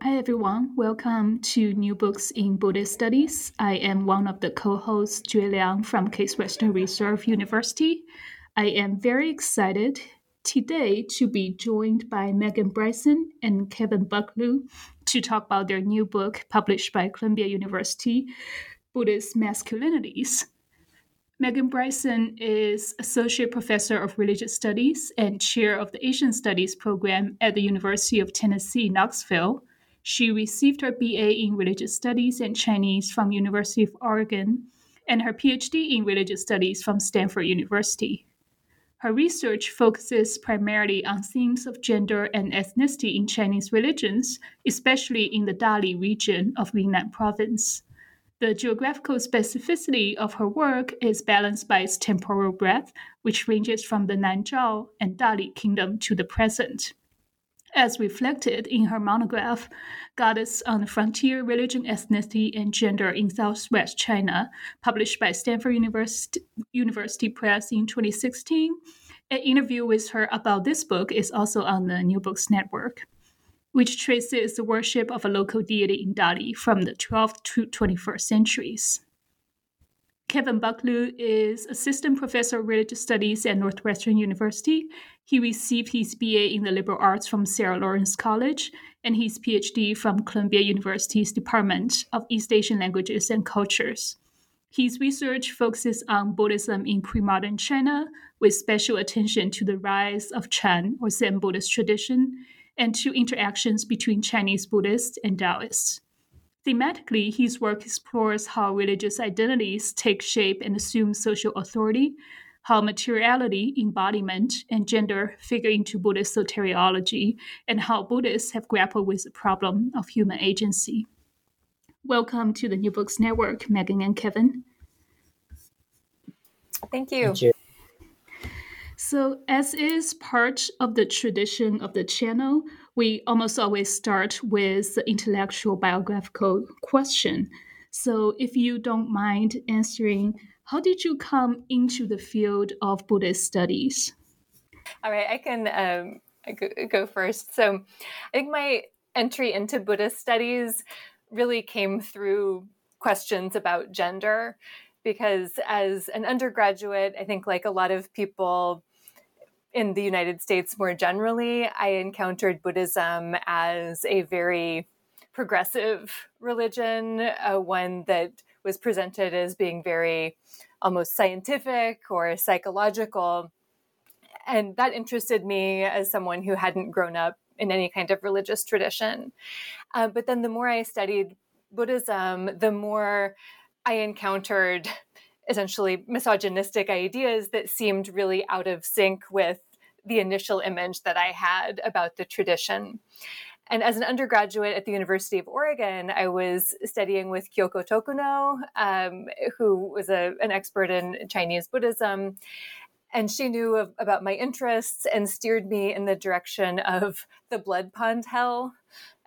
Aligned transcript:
Hi 0.00 0.16
everyone, 0.16 0.76
welcome 0.76 1.40
to 1.40 1.74
New 1.74 1.92
Books 1.92 2.30
in 2.30 2.56
Buddhist 2.56 2.92
Studies. 2.92 3.52
I 3.58 3.74
am 3.78 4.06
one 4.06 4.28
of 4.28 4.38
the 4.38 4.50
co-hosts, 4.50 5.22
Jue 5.22 5.50
Liang 5.50 5.82
from 5.82 6.06
Case 6.06 6.38
Western 6.38 6.72
Reserve 6.72 7.26
University. 7.26 8.04
I 8.56 8.66
am 8.66 9.00
very 9.00 9.28
excited 9.28 10.00
today 10.44 11.02
to 11.16 11.26
be 11.26 11.52
joined 11.52 12.08
by 12.08 12.30
Megan 12.30 12.68
Bryson 12.68 13.32
and 13.42 13.68
Kevin 13.72 14.06
Buckelew 14.06 14.68
to 15.06 15.20
talk 15.20 15.46
about 15.46 15.66
their 15.66 15.80
new 15.80 16.06
book 16.06 16.46
published 16.48 16.92
by 16.92 17.08
Columbia 17.08 17.46
University, 17.46 18.26
Buddhist 18.94 19.34
Masculinities. 19.34 20.44
Megan 21.40 21.68
Bryson 21.68 22.36
is 22.38 22.94
Associate 23.00 23.50
Professor 23.50 23.98
of 23.98 24.16
Religious 24.16 24.54
Studies 24.54 25.12
and 25.18 25.40
Chair 25.40 25.76
of 25.76 25.90
the 25.90 26.06
Asian 26.06 26.32
Studies 26.32 26.76
program 26.76 27.36
at 27.40 27.56
the 27.56 27.62
University 27.62 28.20
of 28.20 28.32
Tennessee, 28.32 28.88
Knoxville. 28.88 29.64
She 30.02 30.30
received 30.30 30.80
her 30.80 30.92
BA 30.92 31.34
in 31.34 31.56
Religious 31.56 31.94
Studies 31.94 32.40
and 32.40 32.56
Chinese 32.56 33.10
from 33.10 33.32
University 33.32 33.82
of 33.82 33.96
Oregon 34.00 34.68
and 35.08 35.22
her 35.22 35.32
PhD 35.32 35.96
in 35.96 36.04
Religious 36.04 36.42
Studies 36.42 36.82
from 36.82 37.00
Stanford 37.00 37.46
University. 37.46 38.26
Her 38.98 39.12
research 39.12 39.70
focuses 39.70 40.38
primarily 40.38 41.04
on 41.04 41.22
themes 41.22 41.66
of 41.66 41.80
gender 41.80 42.24
and 42.34 42.52
ethnicity 42.52 43.14
in 43.14 43.28
Chinese 43.28 43.72
religions, 43.72 44.40
especially 44.66 45.24
in 45.24 45.44
the 45.44 45.54
Dali 45.54 45.98
region 45.98 46.52
of 46.56 46.74
Yunnan 46.74 47.10
province. 47.10 47.84
The 48.40 48.54
geographical 48.54 49.16
specificity 49.16 50.14
of 50.16 50.34
her 50.34 50.48
work 50.48 50.94
is 51.00 51.22
balanced 51.22 51.68
by 51.68 51.80
its 51.80 51.96
temporal 51.96 52.52
breadth, 52.52 52.92
which 53.22 53.46
ranges 53.46 53.84
from 53.84 54.06
the 54.06 54.16
Nanzhao 54.16 54.88
and 55.00 55.16
Dali 55.16 55.54
kingdom 55.54 55.98
to 56.00 56.14
the 56.14 56.24
present. 56.24 56.92
As 57.74 58.00
reflected 58.00 58.66
in 58.66 58.84
her 58.86 58.98
monograph, 58.98 59.68
Goddess 60.16 60.62
on 60.66 60.80
the 60.80 60.86
Frontier 60.86 61.44
Religion, 61.44 61.84
Ethnicity, 61.84 62.50
and 62.58 62.72
Gender 62.72 63.10
in 63.10 63.30
Southwest 63.30 63.98
China, 63.98 64.50
published 64.82 65.20
by 65.20 65.32
Stanford 65.32 65.74
University, 65.74 66.40
University 66.72 67.28
Press 67.28 67.70
in 67.70 67.86
2016, 67.86 68.74
an 69.30 69.38
interview 69.38 69.84
with 69.84 70.10
her 70.10 70.28
about 70.32 70.64
this 70.64 70.82
book 70.82 71.12
is 71.12 71.30
also 71.30 71.62
on 71.62 71.86
the 71.86 72.02
New 72.02 72.20
Books 72.20 72.50
Network 72.50 73.06
which 73.72 74.02
traces 74.02 74.56
the 74.56 74.64
worship 74.64 75.10
of 75.10 75.24
a 75.24 75.28
local 75.28 75.62
deity 75.62 75.94
in 75.94 76.14
Dali 76.14 76.54
from 76.54 76.82
the 76.82 76.94
12th 76.94 77.42
to 77.44 77.66
21st 77.66 78.20
centuries. 78.22 79.00
Kevin 80.28 80.60
Buckelew 80.60 81.12
is 81.18 81.64
Assistant 81.66 82.18
Professor 82.18 82.58
of 82.58 82.68
Religious 82.68 83.00
Studies 83.00 83.46
at 83.46 83.56
Northwestern 83.56 84.16
University. 84.18 84.86
He 85.28 85.38
received 85.38 85.92
his 85.92 86.14
BA 86.14 86.54
in 86.54 86.62
the 86.62 86.70
Liberal 86.70 86.96
Arts 86.98 87.26
from 87.26 87.44
Sarah 87.44 87.76
Lawrence 87.76 88.16
College 88.16 88.72
and 89.04 89.14
his 89.14 89.38
PhD 89.38 89.94
from 89.94 90.24
Columbia 90.24 90.62
University's 90.62 91.32
Department 91.32 92.06
of 92.14 92.24
East 92.30 92.50
Asian 92.50 92.78
Languages 92.78 93.28
and 93.28 93.44
Cultures. 93.44 94.16
His 94.70 95.00
research 95.00 95.52
focuses 95.52 96.02
on 96.08 96.34
Buddhism 96.34 96.86
in 96.86 97.02
pre 97.02 97.20
modern 97.20 97.58
China, 97.58 98.06
with 98.40 98.54
special 98.54 98.96
attention 98.96 99.50
to 99.50 99.66
the 99.66 99.76
rise 99.76 100.30
of 100.30 100.48
Chan 100.48 100.96
or 100.98 101.10
Zen 101.10 101.40
Buddhist 101.40 101.70
tradition 101.70 102.46
and 102.78 102.94
to 102.94 103.12
interactions 103.12 103.84
between 103.84 104.22
Chinese 104.22 104.64
Buddhists 104.64 105.18
and 105.22 105.38
Taoists. 105.38 106.00
Thematically, 106.66 107.36
his 107.36 107.60
work 107.60 107.84
explores 107.84 108.46
how 108.46 108.74
religious 108.74 109.20
identities 109.20 109.92
take 109.92 110.22
shape 110.22 110.62
and 110.64 110.74
assume 110.74 111.12
social 111.12 111.52
authority, 111.52 112.14
how 112.68 112.82
materiality, 112.82 113.72
embodiment, 113.78 114.52
and 114.68 114.86
gender 114.86 115.34
figure 115.40 115.70
into 115.70 115.98
Buddhist 115.98 116.36
soteriology, 116.36 117.38
and 117.66 117.80
how 117.80 118.02
Buddhists 118.02 118.52
have 118.52 118.68
grappled 118.68 119.06
with 119.06 119.24
the 119.24 119.30
problem 119.30 119.90
of 119.96 120.06
human 120.06 120.38
agency. 120.38 121.06
Welcome 122.04 122.52
to 122.52 122.68
the 122.68 122.76
New 122.76 122.90
Books 122.90 123.18
Network, 123.18 123.70
Megan 123.70 124.02
and 124.02 124.14
Kevin. 124.14 124.64
Thank 126.92 127.10
you. 127.10 127.28
Thank 127.28 127.40
you. 127.40 127.52
So, 128.96 129.38
as 129.48 129.72
is 129.72 130.12
part 130.12 130.68
of 130.78 130.94
the 130.94 131.06
tradition 131.06 131.80
of 131.80 131.94
the 131.94 132.04
channel, 132.04 132.64
we 132.94 133.22
almost 133.26 133.58
always 133.58 133.94
start 133.94 134.40
with 134.44 134.94
the 134.94 135.08
intellectual 135.08 135.74
biographical 135.74 136.66
question. 136.82 137.48
So, 137.92 138.34
if 138.38 138.58
you 138.58 138.78
don't 138.78 139.10
mind 139.10 139.56
answering, 139.68 140.34
how 140.68 140.80
did 140.80 141.02
you 141.02 141.16
come 141.16 141.64
into 141.70 142.06
the 142.06 142.18
field 142.18 142.72
of 142.82 143.06
Buddhist 143.06 143.42
studies? 143.42 144.12
All 145.02 145.10
right, 145.10 145.26
I 145.26 145.38
can 145.38 145.66
um, 145.66 146.20
go 146.90 147.06
first. 147.06 147.54
So, 147.54 147.80
I 148.34 148.36
think 148.36 148.50
my 148.50 148.82
entry 149.14 149.54
into 149.54 149.80
Buddhist 149.80 150.18
studies 150.18 150.84
really 151.30 151.62
came 151.62 152.02
through 152.02 152.66
questions 152.98 153.56
about 153.56 153.92
gender 153.92 154.58
because 155.04 155.52
as 155.66 156.10
an 156.10 156.26
undergraduate, 156.26 157.14
I 157.18 157.24
think 157.24 157.46
like 157.46 157.64
a 157.64 157.70
lot 157.70 157.90
of 157.90 158.12
people 158.12 158.84
in 159.72 159.94
the 159.94 160.02
United 160.02 160.42
States 160.42 160.78
more 160.78 160.92
generally, 160.92 161.66
I 161.66 161.92
encountered 161.92 162.60
Buddhism 162.60 163.36
as 163.46 164.04
a 164.04 164.22
very 164.22 164.86
progressive 165.32 166.12
religion, 166.40 167.20
uh, 167.20 167.58
one 167.58 168.04
that 168.06 168.32
was 168.64 168.76
presented 168.76 169.34
as 169.34 169.54
being 169.54 169.82
very 169.82 170.36
almost 170.80 171.16
scientific 171.16 172.00
or 172.10 172.36
psychological. 172.36 173.52
And 174.46 174.76
that 174.76 174.92
interested 174.92 175.44
me 175.44 175.84
as 175.84 176.10
someone 176.10 176.42
who 176.42 176.54
hadn't 176.54 176.90
grown 176.90 177.16
up 177.16 177.36
in 177.58 177.70
any 177.70 177.88
kind 177.88 178.10
of 178.10 178.22
religious 178.22 178.64
tradition. 178.64 179.32
Uh, 179.94 180.08
but 180.08 180.26
then 180.26 180.42
the 180.42 180.48
more 180.48 180.68
I 180.68 180.82
studied 180.82 181.36
Buddhism, 181.72 182.50
the 182.58 182.72
more 182.72 183.36
I 183.84 183.94
encountered 183.94 184.88
essentially 185.48 186.04
misogynistic 186.06 186.90
ideas 186.90 187.48
that 187.50 187.70
seemed 187.70 188.08
really 188.14 188.44
out 188.48 188.66
of 188.66 188.84
sync 188.84 189.24
with 189.30 189.60
the 190.04 190.20
initial 190.20 190.60
image 190.60 191.02
that 191.02 191.16
I 191.16 191.32
had 191.32 191.80
about 191.84 192.16
the 192.16 192.24
tradition. 192.24 193.00
And 193.70 193.82
as 193.82 193.96
an 193.96 194.04
undergraduate 194.04 194.74
at 194.76 194.84
the 194.86 194.92
University 194.92 195.38
of 195.38 195.46
Oregon, 195.46 196.10
I 196.10 196.28
was 196.28 196.74
studying 196.84 197.28
with 197.28 197.48
Kyoko 197.54 197.86
Tokuno, 197.86 198.58
um, 198.76 199.26
who 199.58 199.92
was 199.92 200.08
a, 200.08 200.32
an 200.40 200.50
expert 200.50 200.90
in 200.90 201.28
Chinese 201.28 201.68
Buddhism. 201.68 202.36
and 203.12 203.30
she 203.30 203.48
knew 203.48 203.76
of, 203.76 203.92
about 203.98 204.22
my 204.22 204.32
interests 204.32 205.06
and 205.12 205.28
steered 205.28 205.66
me 205.66 205.94
in 205.94 206.04
the 206.04 206.16
direction 206.16 206.78
of 206.78 207.26
the 207.50 207.58
blood 207.58 207.92
pond 207.92 208.24
hell 208.26 208.72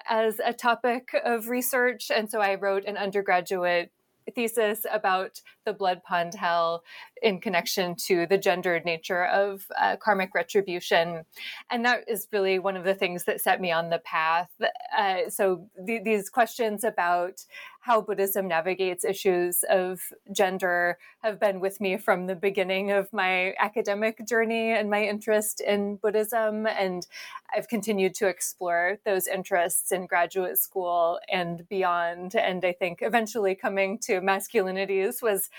as 0.10 0.40
a 0.44 0.54
topic 0.54 1.10
of 1.24 1.50
research. 1.50 2.12
And 2.14 2.30
so 2.30 2.40
I 2.40 2.56
wrote 2.56 2.86
an 2.86 2.98
undergraduate 2.98 3.92
thesis 4.36 4.86
about 4.92 5.42
the 5.66 5.74
blood 5.74 6.04
pond 6.04 6.34
hell 6.34 6.84
in 7.22 7.40
connection 7.40 7.96
to 7.96 8.26
the 8.28 8.38
gendered 8.38 8.86
nature 8.86 9.26
of 9.26 9.66
uh, 9.80 9.96
karmic 9.98 10.34
retribution. 10.34 11.24
And 11.70 11.86
that 11.86 12.04
is 12.08 12.28
really 12.32 12.60
one 12.60 12.78
of 12.78 12.84
the 12.84 12.96
things 12.96 13.26
that 13.26 13.42
set 13.42 13.62
me 13.62 13.72
on 13.72 13.90
the 13.90 14.00
path. 14.00 14.50
Uh, 14.98 15.30
so 15.30 15.68
th- 15.86 16.04
these 16.04 16.30
questions 16.30 16.84
about 16.84 17.44
how 17.82 18.00
Buddhism 18.00 18.48
navigates 18.48 19.04
issues 19.04 19.64
of 19.70 20.00
gender 20.32 21.00
have 21.24 21.40
been 21.40 21.60
with 21.60 21.82
me 21.82 21.98
from 21.98 22.28
the 22.28 22.36
beginning 22.36 22.92
of 22.92 23.12
my 23.12 23.56
academic 23.60 24.26
journey 24.28 24.72
and 24.72 24.88
my 24.90 25.04
interest 25.04 25.62
in 25.62 25.96
Buddhism. 25.96 26.68
And 26.68 27.08
I've 27.56 27.68
continued 27.68 28.14
to 28.16 28.28
explore 28.28 29.00
those 29.04 29.26
interests 29.26 29.92
in 29.92 30.06
graduate 30.06 30.60
school 30.60 31.20
and 31.28 31.68
beyond. 31.70 32.36
And 32.36 32.64
I 32.64 32.72
think 32.72 33.00
eventually 33.02 33.56
coming 33.56 33.98
to 34.04 34.22
masculinities 34.22 35.24
was 35.24 35.50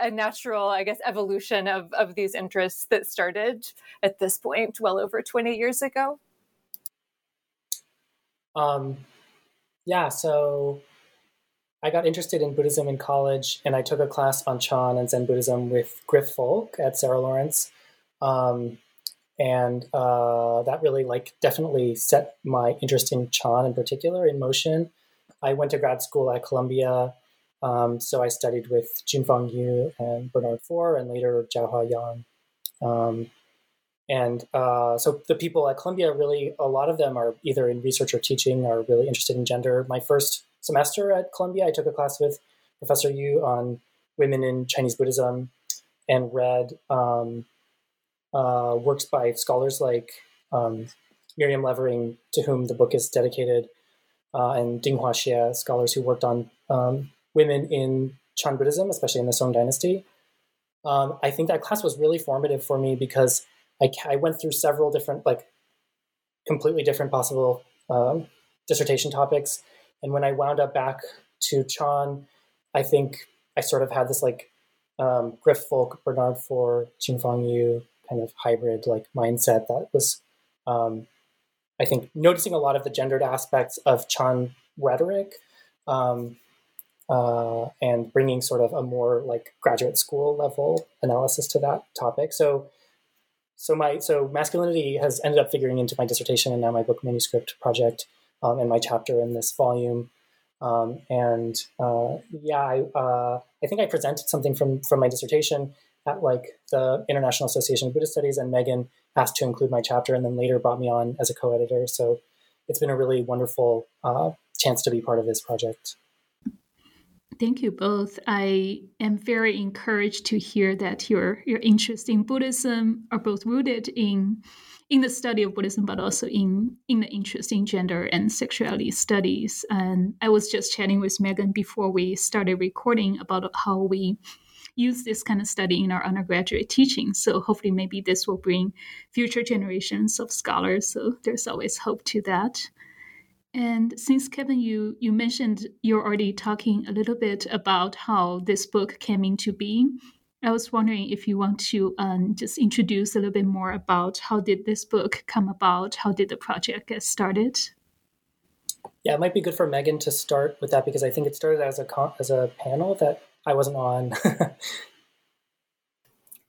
a, 0.00 0.10
natural, 0.10 0.68
I 0.68 0.82
guess, 0.82 0.98
evolution 1.06 1.68
of, 1.68 1.92
of 1.92 2.16
these 2.16 2.34
interests 2.34 2.86
that 2.90 3.06
started 3.06 3.72
at 4.02 4.18
this 4.18 4.36
point 4.36 4.78
well 4.80 4.98
over 4.98 5.22
20 5.22 5.56
years 5.56 5.80
ago. 5.80 6.18
Um, 8.56 8.98
yeah, 9.86 10.08
so 10.08 10.82
I 11.82 11.90
got 11.90 12.06
interested 12.06 12.42
in 12.42 12.54
Buddhism 12.54 12.86
in 12.86 12.96
college, 12.96 13.60
and 13.64 13.74
I 13.74 13.82
took 13.82 13.98
a 13.98 14.06
class 14.06 14.44
on 14.46 14.60
Chan 14.60 14.98
and 14.98 15.10
Zen 15.10 15.26
Buddhism 15.26 15.68
with 15.68 16.00
Griff 16.06 16.30
Foulk 16.36 16.78
at 16.78 16.96
Sarah 16.96 17.20
Lawrence, 17.20 17.72
um, 18.20 18.78
and 19.38 19.84
uh, 19.92 20.62
that 20.62 20.80
really 20.82 21.02
like 21.02 21.32
definitely 21.42 21.96
set 21.96 22.36
my 22.44 22.76
interest 22.80 23.10
in 23.12 23.30
Chan 23.30 23.66
in 23.66 23.74
particular 23.74 24.26
in 24.26 24.38
motion. 24.38 24.90
I 25.42 25.54
went 25.54 25.72
to 25.72 25.78
grad 25.78 26.02
school 26.02 26.30
at 26.30 26.44
Columbia, 26.44 27.14
um, 27.64 27.98
so 27.98 28.22
I 28.22 28.28
studied 28.28 28.68
with 28.68 29.02
Chün-fang 29.06 29.50
Yü 29.50 29.92
and 29.98 30.32
Bernard 30.32 30.60
Faure, 30.62 30.96
and 30.96 31.10
later 31.10 31.46
Jiahua 31.52 31.90
Yang. 31.90 32.24
Um, 32.80 33.30
and 34.08 34.44
uh, 34.54 34.98
so 34.98 35.22
the 35.26 35.34
people 35.34 35.68
at 35.68 35.78
Columbia 35.78 36.12
really, 36.12 36.54
a 36.60 36.68
lot 36.68 36.88
of 36.88 36.98
them 36.98 37.16
are 37.16 37.34
either 37.42 37.68
in 37.68 37.82
research 37.82 38.14
or 38.14 38.20
teaching, 38.20 38.66
are 38.66 38.82
really 38.82 39.08
interested 39.08 39.36
in 39.36 39.44
gender. 39.44 39.84
My 39.88 39.98
first 39.98 40.44
semester 40.62 41.12
at 41.12 41.32
Columbia, 41.36 41.66
I 41.66 41.70
took 41.70 41.86
a 41.86 41.92
class 41.92 42.18
with 42.18 42.38
Professor 42.78 43.10
Yu 43.10 43.44
on 43.44 43.80
women 44.16 44.42
in 44.42 44.66
Chinese 44.66 44.94
Buddhism 44.94 45.50
and 46.08 46.32
read 46.32 46.70
um, 46.88 47.44
uh, 48.32 48.74
works 48.80 49.04
by 49.04 49.32
scholars 49.32 49.80
like 49.80 50.10
um, 50.50 50.86
Miriam 51.36 51.62
Levering, 51.62 52.16
to 52.32 52.42
whom 52.42 52.66
the 52.66 52.74
book 52.74 52.94
is 52.94 53.08
dedicated, 53.08 53.68
uh, 54.34 54.52
and 54.52 54.80
Ding-hua 54.80 55.12
Hsieh, 55.12 55.54
scholars 55.54 55.92
who 55.92 56.02
worked 56.02 56.24
on 56.24 56.50
um, 56.70 57.10
women 57.34 57.66
in 57.70 58.14
Chan 58.36 58.56
Buddhism, 58.56 58.90
especially 58.90 59.20
in 59.20 59.26
the 59.26 59.32
Song 59.32 59.52
Dynasty. 59.52 60.04
Um, 60.84 61.18
I 61.22 61.30
think 61.30 61.48
that 61.48 61.62
class 61.62 61.84
was 61.84 61.98
really 61.98 62.18
formative 62.18 62.64
for 62.64 62.78
me 62.78 62.96
because 62.96 63.46
I, 63.80 63.90
I 64.08 64.16
went 64.16 64.40
through 64.40 64.52
several 64.52 64.90
different, 64.90 65.24
like, 65.24 65.46
completely 66.46 66.82
different 66.82 67.12
possible 67.12 67.62
um, 67.88 68.26
dissertation 68.66 69.10
topics 69.10 69.62
and 70.02 70.12
when 70.12 70.24
I 70.24 70.32
wound 70.32 70.60
up 70.60 70.74
back 70.74 71.00
to 71.48 71.64
Chan, 71.64 72.26
I 72.74 72.82
think 72.82 73.28
I 73.56 73.60
sort 73.60 73.82
of 73.82 73.90
had 73.90 74.08
this 74.08 74.22
like 74.22 74.50
um, 74.98 75.38
Griff 75.40 75.64
Foulk, 75.70 76.02
Bernard 76.04 76.38
Faure, 76.38 76.88
Chün-fang 77.00 77.42
Yü 77.42 77.82
kind 78.08 78.22
of 78.22 78.32
hybrid 78.36 78.86
like 78.86 79.06
mindset 79.16 79.66
that 79.68 79.88
was, 79.92 80.20
um, 80.66 81.06
I 81.80 81.84
think, 81.84 82.10
noticing 82.14 82.52
a 82.52 82.58
lot 82.58 82.76
of 82.76 82.84
the 82.84 82.90
gendered 82.90 83.22
aspects 83.22 83.78
of 83.78 84.08
Chan 84.08 84.54
rhetoric 84.76 85.34
um, 85.86 86.36
uh, 87.08 87.66
and 87.80 88.12
bringing 88.12 88.40
sort 88.40 88.60
of 88.60 88.72
a 88.72 88.82
more 88.82 89.22
like 89.24 89.54
graduate 89.60 89.98
school 89.98 90.36
level 90.36 90.86
analysis 91.02 91.46
to 91.48 91.58
that 91.60 91.82
topic. 91.98 92.32
So, 92.32 92.68
so 93.56 93.74
my 93.74 93.98
so 93.98 94.28
masculinity 94.28 94.96
has 94.96 95.20
ended 95.24 95.40
up 95.40 95.50
figuring 95.50 95.78
into 95.78 95.94
my 95.96 96.06
dissertation 96.06 96.52
and 96.52 96.60
now 96.60 96.70
my 96.70 96.82
book 96.82 97.04
manuscript 97.04 97.54
project 97.60 98.06
um, 98.42 98.58
in 98.58 98.68
my 98.68 98.78
chapter 98.78 99.20
in 99.20 99.34
this 99.34 99.52
volume. 99.52 100.10
Um, 100.60 101.00
and 101.10 101.56
uh, 101.80 102.18
yeah, 102.30 102.60
I, 102.60 102.82
uh, 102.94 103.40
I 103.62 103.66
think 103.66 103.80
I 103.80 103.86
presented 103.86 104.28
something 104.28 104.54
from 104.54 104.80
from 104.82 105.00
my 105.00 105.08
dissertation 105.08 105.74
at 106.06 106.22
like 106.22 106.44
the 106.70 107.04
International 107.08 107.46
Association 107.46 107.88
of 107.88 107.94
Buddhist 107.94 108.12
Studies, 108.12 108.38
and 108.38 108.50
Megan 108.50 108.88
asked 109.16 109.36
to 109.36 109.44
include 109.44 109.70
my 109.70 109.80
chapter, 109.80 110.14
and 110.14 110.24
then 110.24 110.36
later 110.36 110.58
brought 110.58 110.80
me 110.80 110.88
on 110.88 111.16
as 111.20 111.30
a 111.30 111.34
co-editor. 111.34 111.86
So 111.86 112.20
it's 112.68 112.78
been 112.78 112.90
a 112.90 112.96
really 112.96 113.22
wonderful 113.22 113.86
uh, 114.04 114.30
chance 114.58 114.82
to 114.82 114.90
be 114.90 115.00
part 115.00 115.18
of 115.18 115.26
this 115.26 115.40
project. 115.40 115.96
Thank 117.42 117.60
you 117.60 117.72
both. 117.72 118.20
I 118.28 118.82
am 119.00 119.18
very 119.18 119.60
encouraged 119.60 120.26
to 120.26 120.38
hear 120.38 120.76
that 120.76 121.10
your 121.10 121.42
your 121.44 121.58
interest 121.58 122.08
in 122.08 122.22
Buddhism 122.22 123.08
are 123.10 123.18
both 123.18 123.44
rooted 123.44 123.88
in 123.88 124.44
in 124.90 125.00
the 125.00 125.10
study 125.10 125.42
of 125.42 125.52
Buddhism, 125.52 125.84
but 125.84 125.98
also 125.98 126.28
in 126.28 126.76
in 126.86 127.00
the 127.00 127.08
interest 127.08 127.50
in 127.50 127.66
gender 127.66 128.04
and 128.12 128.30
sexuality 128.30 128.92
studies. 128.92 129.64
And 129.70 130.14
I 130.22 130.28
was 130.28 130.52
just 130.52 130.72
chatting 130.72 131.00
with 131.00 131.18
Megan 131.18 131.50
before 131.50 131.90
we 131.90 132.14
started 132.14 132.60
recording 132.60 133.18
about 133.18 133.50
how 133.56 133.78
we 133.90 134.18
use 134.76 135.02
this 135.02 135.24
kind 135.24 135.40
of 135.40 135.48
study 135.48 135.82
in 135.82 135.90
our 135.90 136.06
undergraduate 136.06 136.68
teaching. 136.68 137.12
So 137.12 137.40
hopefully, 137.40 137.72
maybe 137.72 138.00
this 138.00 138.28
will 138.28 138.38
bring 138.38 138.72
future 139.10 139.42
generations 139.42 140.20
of 140.20 140.30
scholars. 140.30 140.92
So 140.92 141.16
there's 141.24 141.48
always 141.48 141.76
hope 141.76 142.04
to 142.04 142.22
that. 142.22 142.70
And 143.54 143.98
since 143.98 144.28
Kevin, 144.28 144.60
you 144.60 144.96
you 144.98 145.12
mentioned 145.12 145.66
you're 145.82 146.02
already 146.02 146.32
talking 146.32 146.86
a 146.88 146.92
little 146.92 147.14
bit 147.14 147.46
about 147.50 147.94
how 147.94 148.40
this 148.44 148.66
book 148.66 148.98
came 148.98 149.24
into 149.24 149.52
being. 149.52 149.98
I 150.42 150.50
was 150.50 150.72
wondering 150.72 151.10
if 151.10 151.28
you 151.28 151.38
want 151.38 151.60
to 151.66 151.94
um, 151.98 152.34
just 152.34 152.58
introduce 152.58 153.14
a 153.14 153.18
little 153.18 153.32
bit 153.32 153.44
more 153.44 153.72
about 153.72 154.18
how 154.18 154.40
did 154.40 154.64
this 154.64 154.84
book 154.84 155.22
come 155.26 155.48
about? 155.48 155.94
How 155.94 156.12
did 156.12 156.30
the 156.30 156.36
project 156.36 156.88
get 156.88 157.02
started? 157.02 157.58
Yeah, 159.04 159.14
it 159.14 159.20
might 159.20 159.34
be 159.34 159.40
good 159.40 159.54
for 159.54 159.66
Megan 159.66 159.98
to 160.00 160.10
start 160.10 160.56
with 160.60 160.70
that 160.70 160.84
because 160.84 161.02
I 161.04 161.10
think 161.10 161.26
it 161.26 161.36
started 161.36 161.60
as 161.60 161.78
a 161.78 161.86
as 162.18 162.30
a 162.30 162.50
panel 162.58 162.94
that 162.96 163.22
I 163.46 163.52
wasn't 163.54 163.76
on. 163.76 164.14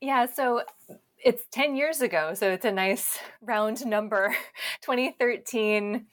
yeah, 0.01 0.25
so 0.25 0.63
it's 1.23 1.44
10 1.51 1.75
years 1.75 2.01
ago, 2.01 2.33
so 2.33 2.50
it's 2.50 2.65
a 2.65 2.71
nice 2.71 3.19
round 3.41 3.85
number. 3.85 4.35
2013 4.81 6.07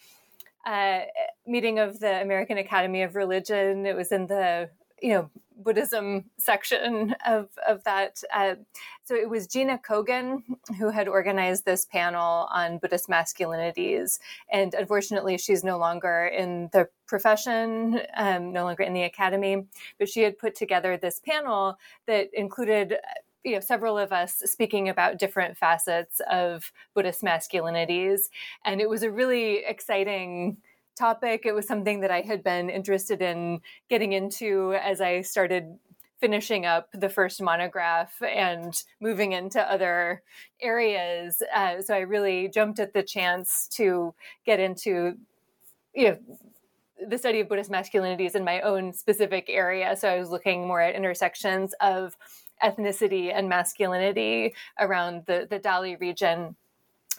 uh, 0.67 1.01
meeting 1.47 1.79
of 1.79 2.01
the 2.01 2.21
American 2.21 2.59
Academy 2.59 3.03
of 3.03 3.17
Religion. 3.17 3.87
It 3.87 3.97
was 3.97 4.13
in 4.13 4.27
the 4.27 4.71
you 5.01 5.11
know 5.11 5.31
Buddhism 5.57 6.25
section 6.39 7.15
of 7.27 7.49
of 7.67 7.85
that. 7.85 8.23
Uh, 8.35 8.55
so 9.03 9.15
it 9.15 9.29
was 9.29 9.47
Gina 9.47 9.79
Cogan 9.79 10.43
who 10.79 10.91
had 10.91 11.09
organized 11.09 11.65
this 11.65 11.85
panel 11.85 12.49
on 12.53 12.79
Buddhist 12.79 13.09
masculinities, 13.09 14.19
and 14.51 14.75
unfortunately, 14.75 15.39
she's 15.39 15.65
no 15.65 15.79
longer 15.79 16.27
in 16.27 16.71
the 16.73 16.89
profession, 17.07 18.01
um, 18.17 18.53
no 18.53 18.65
longer 18.65 18.83
in 18.83 18.95
the 18.95 19.03
academy. 19.03 19.67
But 19.99 20.09
she 20.09 20.23
had 20.23 20.39
put 20.39 20.55
together 20.55 20.97
this 20.97 21.21
panel 21.21 21.79
that 22.07 22.29
included. 22.33 22.97
You 23.43 23.55
know, 23.55 23.61
several 23.61 23.97
of 23.99 24.13
us 24.13 24.43
speaking 24.45 24.89
about 24.89 25.19
different 25.19 25.57
facets 25.57 26.21
of 26.31 26.73
Buddhist 26.95 27.23
masculinities, 27.23 28.29
and 28.65 28.81
it 28.81 28.89
was 28.89 29.03
a 29.03 29.11
really 29.11 29.65
exciting 29.65 30.59
topic. 30.99 31.47
It 31.47 31.55
was 31.55 31.67
something 31.67 32.01
that 32.01 32.11
I 32.11 32.21
had 32.21 32.43
been 32.43 32.69
interested 32.69 33.23
in 33.23 33.61
getting 33.89 34.13
into 34.13 34.75
as 34.75 35.01
I 35.01 35.23
started 35.23 35.79
finishing 36.21 36.67
up 36.67 36.91
the 36.93 37.09
first 37.09 37.41
monograph 37.41 38.21
and 38.23 38.83
moving 39.01 39.33
into 39.33 39.61
other 39.61 40.23
areas. 40.61 41.43
Uh, 41.55 41.81
so 41.81 41.95
I 41.95 42.01
really 42.01 42.49
jumped 42.49 42.79
at 42.79 42.93
the 42.93 43.03
chance 43.03 43.67
to 43.73 44.15
get 44.45 44.61
into, 44.61 45.15
you 45.95 46.11
know, 46.11 46.19
the 47.09 47.17
study 47.17 47.41
of 47.41 47.49
Buddhist 47.49 47.71
masculinities 47.71 48.35
in 48.35 48.45
my 48.45 48.61
own 48.61 48.93
specific 48.93 49.47
area. 49.49 49.97
So 49.97 50.11
I 50.11 50.19
was 50.19 50.29
looking 50.29 50.67
more 50.67 50.83
at 50.83 50.95
intersections 50.95 51.73
of 51.81 52.15
ethnicity 52.63 53.33
and 53.35 53.49
masculinity 53.49 54.55
around 54.79 55.25
the, 55.27 55.47
the 55.49 55.59
Dali 55.59 55.99
region. 56.01 56.57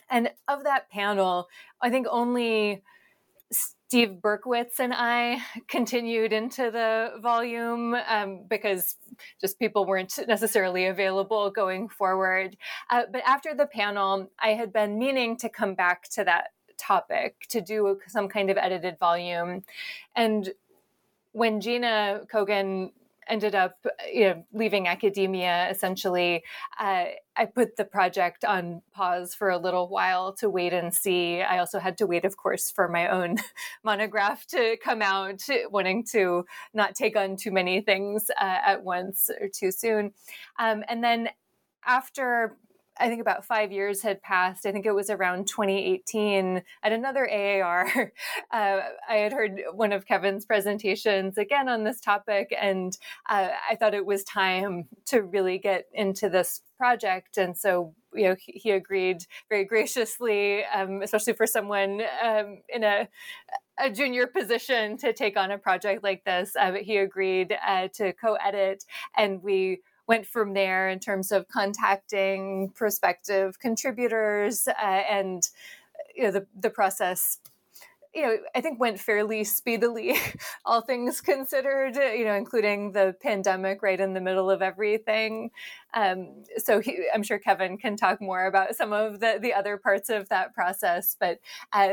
And 0.09 0.31
of 0.47 0.63
that 0.63 0.89
panel, 0.89 1.47
I 1.81 1.89
think 1.89 2.07
only 2.09 2.83
Steve 3.51 4.19
Berkwitz 4.21 4.79
and 4.79 4.93
I 4.95 5.41
continued 5.67 6.31
into 6.31 6.71
the 6.71 7.19
volume 7.21 7.95
um, 8.07 8.45
because 8.49 8.95
just 9.39 9.59
people 9.59 9.85
weren't 9.85 10.17
necessarily 10.27 10.85
available 10.85 11.49
going 11.51 11.89
forward. 11.89 12.55
Uh, 12.89 13.03
but 13.11 13.21
after 13.25 13.53
the 13.53 13.65
panel, 13.65 14.29
I 14.39 14.49
had 14.49 14.71
been 14.71 14.97
meaning 14.97 15.35
to 15.37 15.49
come 15.49 15.75
back 15.75 16.07
to 16.11 16.23
that 16.23 16.51
topic 16.77 17.47
to 17.49 17.61
do 17.61 17.99
some 18.07 18.27
kind 18.27 18.49
of 18.49 18.57
edited 18.57 18.97
volume. 18.97 19.63
And 20.15 20.49
when 21.33 21.61
Gina 21.61 22.21
Cogan 22.31 22.91
ended 23.31 23.55
up 23.55 23.85
you 24.11 24.25
know, 24.25 24.45
leaving 24.53 24.87
academia 24.87 25.69
essentially, 25.69 26.43
uh, 26.79 27.05
I 27.37 27.45
put 27.45 27.77
the 27.77 27.85
project 27.85 28.43
on 28.43 28.81
pause 28.93 29.33
for 29.33 29.49
a 29.49 29.57
little 29.57 29.87
while 29.87 30.33
to 30.33 30.49
wait 30.49 30.73
and 30.73 30.93
see. 30.93 31.41
I 31.41 31.59
also 31.59 31.79
had 31.79 31.97
to 31.99 32.05
wait, 32.05 32.25
of 32.25 32.35
course, 32.35 32.69
for 32.69 32.87
my 32.89 33.07
own 33.07 33.37
monograph 33.83 34.45
to 34.47 34.77
come 34.83 35.01
out, 35.01 35.41
wanting 35.69 36.03
to 36.11 36.45
not 36.73 36.93
take 36.93 37.15
on 37.15 37.37
too 37.37 37.51
many 37.51 37.81
things 37.81 38.29
uh, 38.29 38.57
at 38.65 38.83
once 38.83 39.29
or 39.39 39.47
too 39.47 39.71
soon. 39.71 40.11
Um, 40.59 40.83
and 40.89 41.03
then 41.03 41.29
after 41.85 42.57
I 42.99 43.07
think 43.07 43.21
about 43.21 43.45
five 43.45 43.71
years 43.71 44.01
had 44.01 44.21
passed. 44.21 44.65
I 44.65 44.71
think 44.71 44.85
it 44.85 44.93
was 44.93 45.09
around 45.09 45.47
2018 45.47 46.61
at 46.83 46.91
another 46.91 47.29
AAR. 47.29 48.11
Uh, 48.51 48.81
I 49.07 49.15
had 49.15 49.31
heard 49.31 49.61
one 49.73 49.93
of 49.93 50.05
Kevin's 50.05 50.45
presentations 50.45 51.37
again 51.37 51.69
on 51.69 51.85
this 51.85 52.01
topic, 52.01 52.53
and 52.59 52.97
uh, 53.29 53.49
I 53.69 53.75
thought 53.75 53.93
it 53.93 54.05
was 54.05 54.25
time 54.25 54.89
to 55.05 55.21
really 55.21 55.57
get 55.57 55.85
into 55.93 56.27
this 56.27 56.61
project. 56.77 57.37
And 57.37 57.57
so, 57.57 57.95
you 58.13 58.23
know, 58.27 58.35
he, 58.37 58.71
agreed 58.71 59.25
very 59.47 59.63
graciously, 59.63 60.65
um, 60.65 61.01
especially 61.01 61.33
for 61.33 61.47
someone 61.47 62.01
um, 62.21 62.57
in 62.67 62.83
a 62.83 63.07
a 63.79 63.89
junior 63.89 64.27
position 64.27 64.97
to 64.97 65.13
take 65.13 65.37
on 65.37 65.51
a 65.51 65.57
project 65.57 66.03
like 66.03 66.23
this. 66.23 66.55
Uh, 66.59 66.73
he 66.73 66.97
agreed 66.97 67.57
uh, 67.65 67.87
to 67.93 68.13
co-edit, 68.13 68.83
and 69.17 69.41
we 69.41 69.81
went 70.07 70.25
from 70.25 70.53
there 70.53 70.89
in 70.89 70.99
terms 70.99 71.31
of 71.31 71.47
contacting 71.47 72.69
prospective 72.69 73.59
contributors 73.59 74.67
uh, 74.67 74.81
and 74.81 75.49
you 76.15 76.23
know 76.23 76.31
the 76.31 76.45
the 76.59 76.69
process 76.69 77.37
you 78.13 78.23
know, 78.23 78.37
I 78.53 78.61
think 78.61 78.79
went 78.79 78.99
fairly 78.99 79.43
speedily, 79.43 80.17
all 80.65 80.81
things 80.81 81.21
considered, 81.21 81.95
you 81.95 82.25
know, 82.25 82.33
including 82.33 82.91
the 82.91 83.15
pandemic 83.21 83.81
right 83.81 83.99
in 83.99 84.13
the 84.13 84.21
middle 84.21 84.49
of 84.49 84.61
everything. 84.61 85.51
Um, 85.93 86.43
so 86.57 86.81
he, 86.81 87.05
I'm 87.13 87.23
sure 87.23 87.39
Kevin 87.39 87.77
can 87.77 87.95
talk 87.95 88.21
more 88.21 88.45
about 88.45 88.75
some 88.75 88.91
of 88.91 89.19
the, 89.21 89.39
the 89.41 89.53
other 89.53 89.77
parts 89.77 90.09
of 90.09 90.27
that 90.29 90.53
process. 90.53 91.15
But 91.19 91.39
uh, 91.71 91.89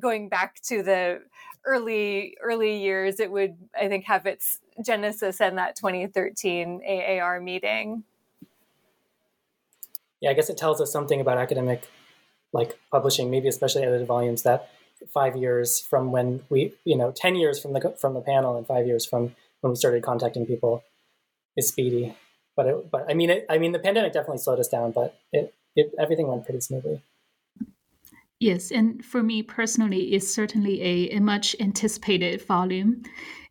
going 0.00 0.28
back 0.28 0.60
to 0.62 0.82
the 0.82 1.22
early 1.64 2.36
early 2.42 2.80
years, 2.80 3.18
it 3.18 3.30
would 3.30 3.56
I 3.78 3.88
think 3.88 4.04
have 4.04 4.26
its 4.26 4.60
genesis 4.84 5.40
in 5.40 5.56
that 5.56 5.76
2013 5.76 6.82
AAR 6.86 7.40
meeting. 7.40 8.04
Yeah, 10.20 10.30
I 10.30 10.34
guess 10.34 10.50
it 10.50 10.56
tells 10.56 10.80
us 10.80 10.92
something 10.92 11.20
about 11.20 11.38
academic 11.38 11.88
like 12.52 12.78
publishing, 12.90 13.30
maybe 13.30 13.48
especially 13.48 13.82
edited 13.82 14.06
volumes 14.06 14.42
that 14.42 14.70
five 15.12 15.36
years 15.36 15.80
from 15.80 16.12
when 16.12 16.42
we, 16.48 16.72
you 16.84 16.96
know, 16.96 17.12
10 17.14 17.36
years 17.36 17.60
from 17.60 17.72
the, 17.72 17.96
from 18.00 18.14
the 18.14 18.20
panel 18.20 18.56
and 18.56 18.66
five 18.66 18.86
years 18.86 19.06
from 19.06 19.34
when 19.60 19.70
we 19.70 19.76
started 19.76 20.02
contacting 20.02 20.46
people 20.46 20.82
is 21.56 21.68
speedy. 21.68 22.14
But 22.56 22.66
it, 22.66 22.90
but 22.90 23.06
I 23.08 23.14
mean, 23.14 23.30
it, 23.30 23.46
I 23.48 23.58
mean, 23.58 23.72
the 23.72 23.78
pandemic 23.78 24.12
definitely 24.12 24.38
slowed 24.38 24.58
us 24.58 24.68
down, 24.68 24.92
but 24.92 25.18
it, 25.32 25.54
it, 25.76 25.92
everything 25.98 26.26
went 26.26 26.44
pretty 26.44 26.60
smoothly. 26.60 27.02
Yes, 28.40 28.70
and 28.70 29.04
for 29.04 29.22
me 29.22 29.42
personally, 29.42 30.14
it's 30.14 30.32
certainly 30.32 30.80
a, 30.82 31.16
a 31.16 31.20
much 31.20 31.56
anticipated 31.58 32.40
volume, 32.46 33.02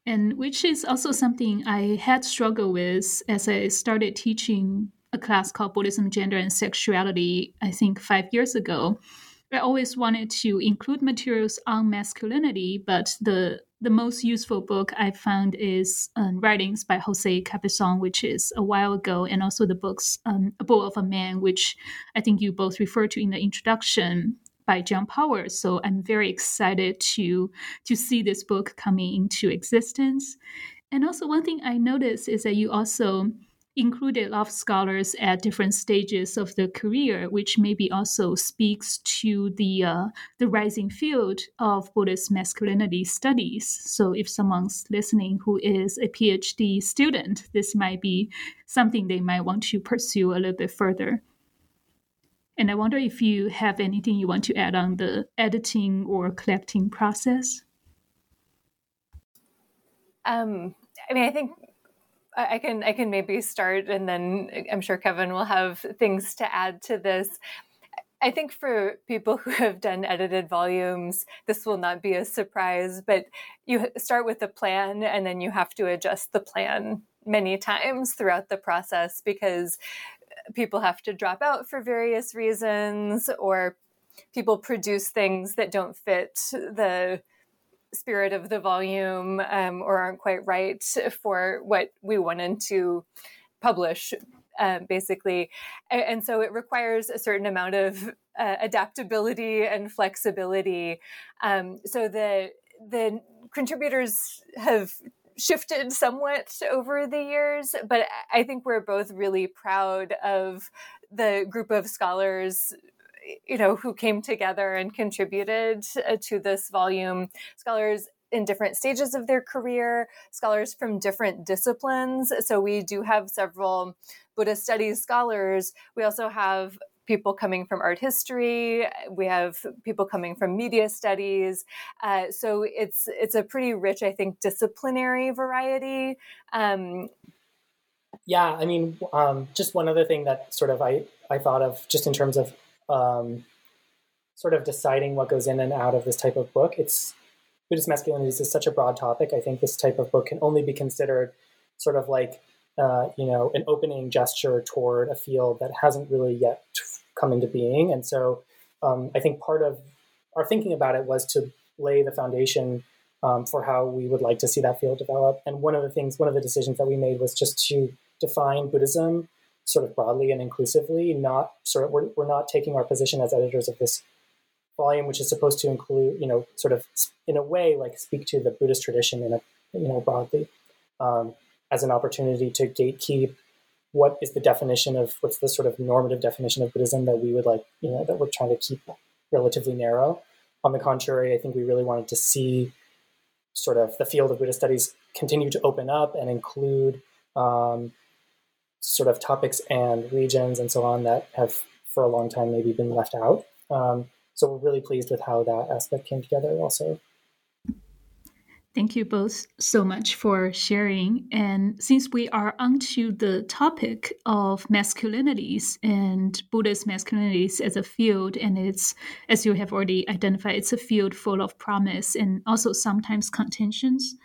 and 0.06 0.38
which 0.38 0.64
is 0.64 0.86
also 0.86 1.12
something 1.12 1.66
I 1.68 1.98
had 1.98 2.24
struggled 2.24 2.74
with 2.74 3.22
as 3.28 3.50
I 3.50 3.68
started 3.68 4.16
teaching 4.16 4.92
a 5.12 5.18
class 5.18 5.52
called 5.52 5.74
Buddhism, 5.74 6.10
Gender, 6.10 6.38
and 6.38 6.52
Sexuality, 6.52 7.54
I 7.62 7.72
think 7.72 8.00
five 8.00 8.26
years 8.32 8.56
ago. 8.56 9.00
I 9.52 9.60
always 9.60 9.96
wanted 9.96 10.30
to 10.42 10.60
include 10.60 11.02
materials 11.02 11.60
on 11.68 11.90
masculinity, 11.90 12.84
but 12.86 13.16
the 13.22 13.62
the 13.80 13.90
most 13.92 14.24
useful 14.24 14.60
book 14.60 14.92
I 14.98 15.12
found 15.12 15.54
is 15.54 16.10
um, 16.16 16.40
writings 16.40 16.84
by 16.84 16.98
José 16.98 17.44
Cabezón, 17.44 18.00
which 18.00 18.24
is 18.24 18.52
a 18.58 18.64
while 18.64 18.94
ago, 18.94 19.26
and 19.26 19.44
also 19.44 19.68
the 19.68 19.76
books 19.76 20.18
um, 20.26 20.54
A 20.60 20.64
Bull 20.64 20.82
of 20.82 20.98
a 20.98 21.04
Man, 21.04 21.42
which 21.42 21.78
I 22.16 22.22
think 22.22 22.42
you 22.42 22.52
both 22.52 22.80
referred 22.80 23.12
to 23.12 23.22
in 23.22 23.30
the 23.30 23.40
introduction 23.40 24.36
by 24.66 24.82
John 24.82 25.06
Powers. 25.06 25.60
So 25.60 25.80
I'm 25.84 26.04
very 26.04 26.30
excited 26.30 27.00
to 27.16 27.52
to 27.86 27.96
see 27.96 28.24
this 28.24 28.44
book 28.44 28.76
coming 28.76 29.16
into 29.16 29.50
existence. 29.50 30.38
And 30.92 31.06
also 31.06 31.28
one 31.28 31.44
thing 31.44 31.62
I 31.64 31.78
noticed 31.78 32.28
is 32.28 32.44
that 32.44 32.56
you 32.56 32.72
also 32.72 33.32
included 33.78 34.28
a 34.28 34.30
lot 34.32 34.48
of 34.48 34.52
scholars 34.52 35.16
at 35.20 35.42
different 35.42 35.74
stages 35.74 36.36
of 36.36 36.56
the 36.56 36.68
career, 36.68 37.30
which 37.30 37.58
maybe 37.58 37.92
also 37.92 38.36
speaks 38.36 38.98
to 39.22 39.52
the 39.52 39.84
uh, 39.84 40.06
the 40.40 40.48
rising 40.48 40.90
field 40.90 41.40
of 41.60 41.94
Buddhist 41.94 42.32
masculinity 42.32 43.04
studies. 43.04 43.68
So, 43.84 44.14
if 44.14 44.28
someone's 44.28 44.86
listening 44.90 45.40
who 45.46 45.60
is 45.62 45.98
a 46.00 46.08
PhD 46.08 46.82
student, 46.82 47.44
this 47.54 47.76
might 47.76 48.02
be 48.02 48.32
something 48.66 49.08
they 49.08 49.22
might 49.22 49.42
want 49.42 49.64
to 49.64 49.80
pursue 49.80 50.34
a 50.34 50.42
little 50.42 50.54
bit 50.54 50.72
further. 50.72 51.22
And 52.58 52.72
I 52.72 52.76
wonder 52.76 52.98
if 52.98 53.22
you 53.22 53.50
have 53.50 53.80
anything 53.80 54.16
you 54.16 54.28
want 54.28 54.44
to 54.46 54.56
add 54.56 54.74
on 54.74 54.98
the 54.98 55.28
editing 55.38 56.06
or 56.08 56.32
collecting 56.32 56.90
process. 56.90 57.62
Um, 60.26 60.74
I 61.10 61.14
mean, 61.14 61.24
I 61.24 61.32
think 61.32 61.52
I 62.38 62.60
can 62.60 62.84
I 62.84 62.94
can 62.94 63.10
maybe 63.10 63.42
start, 63.42 63.88
and 63.90 64.08
then 64.08 64.50
I'm 64.72 64.82
sure 64.82 64.98
Kevin 64.98 65.34
will 65.34 65.46
have 65.46 65.80
things 65.98 66.36
to 66.36 66.56
add 66.56 66.82
to 66.84 66.98
this. 66.98 67.40
I 68.22 68.32
think 68.32 68.52
for 68.52 69.00
people 69.08 69.38
who 69.38 69.52
have 69.64 69.82
done 69.82 70.06
edited 70.06 70.50
volumes, 70.50 71.26
this 71.46 71.66
will 71.66 71.78
not 71.78 72.02
be 72.02 72.14
a 72.14 72.26
surprise, 72.26 73.02
but 73.02 73.26
you 73.66 73.88
start 73.98 74.26
with 74.26 74.42
a 74.42 74.48
plan 74.48 75.04
and 75.04 75.26
then 75.26 75.42
you 75.42 75.52
have 75.52 75.74
to 75.76 75.88
adjust 75.88 76.32
the 76.32 76.40
plan 76.40 77.04
many 77.26 77.58
times 77.58 78.14
throughout 78.14 78.50
the 78.50 78.58
process 78.58 79.22
because 79.24 79.78
uh, 80.32 80.52
people 80.54 80.80
have 80.80 81.02
to 81.02 81.14
drop 81.14 81.42
out 81.42 81.70
for 81.70 81.82
various 81.82 82.34
reasons 82.34 83.30
or 83.38 83.76
people 84.34 84.58
produce 84.58 85.10
things 85.10 85.56
that 85.56 85.72
don't 85.72 85.96
fit 85.96 86.40
the 86.52 87.22
spirit 87.94 88.34
of 88.34 88.50
the 88.50 88.60
volume 88.60 89.40
um, 89.50 89.82
or 89.82 89.98
aren't 89.98 90.20
quite 90.20 90.46
right 90.46 90.84
for 91.22 91.62
what 91.64 91.92
we 92.02 92.18
wanted 92.18 92.60
to 92.62 93.04
publish 93.62 94.14
uh, 94.60 94.80
basically. 94.90 95.50
And, 95.92 96.02
and, 96.02 96.24
so 96.24 96.42
it 96.42 96.52
requires 96.52 97.10
a 97.10 97.20
certain 97.20 97.46
amount 97.46 97.76
of 97.76 98.12
uh, 98.40 98.56
adaptability 98.60 99.66
and 99.66 99.92
flexibility. 99.92 101.00
Um, 101.44 101.80
so 101.86 102.08
the 102.08 102.50
the 102.90 103.22
contributors 103.54 104.42
have 104.56 104.94
shifted 105.38 105.92
somewhat 105.94 106.54
over 106.72 107.08
the 107.08 107.22
years 107.22 107.76
but 107.88 108.08
i 108.34 108.44
think 108.44 108.66
we're 108.66 108.82
both 108.82 109.12
really 109.12 109.48
proud 109.48 110.14
of 110.24 110.70
the 111.12 111.46
group 111.50 111.72
of 111.72 111.88
scholars 111.88 112.74
you 113.46 113.58
know, 113.58 113.76
who 113.76 113.94
came 113.94 114.22
together 114.22 114.76
and 114.76 114.94
contributed 114.94 115.86
uh, 116.08 116.18
to 116.22 116.40
this 116.40 116.70
volume. 116.70 117.30
Scholars 117.56 118.08
in 118.32 118.46
different 118.46 118.76
stages 118.76 119.16
of 119.16 119.28
their 119.28 119.42
career, 119.42 120.10
scholars 120.32 120.74
from 120.74 121.00
different 121.00 121.46
disciplines. 121.46 122.32
So 122.42 122.60
we 122.60 122.84
do 122.84 123.02
have 123.02 123.30
several 123.30 123.96
Buddhist 124.36 124.64
studies 124.64 125.02
scholars. 125.02 125.74
We 125.96 126.04
also 126.04 126.30
have 126.30 126.78
people 127.06 127.34
coming 127.34 127.66
from 127.66 127.82
art 127.82 128.00
history. 128.00 128.86
We 129.10 129.26
have 129.28 129.66
people 129.84 130.06
coming 130.06 130.36
from 130.36 130.58
media 130.58 130.90
studies. 130.90 131.66
Uh, 132.04 132.32
so 132.32 132.64
it's 132.64 133.08
it's 133.08 133.34
a 133.34 133.44
pretty 133.44 133.74
rich, 133.74 134.04
I 134.04 134.12
think, 134.12 134.42
disciplinary 134.42 135.32
variety. 135.32 136.18
Um, 136.54 137.10
yeah, 138.26 138.52
I 138.54 138.66
mean, 138.66 139.00
um, 139.14 139.48
just 139.56 139.74
one 139.74 139.88
other 139.88 140.04
thing 140.04 140.26
that 140.26 140.54
sort 140.54 140.70
of 140.70 140.82
I 140.82 141.04
I 141.32 141.38
thought 141.40 141.62
of 141.62 141.88
just 141.88 142.06
in 142.06 142.14
terms 142.14 142.36
of 142.36 142.54
um, 142.90 143.46
sort 144.36 144.54
of 144.54 144.64
deciding 144.64 145.16
what 145.16 145.30
goes 145.30 145.48
in 145.48 145.60
and 145.60 145.74
out 145.74 145.96
of 145.96 146.06
this 146.06 146.16
type 146.16 146.36
of 146.36 146.52
book. 146.54 146.76
It's 146.78 147.14
Buddhist 147.70 147.88
masculinity 147.88 148.30
is 148.30 148.52
such 148.52 148.68
a 148.68 148.72
broad 148.72 148.96
topic. 148.96 149.32
I 149.36 149.42
think 149.42 149.60
this 149.60 149.76
type 149.76 150.00
of 150.00 150.12
book 150.12 150.28
can 150.28 150.40
only 150.42 150.62
be 150.62 150.74
considered 150.74 151.34
sort 151.78 151.96
of 151.96 152.08
like 152.08 152.42
uh, 152.78 153.10
you 153.18 153.26
know 153.26 153.52
an 153.54 153.64
opening 153.68 154.10
gesture 154.10 154.62
toward 154.62 155.10
a 155.10 155.16
field 155.16 155.60
that 155.60 155.72
hasn't 155.82 156.10
really 156.12 156.34
yet 156.34 156.64
come 157.20 157.34
into 157.34 157.48
being. 157.48 157.92
And 157.92 158.06
so 158.06 158.44
um, 158.82 159.12
I 159.16 159.20
think 159.20 159.40
part 159.40 159.62
of 159.62 159.80
our 160.36 160.46
thinking 160.46 160.72
about 160.72 160.96
it 160.96 161.06
was 161.06 161.26
to 161.34 161.52
lay 161.80 162.04
the 162.04 162.12
foundation 162.12 162.84
um, 163.24 163.46
for 163.46 163.64
how 163.64 163.86
we 163.86 164.08
would 164.08 164.22
like 164.22 164.40
to 164.40 164.48
see 164.48 164.62
that 164.62 164.80
field 164.80 165.00
develop. 165.00 165.42
And 165.46 165.62
one 165.62 165.76
of 165.76 165.82
the 165.82 165.90
things, 165.90 166.20
one 166.20 166.30
of 166.30 166.36
the 166.36 166.42
decisions 166.42 166.78
that 166.78 166.88
we 166.88 166.96
made 166.96 167.20
was 167.20 167.34
just 167.34 167.66
to 167.68 167.92
define 168.22 168.70
Buddhism 168.70 169.28
sort 169.68 169.84
of 169.84 169.94
broadly 169.96 170.32
and 170.32 170.42
inclusively, 170.42 171.14
not 171.14 171.52
sort 171.64 171.84
of, 171.84 171.92
we're, 171.92 172.08
we're 172.16 172.28
not 172.28 172.48
taking 172.48 172.76
our 172.76 172.86
position 172.86 173.20
as 173.20 173.34
editors 173.34 173.68
of 173.68 173.78
this 173.80 174.02
volume, 174.78 175.06
which 175.06 175.20
is 175.20 175.28
supposed 175.28 175.60
to 175.60 175.68
include, 175.68 176.20
you 176.22 176.28
know, 176.28 176.48
sort 176.56 176.72
of 176.72 176.86
in 177.28 177.36
a 177.36 177.44
way 177.44 177.76
like 177.76 178.00
speak 178.00 178.26
to 178.26 178.40
the 178.40 178.50
Buddhist 178.50 178.82
tradition 178.82 179.22
in 179.22 179.34
a, 179.34 179.42
you 179.74 179.90
know, 179.90 180.00
broadly 180.00 180.48
um, 181.02 181.36
as 181.70 181.84
an 181.84 181.92
opportunity 181.92 182.50
to 182.50 182.68
gatekeep 182.68 183.36
what 183.92 184.18
is 184.22 184.34
the 184.34 184.40
definition 184.40 184.96
of 184.96 185.16
what's 185.20 185.40
the 185.40 185.50
sort 185.50 185.68
of 185.68 185.78
normative 185.80 186.22
definition 186.22 186.64
of 186.64 186.72
Buddhism 186.72 187.06
that 187.06 187.18
we 187.18 187.34
would 187.34 187.46
like, 187.46 187.66
you 187.82 187.90
know, 187.92 188.06
that 188.06 188.20
we're 188.20 188.30
trying 188.34 188.50
to 188.50 188.58
keep 188.58 188.82
relatively 189.32 189.74
narrow. 189.74 190.22
On 190.64 190.72
the 190.72 190.80
contrary, 190.80 191.34
I 191.34 191.40
think 191.40 191.56
we 191.56 191.64
really 191.64 191.84
wanted 191.84 192.08
to 192.10 192.16
see 192.16 192.72
sort 193.54 193.78
of 193.78 193.98
the 193.98 194.06
field 194.06 194.32
of 194.32 194.40
Buddhist 194.40 194.60
studies 194.60 194.94
continue 195.16 195.50
to 195.50 195.60
open 195.62 195.90
up 195.90 196.16
and 196.16 196.30
include 196.30 197.02
um, 197.36 197.92
sort 198.80 199.10
of 199.10 199.20
topics 199.20 199.62
and 199.70 200.12
regions 200.12 200.60
and 200.60 200.72
so 200.72 200.84
on 200.84 201.04
that 201.04 201.30
have 201.34 201.62
for 201.86 202.04
a 202.04 202.08
long 202.08 202.30
time 202.30 202.52
maybe 202.52 202.74
been 202.74 202.92
left 202.92 203.16
out. 203.16 203.46
Um, 203.70 204.10
so 204.34 204.52
we're 204.52 204.70
really 204.70 204.82
pleased 204.82 205.10
with 205.10 205.22
how 205.22 205.44
that 205.44 205.68
aspect 205.72 206.08
came 206.08 206.22
together 206.22 206.50
also. 206.50 207.00
Thank 208.78 208.96
you 208.96 209.06
both 209.06 209.48
so 209.60 209.84
much 209.84 210.14
for 210.14 210.54
sharing. 210.54 211.28
And 211.32 211.82
since 211.82 212.10
we 212.14 212.30
are 212.30 212.54
onto 212.60 213.12
the 213.12 213.42
topic 213.42 214.14
of 214.28 214.68
masculinities 214.68 215.80
and 215.82 216.40
Buddhist 216.52 216.88
masculinities 216.88 217.60
as 217.60 217.76
a 217.76 217.82
field, 217.82 218.38
and 218.38 218.56
it's, 218.56 218.94
as 219.30 219.48
you 219.48 219.54
have 219.54 219.74
already 219.74 220.08
identified, 220.08 220.58
it's 220.58 220.74
a 220.74 220.78
field 220.78 221.16
full 221.16 221.42
of 221.42 221.58
promise 221.58 222.16
and 222.16 222.44
also 222.46 222.72
sometimes 222.72 223.32
contentions. 223.32 224.16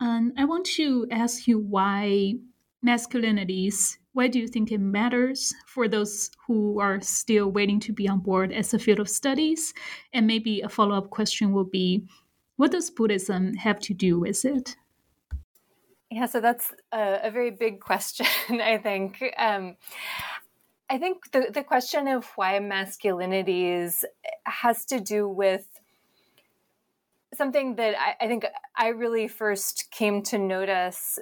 And 0.00 0.32
I 0.36 0.44
want 0.44 0.66
to 0.74 1.06
ask 1.12 1.46
you 1.46 1.60
why 1.60 2.34
masculinities, 2.84 3.96
why 4.12 4.28
do 4.28 4.38
you 4.38 4.46
think 4.46 4.70
it 4.70 4.78
matters 4.78 5.52
for 5.66 5.88
those 5.88 6.30
who 6.46 6.78
are 6.80 7.00
still 7.00 7.50
waiting 7.50 7.80
to 7.80 7.92
be 7.92 8.08
on 8.08 8.20
board 8.20 8.52
as 8.52 8.72
a 8.72 8.78
field 8.78 9.00
of 9.00 9.08
studies? 9.08 9.74
And 10.12 10.26
maybe 10.26 10.60
a 10.60 10.68
follow 10.68 10.96
up 10.96 11.10
question 11.10 11.52
will 11.52 11.64
be 11.64 12.06
what 12.56 12.70
does 12.70 12.90
Buddhism 12.90 13.54
have 13.54 13.80
to 13.80 13.94
do 13.94 14.20
with 14.20 14.44
it? 14.44 14.76
Yeah, 16.10 16.26
so 16.26 16.40
that's 16.40 16.72
a, 16.92 17.20
a 17.24 17.30
very 17.30 17.50
big 17.50 17.80
question, 17.80 18.26
I 18.60 18.78
think. 18.78 19.22
Um, 19.36 19.76
I 20.88 20.98
think 20.98 21.32
the, 21.32 21.50
the 21.52 21.64
question 21.64 22.06
of 22.06 22.26
why 22.36 22.60
masculinities 22.60 24.04
has 24.44 24.84
to 24.86 25.00
do 25.00 25.28
with 25.28 25.66
something 27.34 27.74
that 27.76 27.96
I, 27.98 28.24
I, 28.24 28.28
think 28.28 28.46
I 28.76 28.88
really 28.88 29.26
first 29.26 29.88
came 29.90 30.22
to 30.24 30.38
notice 30.38 31.18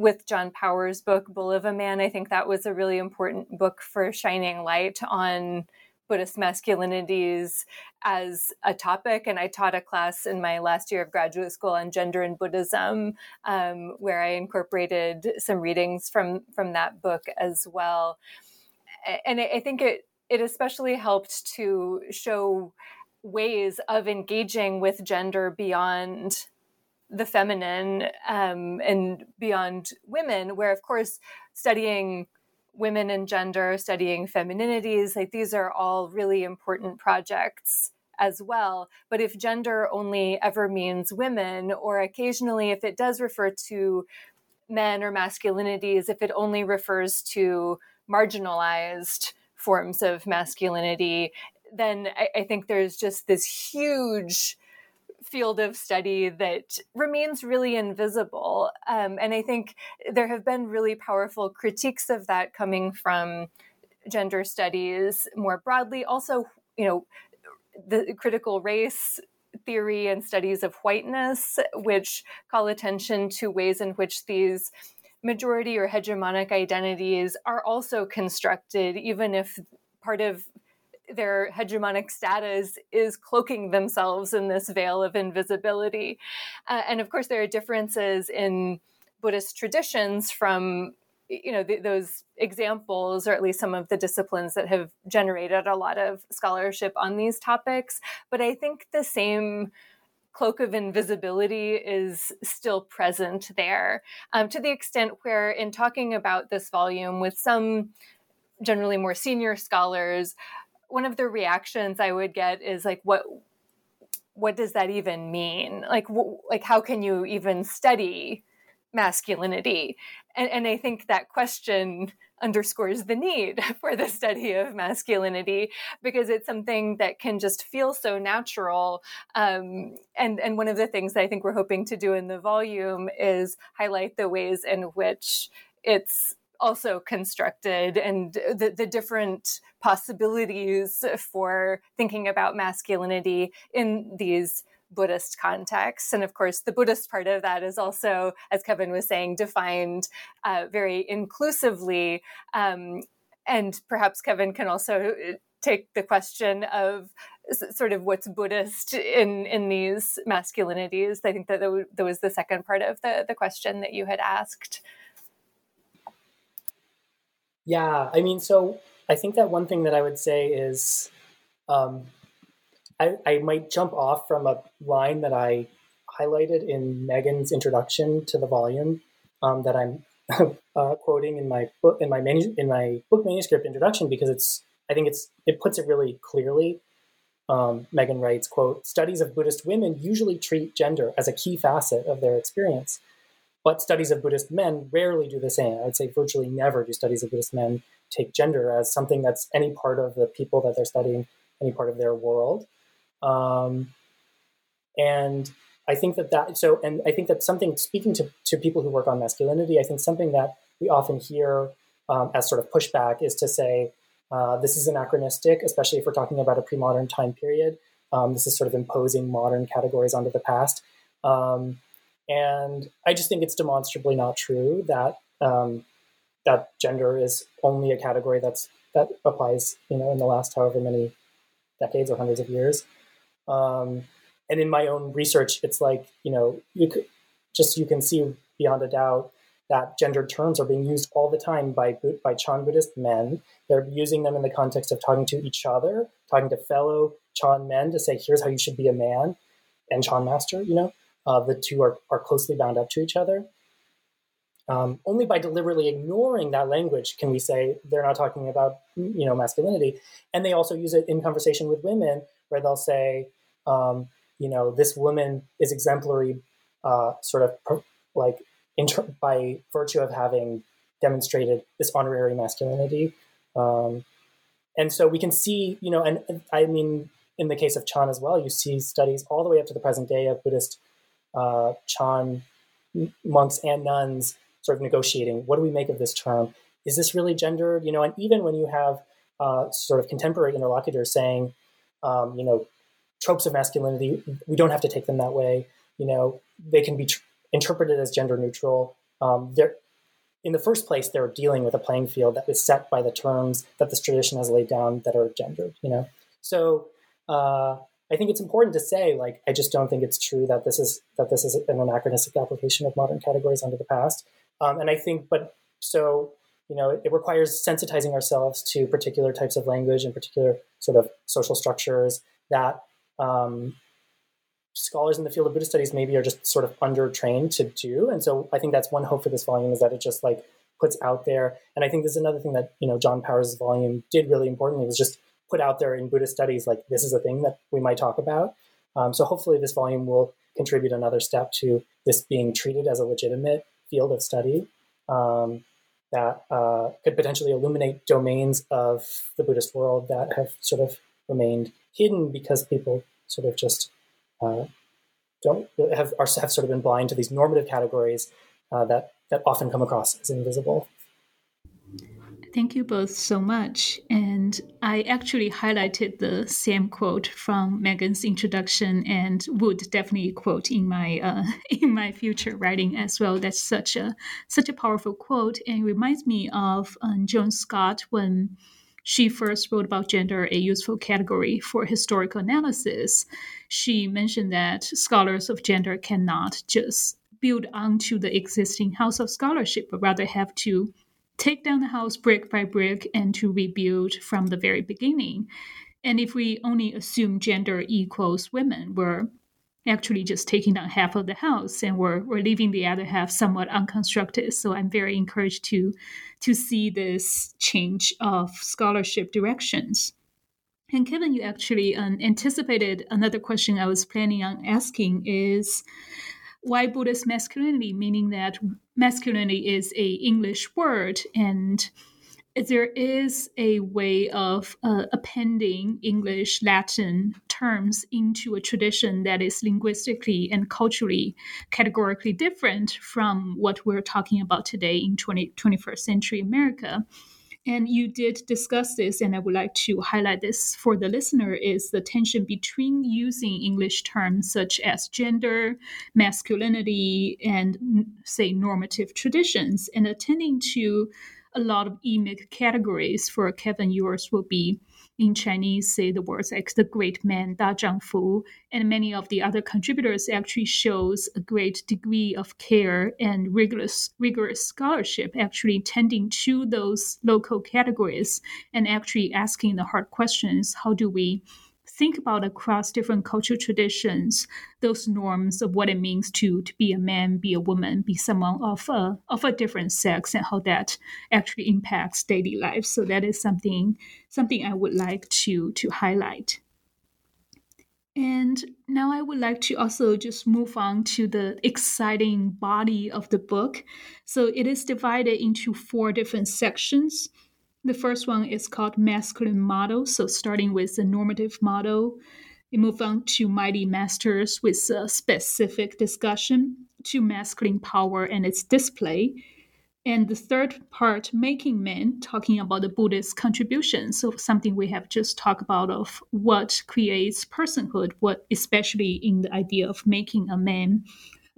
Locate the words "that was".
2.30-2.64, 161.60-162.20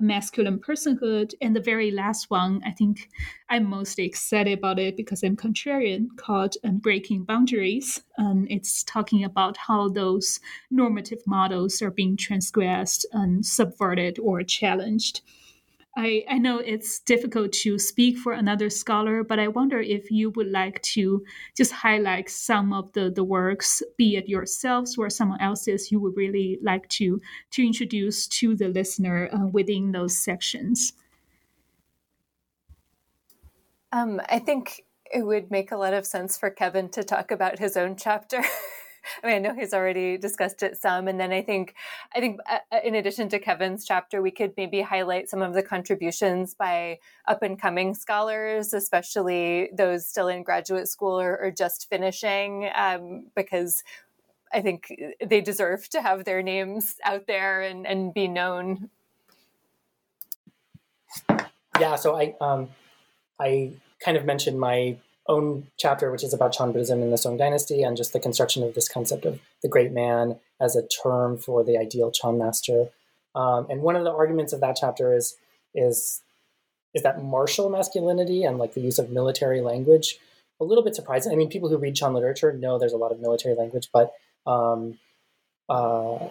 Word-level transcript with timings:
masculine 0.02 0.58
personhood. 0.58 1.32
And 1.40 1.56
the 1.56 1.60
very 1.60 1.90
last 1.90 2.30
one, 2.30 2.60
I 2.66 2.72
think 2.72 3.08
I'm 3.48 3.64
most 3.64 3.98
excited 3.98 4.58
about 4.58 4.78
it 4.78 4.96
because 4.96 5.22
I'm 5.22 5.36
contrarian, 5.36 6.08
called 6.16 6.56
um, 6.64 6.78
Breaking 6.78 7.24
Boundaries. 7.24 8.02
Um, 8.18 8.46
it's 8.50 8.82
talking 8.82 9.24
about 9.24 9.56
how 9.56 9.88
those 9.88 10.40
normative 10.70 11.22
models 11.26 11.80
are 11.80 11.90
being 11.90 12.16
transgressed 12.16 13.06
and 13.12 13.46
subverted 13.46 14.18
or 14.18 14.42
challenged. 14.42 15.22
I, 15.94 16.24
I 16.28 16.38
know 16.38 16.58
it's 16.58 17.00
difficult 17.00 17.52
to 17.52 17.78
speak 17.78 18.16
for 18.16 18.32
another 18.32 18.70
scholar, 18.70 19.22
but 19.22 19.38
I 19.38 19.48
wonder 19.48 19.78
if 19.78 20.10
you 20.10 20.30
would 20.30 20.50
like 20.50 20.80
to 20.82 21.22
just 21.54 21.70
highlight 21.70 22.30
some 22.30 22.72
of 22.72 22.90
the, 22.94 23.10
the 23.10 23.24
works, 23.24 23.82
be 23.98 24.16
it 24.16 24.26
yourselves 24.26 24.96
or 24.96 25.10
someone 25.10 25.40
else's, 25.42 25.92
you 25.92 26.00
would 26.00 26.16
really 26.16 26.58
like 26.62 26.88
to 26.90 27.20
to 27.50 27.66
introduce 27.66 28.26
to 28.28 28.56
the 28.56 28.68
listener 28.68 29.28
uh, 29.34 29.46
within 29.48 29.92
those 29.92 30.16
sections. 30.16 30.94
Um, 33.92 34.22
I 34.30 34.38
think 34.38 34.84
it 35.12 35.26
would 35.26 35.50
make 35.50 35.72
a 35.72 35.76
lot 35.76 35.92
of 35.92 36.06
sense 36.06 36.38
for 36.38 36.48
Kevin 36.48 36.88
to 36.90 37.02
talk 37.02 37.30
about 37.30 37.58
his 37.58 37.76
own 37.76 37.96
chapter. 37.96 38.42
I 39.22 39.26
mean, 39.26 39.36
I 39.36 39.38
know 39.38 39.54
he's 39.54 39.74
already 39.74 40.16
discussed 40.18 40.62
it 40.62 40.76
some, 40.76 41.08
and 41.08 41.18
then 41.18 41.32
I 41.32 41.42
think, 41.42 41.74
I 42.14 42.20
think, 42.20 42.40
uh, 42.48 42.58
uh, 42.70 42.78
in 42.84 42.94
addition 42.94 43.28
to 43.30 43.38
Kevin's 43.38 43.84
chapter, 43.84 44.22
we 44.22 44.30
could 44.30 44.54
maybe 44.56 44.80
highlight 44.80 45.28
some 45.28 45.42
of 45.42 45.54
the 45.54 45.62
contributions 45.62 46.54
by 46.54 46.98
up 47.26 47.42
and 47.42 47.60
coming 47.60 47.94
scholars, 47.94 48.72
especially 48.72 49.70
those 49.72 50.06
still 50.06 50.28
in 50.28 50.42
graduate 50.42 50.88
school 50.88 51.20
or, 51.20 51.38
or 51.38 51.50
just 51.50 51.88
finishing, 51.88 52.70
um, 52.74 53.26
because 53.34 53.82
I 54.52 54.60
think 54.60 54.92
they 55.24 55.40
deserve 55.40 55.88
to 55.90 56.02
have 56.02 56.24
their 56.24 56.42
names 56.42 56.96
out 57.04 57.26
there 57.26 57.62
and, 57.62 57.86
and 57.86 58.12
be 58.12 58.28
known. 58.28 58.90
Yeah, 61.80 61.96
so 61.96 62.16
I 62.16 62.34
um, 62.40 62.68
I 63.40 63.72
kind 64.00 64.16
of 64.16 64.24
mentioned 64.24 64.60
my 64.60 64.96
own 65.28 65.68
chapter, 65.78 66.10
which 66.10 66.24
is 66.24 66.34
about 66.34 66.52
Chan 66.52 66.72
Buddhism 66.72 67.02
in 67.02 67.10
the 67.10 67.18
Song 67.18 67.36
Dynasty 67.36 67.82
and 67.82 67.96
just 67.96 68.12
the 68.12 68.20
construction 68.20 68.62
of 68.62 68.74
this 68.74 68.88
concept 68.88 69.24
of 69.24 69.40
the 69.62 69.68
great 69.68 69.92
man 69.92 70.38
as 70.60 70.74
a 70.74 70.86
term 71.02 71.38
for 71.38 71.62
the 71.62 71.78
ideal 71.78 72.10
Chan 72.10 72.38
master. 72.38 72.88
Um, 73.34 73.66
and 73.70 73.82
one 73.82 73.96
of 73.96 74.04
the 74.04 74.12
arguments 74.12 74.52
of 74.52 74.60
that 74.60 74.76
chapter 74.78 75.14
is 75.14 75.36
is 75.74 76.22
is 76.94 77.02
that 77.02 77.22
martial 77.22 77.70
masculinity 77.70 78.44
and 78.44 78.58
like 78.58 78.74
the 78.74 78.80
use 78.80 78.98
of 78.98 79.10
military 79.10 79.62
language 79.62 80.18
a 80.60 80.64
little 80.64 80.84
bit 80.84 80.94
surprising. 80.94 81.32
I 81.32 81.36
mean, 81.36 81.48
people 81.48 81.68
who 81.68 81.78
read 81.78 81.96
Chan 81.96 82.12
literature 82.12 82.52
know 82.52 82.78
there's 82.78 82.92
a 82.92 82.98
lot 82.98 83.12
of 83.12 83.20
military 83.20 83.54
language, 83.54 83.88
but 83.92 84.12
um, 84.46 84.98
uh, 85.68 86.28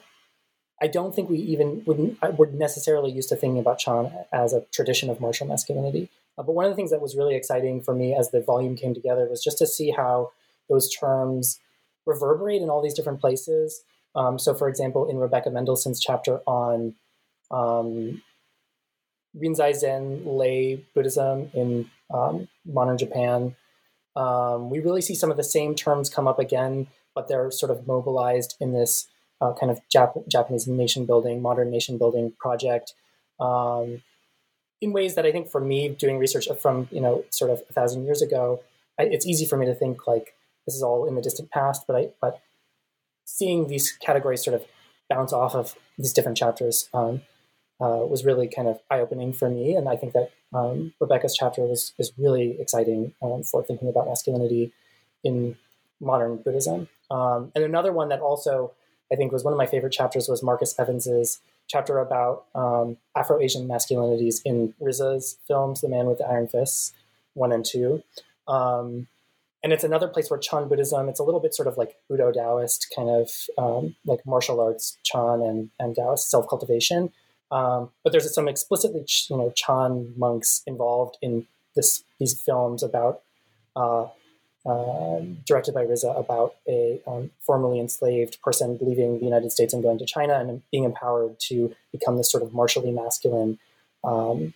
I 0.81 0.87
don't 0.87 1.13
think 1.13 1.29
we 1.29 1.37
even 1.37 1.83
would 1.85 2.17
we're 2.37 2.49
necessarily 2.51 3.11
used 3.11 3.29
to 3.29 3.35
thinking 3.35 3.59
about 3.59 3.79
Chan 3.79 4.11
as 4.31 4.53
a 4.53 4.65
tradition 4.71 5.09
of 5.09 5.19
martial 5.19 5.47
masculinity. 5.47 6.09
Uh, 6.41 6.43
but 6.43 6.53
one 6.53 6.65
of 6.65 6.71
the 6.71 6.75
things 6.75 6.89
that 6.89 7.01
was 7.01 7.15
really 7.15 7.35
exciting 7.35 7.81
for 7.81 7.93
me 7.93 8.15
as 8.15 8.31
the 8.31 8.41
volume 8.41 8.75
came 8.75 8.93
together 8.93 9.27
was 9.29 9.43
just 9.43 9.59
to 9.59 9.67
see 9.67 9.91
how 9.91 10.31
those 10.69 10.91
terms 10.91 11.59
reverberate 12.07 12.61
in 12.61 12.69
all 12.69 12.81
these 12.81 12.95
different 12.95 13.21
places. 13.21 13.83
Um, 14.15 14.39
so, 14.39 14.53
for 14.55 14.67
example, 14.67 15.07
in 15.07 15.17
Rebecca 15.17 15.51
Mendelssohn's 15.51 15.99
chapter 15.99 16.39
on 16.47 16.95
um, 17.51 18.21
Rinzai 19.37 19.75
Zen 19.75 20.25
lay 20.25 20.83
Buddhism 20.95 21.51
in 21.53 21.89
um, 22.13 22.47
modern 22.65 22.97
Japan, 22.97 23.55
um, 24.15 24.69
we 24.69 24.79
really 24.79 25.01
see 25.01 25.15
some 25.15 25.31
of 25.31 25.37
the 25.37 25.43
same 25.43 25.75
terms 25.75 26.09
come 26.09 26.27
up 26.27 26.39
again, 26.39 26.87
but 27.13 27.27
they're 27.27 27.51
sort 27.51 27.71
of 27.71 27.87
mobilized 27.87 28.55
in 28.59 28.73
this 28.73 29.07
uh, 29.39 29.53
kind 29.53 29.71
of 29.71 29.79
Jap- 29.93 30.27
Japanese 30.27 30.67
nation 30.67 31.05
building, 31.05 31.41
modern 31.41 31.69
nation 31.69 31.97
building 31.97 32.33
project. 32.39 32.93
Um, 33.39 34.01
in 34.81 34.91
ways 34.91 35.15
that 35.15 35.25
I 35.25 35.31
think 35.31 35.49
for 35.49 35.61
me, 35.61 35.89
doing 35.89 36.17
research 36.17 36.47
from 36.59 36.87
you 36.91 37.01
know 37.01 37.23
sort 37.29 37.51
of 37.51 37.61
a 37.69 37.73
thousand 37.73 38.05
years 38.05 38.21
ago, 38.21 38.61
I, 38.99 39.03
it's 39.03 39.25
easy 39.25 39.45
for 39.45 39.57
me 39.57 39.65
to 39.67 39.75
think 39.75 40.07
like 40.07 40.35
this 40.65 40.75
is 40.75 40.83
all 40.83 41.07
in 41.07 41.15
the 41.15 41.21
distant 41.21 41.51
past. 41.51 41.85
But 41.87 41.95
I 41.95 42.09
but 42.19 42.41
seeing 43.25 43.67
these 43.67 43.91
categories 43.91 44.43
sort 44.43 44.55
of 44.55 44.65
bounce 45.09 45.31
off 45.31 45.55
of 45.55 45.75
these 45.97 46.13
different 46.13 46.37
chapters 46.37 46.89
um, 46.93 47.21
uh, 47.79 48.03
was 48.05 48.25
really 48.25 48.47
kind 48.47 48.67
of 48.67 48.79
eye 48.89 48.99
opening 48.99 49.33
for 49.33 49.49
me, 49.49 49.75
and 49.75 49.87
I 49.87 49.95
think 49.95 50.13
that 50.13 50.31
um, 50.53 50.93
Rebecca's 50.99 51.35
chapter 51.37 51.61
was 51.61 51.93
is 51.99 52.11
really 52.17 52.59
exciting 52.59 53.13
um, 53.21 53.43
for 53.43 53.63
thinking 53.63 53.87
about 53.87 54.07
masculinity 54.07 54.73
in 55.23 55.55
modern 55.99 56.37
Buddhism. 56.37 56.89
Um, 57.11 57.51
and 57.53 57.63
another 57.63 57.91
one 57.91 58.09
that 58.09 58.19
also 58.19 58.73
I 59.11 59.15
think 59.15 59.31
was 59.31 59.43
one 59.43 59.53
of 59.53 59.57
my 59.57 59.65
favorite 59.65 59.93
chapters 59.93 60.27
was 60.27 60.41
Marcus 60.41 60.77
Evans's 60.79 61.39
chapter 61.71 61.99
about 61.99 62.45
um, 62.53 62.97
Afro 63.15 63.41
Asian 63.41 63.67
masculinities 63.67 64.41
in 64.43 64.73
RZA's 64.81 65.37
films, 65.47 65.81
The 65.81 65.87
Man 65.87 66.05
with 66.05 66.17
the 66.17 66.25
Iron 66.25 66.47
Fists, 66.47 66.91
one 67.33 67.53
and 67.53 67.65
two. 67.65 68.03
Um, 68.47 69.07
and 69.63 69.71
it's 69.71 69.83
another 69.83 70.07
place 70.07 70.29
where 70.29 70.39
Chan 70.39 70.67
Buddhism, 70.67 71.07
it's 71.07 71.19
a 71.19 71.23
little 71.23 71.39
bit 71.39 71.53
sort 71.53 71.67
of 71.67 71.77
like 71.77 71.95
Buddha 72.09 72.31
Taoist 72.33 72.91
kind 72.95 73.09
of 73.09 73.29
um, 73.57 73.95
like 74.05 74.25
martial 74.25 74.59
arts, 74.59 74.97
Chan 75.03 75.41
and, 75.41 75.69
and 75.79 75.95
Taoist 75.95 76.29
self 76.29 76.49
cultivation. 76.49 77.11
Um, 77.51 77.91
but 78.03 78.11
there's 78.11 78.33
some 78.33 78.47
explicitly, 78.47 79.05
you 79.29 79.37
know, 79.37 79.51
Chan 79.55 80.13
monks 80.17 80.63
involved 80.65 81.17
in 81.21 81.47
this 81.75 82.03
these 82.19 82.39
films 82.39 82.83
about 82.83 83.21
uh, 83.75 84.07
um, 84.65 85.37
directed 85.45 85.73
by 85.73 85.85
RZA 85.85 86.19
about 86.19 86.55
a 86.67 87.01
um, 87.07 87.31
formerly 87.39 87.79
enslaved 87.79 88.41
person 88.41 88.77
leaving 88.81 89.19
the 89.19 89.25
United 89.25 89.51
States 89.51 89.73
and 89.73 89.81
going 89.81 89.97
to 89.97 90.05
China 90.05 90.39
and 90.39 90.61
being 90.71 90.83
empowered 90.83 91.39
to 91.39 91.75
become 91.91 92.17
this 92.17 92.31
sort 92.31 92.43
of 92.43 92.53
martially 92.53 92.91
masculine 92.91 93.57
um, 94.03 94.53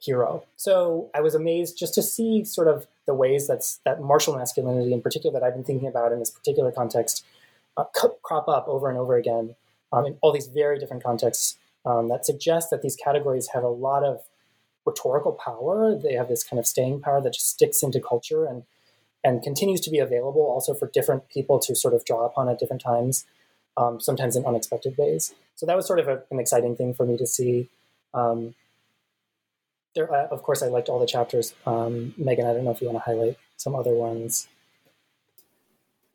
hero. 0.00 0.44
So 0.56 1.10
I 1.14 1.20
was 1.20 1.34
amazed 1.34 1.78
just 1.78 1.94
to 1.94 2.02
see 2.02 2.44
sort 2.44 2.68
of 2.68 2.86
the 3.06 3.14
ways 3.14 3.46
that's 3.46 3.80
that 3.84 4.00
martial 4.00 4.36
masculinity 4.36 4.92
in 4.92 5.02
particular 5.02 5.38
that 5.38 5.46
I've 5.46 5.54
been 5.54 5.64
thinking 5.64 5.88
about 5.88 6.12
in 6.12 6.18
this 6.18 6.30
particular 6.30 6.72
context 6.72 7.24
uh, 7.76 7.84
crop 8.22 8.48
up 8.48 8.68
over 8.68 8.88
and 8.88 8.98
over 8.98 9.16
again 9.16 9.54
um, 9.92 10.06
in 10.06 10.18
all 10.20 10.32
these 10.32 10.46
very 10.46 10.78
different 10.78 11.02
contexts 11.02 11.56
um, 11.84 12.08
that 12.08 12.24
suggest 12.24 12.70
that 12.70 12.82
these 12.82 12.96
categories 12.96 13.48
have 13.54 13.64
a 13.64 13.68
lot 13.68 14.04
of 14.04 14.22
rhetorical 14.84 15.32
power. 15.32 15.96
They 15.96 16.14
have 16.14 16.28
this 16.28 16.44
kind 16.44 16.58
of 16.58 16.66
staying 16.66 17.00
power 17.00 17.20
that 17.20 17.34
just 17.34 17.48
sticks 17.48 17.82
into 17.82 18.00
culture 18.00 18.44
and 18.44 18.64
and 19.24 19.42
continues 19.42 19.80
to 19.82 19.90
be 19.90 19.98
available 19.98 20.42
also 20.42 20.74
for 20.74 20.88
different 20.92 21.28
people 21.28 21.58
to 21.60 21.74
sort 21.74 21.94
of 21.94 22.04
draw 22.04 22.26
upon 22.26 22.48
at 22.48 22.58
different 22.58 22.82
times, 22.82 23.24
um, 23.76 24.00
sometimes 24.00 24.36
in 24.36 24.44
unexpected 24.44 24.96
ways. 24.98 25.34
So 25.54 25.66
that 25.66 25.76
was 25.76 25.86
sort 25.86 26.00
of 26.00 26.08
a, 26.08 26.22
an 26.30 26.40
exciting 26.40 26.76
thing 26.76 26.94
for 26.94 27.06
me 27.06 27.16
to 27.16 27.26
see. 27.26 27.68
Um, 28.14 28.54
there, 29.94 30.12
uh, 30.12 30.26
of 30.28 30.42
course, 30.42 30.62
I 30.62 30.68
liked 30.68 30.88
all 30.88 30.98
the 30.98 31.06
chapters. 31.06 31.54
Um, 31.66 32.14
Megan, 32.16 32.46
I 32.46 32.52
don't 32.52 32.64
know 32.64 32.70
if 32.70 32.80
you 32.80 32.88
want 32.88 33.04
to 33.04 33.10
highlight 33.10 33.36
some 33.56 33.74
other 33.74 33.94
ones. 33.94 34.48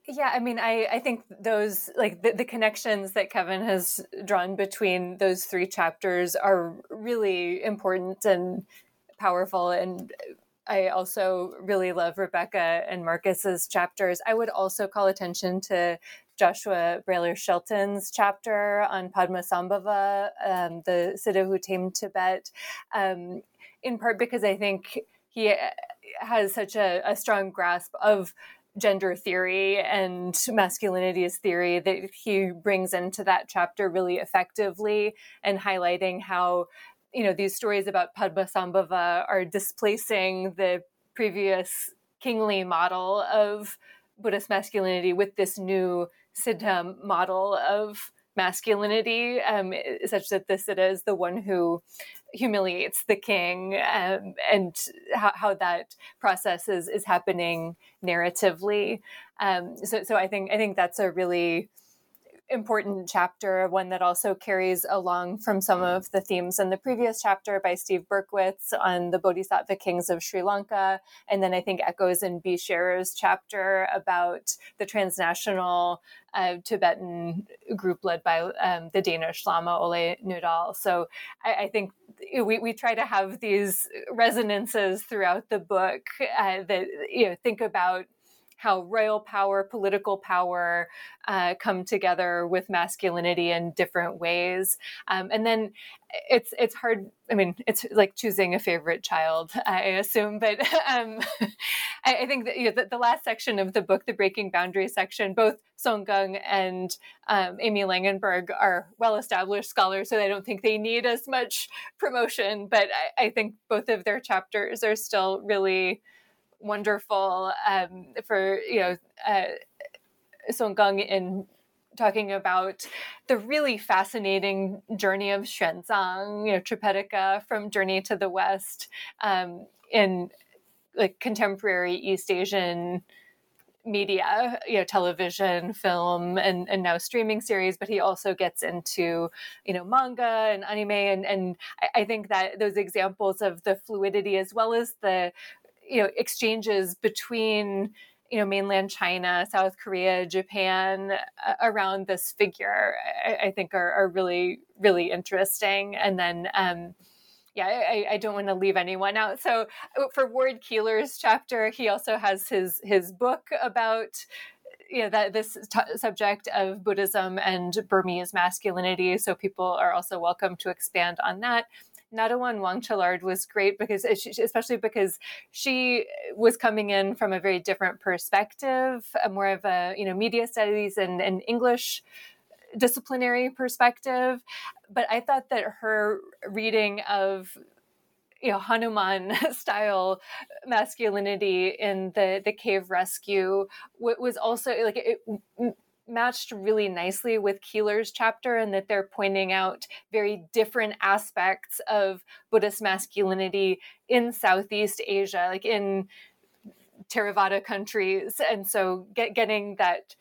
Yeah, 0.09 0.31
I 0.33 0.39
mean, 0.39 0.57
I, 0.57 0.87
I 0.89 0.99
think 0.99 1.23
those, 1.41 1.89
like 1.97 2.23
the, 2.23 2.31
the 2.31 2.45
connections 2.45 3.11
that 3.11 3.29
Kevin 3.29 3.61
has 3.63 3.99
drawn 4.23 4.55
between 4.55 5.17
those 5.17 5.43
three 5.43 5.67
chapters 5.67 6.35
are 6.35 6.73
really 6.89 7.61
important 7.61 8.23
and 8.23 8.65
powerful 9.19 9.69
and 9.69 10.13
I 10.67 10.87
also 10.87 11.53
really 11.61 11.93
love 11.93 12.17
Rebecca 12.17 12.83
and 12.89 13.05
Marcus's 13.05 13.67
chapters. 13.67 14.19
I 14.25 14.33
would 14.33 14.49
also 14.49 14.87
call 14.87 15.07
attention 15.07 15.61
to 15.61 15.97
Joshua 16.37 17.01
Brailer 17.05 17.35
Shelton's 17.35 18.11
chapter 18.11 18.81
on 18.81 19.09
Padmasambhava, 19.09 20.29
um, 20.45 20.81
the 20.85 21.17
Siddha 21.17 21.45
who 21.45 21.57
tamed 21.57 21.95
Tibet, 21.95 22.51
um, 22.93 23.41
in 23.81 23.97
part 23.97 24.19
because 24.19 24.43
I 24.43 24.55
think 24.55 24.99
he 25.29 25.49
uh, 25.49 25.55
has 26.19 26.53
such 26.53 26.75
a, 26.75 27.01
a 27.05 27.15
strong 27.15 27.49
grasp 27.49 27.93
of 28.01 28.33
gender 28.77 29.15
theory 29.15 29.79
and 29.79 30.33
masculinities 30.33 31.35
theory 31.35 31.79
that 31.79 32.09
he 32.13 32.51
brings 32.51 32.93
into 32.93 33.23
that 33.23 33.47
chapter 33.47 33.89
really 33.89 34.17
effectively 34.17 35.15
and 35.43 35.59
highlighting 35.59 36.21
how 36.21 36.67
you 37.13 37.23
know 37.23 37.33
these 37.33 37.55
stories 37.55 37.87
about 37.87 38.15
Padmasambhava 38.17 39.25
are 39.27 39.45
displacing 39.45 40.53
the 40.57 40.81
previous 41.15 41.91
kingly 42.19 42.63
model 42.63 43.21
of 43.21 43.77
Buddhist 44.19 44.49
masculinity 44.49 45.13
with 45.13 45.35
this 45.35 45.57
new 45.57 46.07
Siddha 46.35 46.95
model 47.03 47.55
of 47.55 48.11
masculinity, 48.35 49.41
um, 49.41 49.73
such 50.05 50.29
that 50.29 50.47
the 50.47 50.53
Siddha 50.53 50.91
is 50.91 51.03
the 51.03 51.15
one 51.15 51.41
who 51.41 51.81
humiliates 52.33 53.03
the 53.07 53.15
king, 53.15 53.75
um, 53.75 54.35
and 54.51 54.75
how, 55.13 55.31
how, 55.33 55.53
that 55.55 55.95
process 56.19 56.69
is, 56.69 56.87
is 56.87 57.05
happening 57.05 57.75
narratively. 58.05 59.01
Um, 59.39 59.75
so, 59.83 60.03
so 60.03 60.15
I 60.15 60.27
think 60.27 60.51
I 60.51 60.57
think 60.57 60.75
that's 60.75 60.99
a 60.99 61.11
really 61.11 61.69
important 62.49 63.09
chapter, 63.09 63.67
one 63.67 63.89
that 63.89 64.01
also 64.01 64.33
carries 64.33 64.85
along 64.89 65.39
from 65.39 65.59
some 65.59 65.81
of 65.81 66.09
the 66.11 66.21
themes 66.21 66.59
in 66.59 66.69
the 66.69 66.77
previous 66.77 67.21
chapter 67.21 67.59
by 67.61 67.75
Steve 67.75 68.05
Berkwitz 68.09 68.73
on 68.79 69.11
the 69.11 69.19
Bodhisattva 69.19 69.75
kings 69.75 70.09
of 70.09 70.23
Sri 70.23 70.41
Lanka. 70.41 71.01
And 71.29 71.43
then 71.43 71.53
I 71.53 71.61
think 71.61 71.81
echoes 71.85 72.23
in 72.23 72.39
B. 72.39 72.55
Scherer's 72.55 73.13
chapter 73.13 73.87
about 73.93 74.55
the 74.77 74.85
transnational 74.85 76.01
uh, 76.33 76.57
Tibetan 76.63 77.47
group 77.75 77.99
led 78.03 78.23
by 78.23 78.41
um, 78.41 78.91
the 78.93 79.01
Danish 79.01 79.45
Lama 79.45 79.77
Ole 79.77 80.15
Nydahl. 80.25 80.75
So 80.75 81.07
I, 81.43 81.53
I, 81.53 81.67
think 81.69 81.91
we, 82.43 82.59
we 82.59 82.73
try 82.73 82.93
to 82.95 83.05
have 83.05 83.39
these 83.39 83.87
resonances 84.11 85.03
throughout 85.03 85.49
the 85.49 85.59
book 85.59 86.01
uh, 86.37 86.63
that 86.67 86.87
you 87.09 87.29
know 87.29 87.35
think 87.43 87.61
about 87.61 88.05
how 88.57 88.81
royal 88.83 89.19
power, 89.19 89.63
political 89.63 90.17
power 90.17 90.89
uh, 91.27 91.55
come 91.55 91.85
together 91.85 92.47
with 92.47 92.69
masculinity 92.69 93.51
in 93.51 93.71
different 93.71 94.19
ways. 94.19 94.77
Um, 95.07 95.29
and 95.31 95.45
then 95.45 95.71
it's 96.29 96.53
it's 96.57 96.73
hard. 96.73 97.09
I 97.29 97.35
mean, 97.35 97.55
it's 97.67 97.85
like 97.91 98.15
choosing 98.15 98.55
a 98.55 98.59
favorite 98.59 99.03
child, 99.03 99.51
I 99.65 99.81
assume. 99.81 100.39
But 100.39 100.59
um, 100.89 101.19
I, 102.05 102.15
I, 102.21 102.25
think 102.25 102.45
that 102.45 102.57
you 102.57 102.65
know, 102.65 102.71
the, 102.71 102.87
the, 102.89 102.97
last 102.97 103.23
section 103.23 103.59
of 103.59 103.73
the 103.73 103.81
book, 103.81 104.05
the 104.05 104.13
breaking 104.13 104.51
boundaries 104.51 104.93
section, 104.93 105.33
both 105.33 105.57
Song 105.75 106.05
Gung 106.05 106.39
and 106.45 106.95
um, 107.27 107.57
Amy 107.59 107.81
Langenberg 107.81 108.49
are 108.57 108.87
well-established 108.97 109.69
scholars, 109.69 110.09
so 110.09 110.19
I 110.19 110.27
don't 110.27 110.45
think 110.45 110.61
they 110.61 110.77
need 110.77 111.05
as 111.05 111.27
much 111.27 111.69
promotion. 111.99 112.67
But 112.67 112.87
I, 113.17 113.25
I 113.25 113.29
think 113.29 113.55
both 113.69 113.89
of 113.89 114.03
their 114.03 114.19
chapters 114.19 114.83
are 114.83 114.95
still 114.95 115.41
really 115.45 116.01
wonderful 116.59 117.51
um, 117.67 118.07
for 118.25 118.59
you 118.59 118.79
know 118.79 118.97
uh, 119.27 119.45
Song 120.51 120.75
Geng 120.75 121.05
in 121.05 121.45
talking 121.97 122.31
about 122.31 122.87
the 123.27 123.37
really 123.37 123.77
fascinating 123.77 124.81
journey 124.95 125.31
of 125.31 125.41
Xuanzang, 125.41 126.45
you 126.45 126.53
know, 126.53 126.59
Tripitaka 126.59 127.43
from 127.47 127.71
Journey 127.71 128.01
to 128.03 128.15
the 128.15 128.29
West 128.29 128.87
um, 129.21 129.65
in 129.91 130.29
like 130.95 131.19
contemporary 131.19 131.95
East 131.95 132.31
Asian 132.31 133.03
media, 133.85 134.59
you 134.67 134.77
know, 134.77 134.83
television, 134.83 135.73
film, 135.73 136.37
and, 136.37 136.69
and 136.69 136.83
now 136.83 136.97
streaming 136.97 137.39
series, 137.39 137.77
but 137.77 137.87
he 137.87 137.99
also 137.99 138.33
gets 138.33 138.61
into, 138.61 139.29
you 139.65 139.73
know, 139.73 139.85
manga 139.85 140.23
and 140.23 140.65
anime. 140.65 140.91
And, 140.91 141.25
and 141.25 141.55
I, 141.81 142.01
I 142.01 142.05
think 142.05 142.27
that 142.27 142.59
those 142.59 142.75
examples 142.75 143.41
of 143.41 143.63
the 143.63 143.75
fluidity 143.75 144.37
as 144.37 144.53
well 144.53 144.73
as 144.73 144.95
the 145.01 145.31
you 145.89 146.03
know 146.03 146.09
exchanges 146.15 146.95
between 146.95 147.91
you 148.31 148.39
know 148.39 148.45
mainland 148.45 148.89
China, 148.89 149.45
South 149.49 149.75
Korea, 149.81 150.25
Japan 150.25 151.11
uh, 151.45 151.53
around 151.61 152.07
this 152.07 152.33
figure, 152.37 152.95
I, 153.25 153.47
I 153.47 153.51
think 153.51 153.73
are, 153.73 153.91
are, 153.91 154.07
really 154.07 154.59
really 154.79 155.11
interesting. 155.11 155.95
And 155.95 156.17
then. 156.17 156.49
Um, 156.53 156.95
yeah, 157.55 157.65
I, 157.65 158.05
I, 158.11 158.17
don't 158.17 158.35
want 158.35 158.49
to 158.49 158.53
leave 158.53 158.77
anyone 158.77 159.17
out. 159.17 159.41
So 159.41 159.65
uh, 159.99 160.03
for 160.13 160.27
Ward 160.27 160.61
Keeler's 160.61 161.17
chapter, 161.17 161.71
he 161.71 161.87
also 161.87 162.15
has 162.15 162.47
his 162.47 162.79
his 162.83 163.11
book 163.11 163.49
about 163.63 164.27
you 164.89 165.03
know 165.03 165.09
that 165.09 165.33
this 165.33 165.57
t- 165.69 165.97
subject 165.97 166.47
of 166.55 166.83
Buddhism 166.83 167.39
and 167.39 167.77
Burmese 167.89 168.33
masculinity. 168.33 169.17
So 169.17 169.35
people 169.35 169.65
are 169.65 169.91
also 169.91 170.19
welcome 170.19 170.55
to 170.57 170.69
expand 170.69 171.17
on 171.23 171.39
that. 171.41 171.65
Natawan 172.13 172.59
Wongchalard 172.59 173.21
was 173.21 173.45
great 173.45 173.77
because, 173.77 174.05
especially 174.05 174.77
because 174.77 175.19
she 175.51 176.05
was 176.35 176.55
coming 176.57 176.89
in 176.89 177.15
from 177.15 177.33
a 177.33 177.39
very 177.39 177.59
different 177.59 177.99
perspective, 177.99 179.05
more 179.31 179.47
of 179.47 179.65
a 179.65 179.93
you 179.97 180.05
know 180.05 180.13
media 180.13 180.47
studies 180.47 180.97
and, 180.97 181.21
and 181.21 181.43
English 181.47 182.03
disciplinary 182.77 183.49
perspective. 183.49 184.41
But 184.89 185.05
I 185.09 185.19
thought 185.19 185.49
that 185.49 185.63
her 185.81 186.19
reading 186.47 187.01
of 187.09 187.57
you 188.41 188.51
know 188.51 188.59
Hanuman 188.59 189.33
style 189.51 190.21
masculinity 190.65 191.69
in 191.69 192.11
the 192.15 192.41
the 192.43 192.53
cave 192.53 192.89
rescue 192.89 193.67
was 193.99 194.37
also 194.37 194.71
like 194.83 194.97
it 194.97 195.21
matched 196.07 196.51
really 196.51 196.87
nicely 196.87 197.37
with 197.37 197.61
Keeler's 197.61 198.11
chapter 198.11 198.57
and 198.57 198.73
that 198.73 198.87
they're 198.87 199.09
pointing 199.11 199.51
out 199.51 199.85
very 200.11 200.43
different 200.53 200.95
aspects 201.01 201.81
of 201.89 202.23
Buddhist 202.51 202.81
masculinity 202.81 203.79
in 204.07 204.31
Southeast 204.31 205.01
Asia, 205.05 205.47
like 205.49 205.65
in 205.65 206.07
Theravada 207.09 207.63
countries. 207.63 208.41
And 208.51 208.67
so 208.67 209.07
get, 209.13 209.33
getting 209.33 209.75
that 209.77 210.15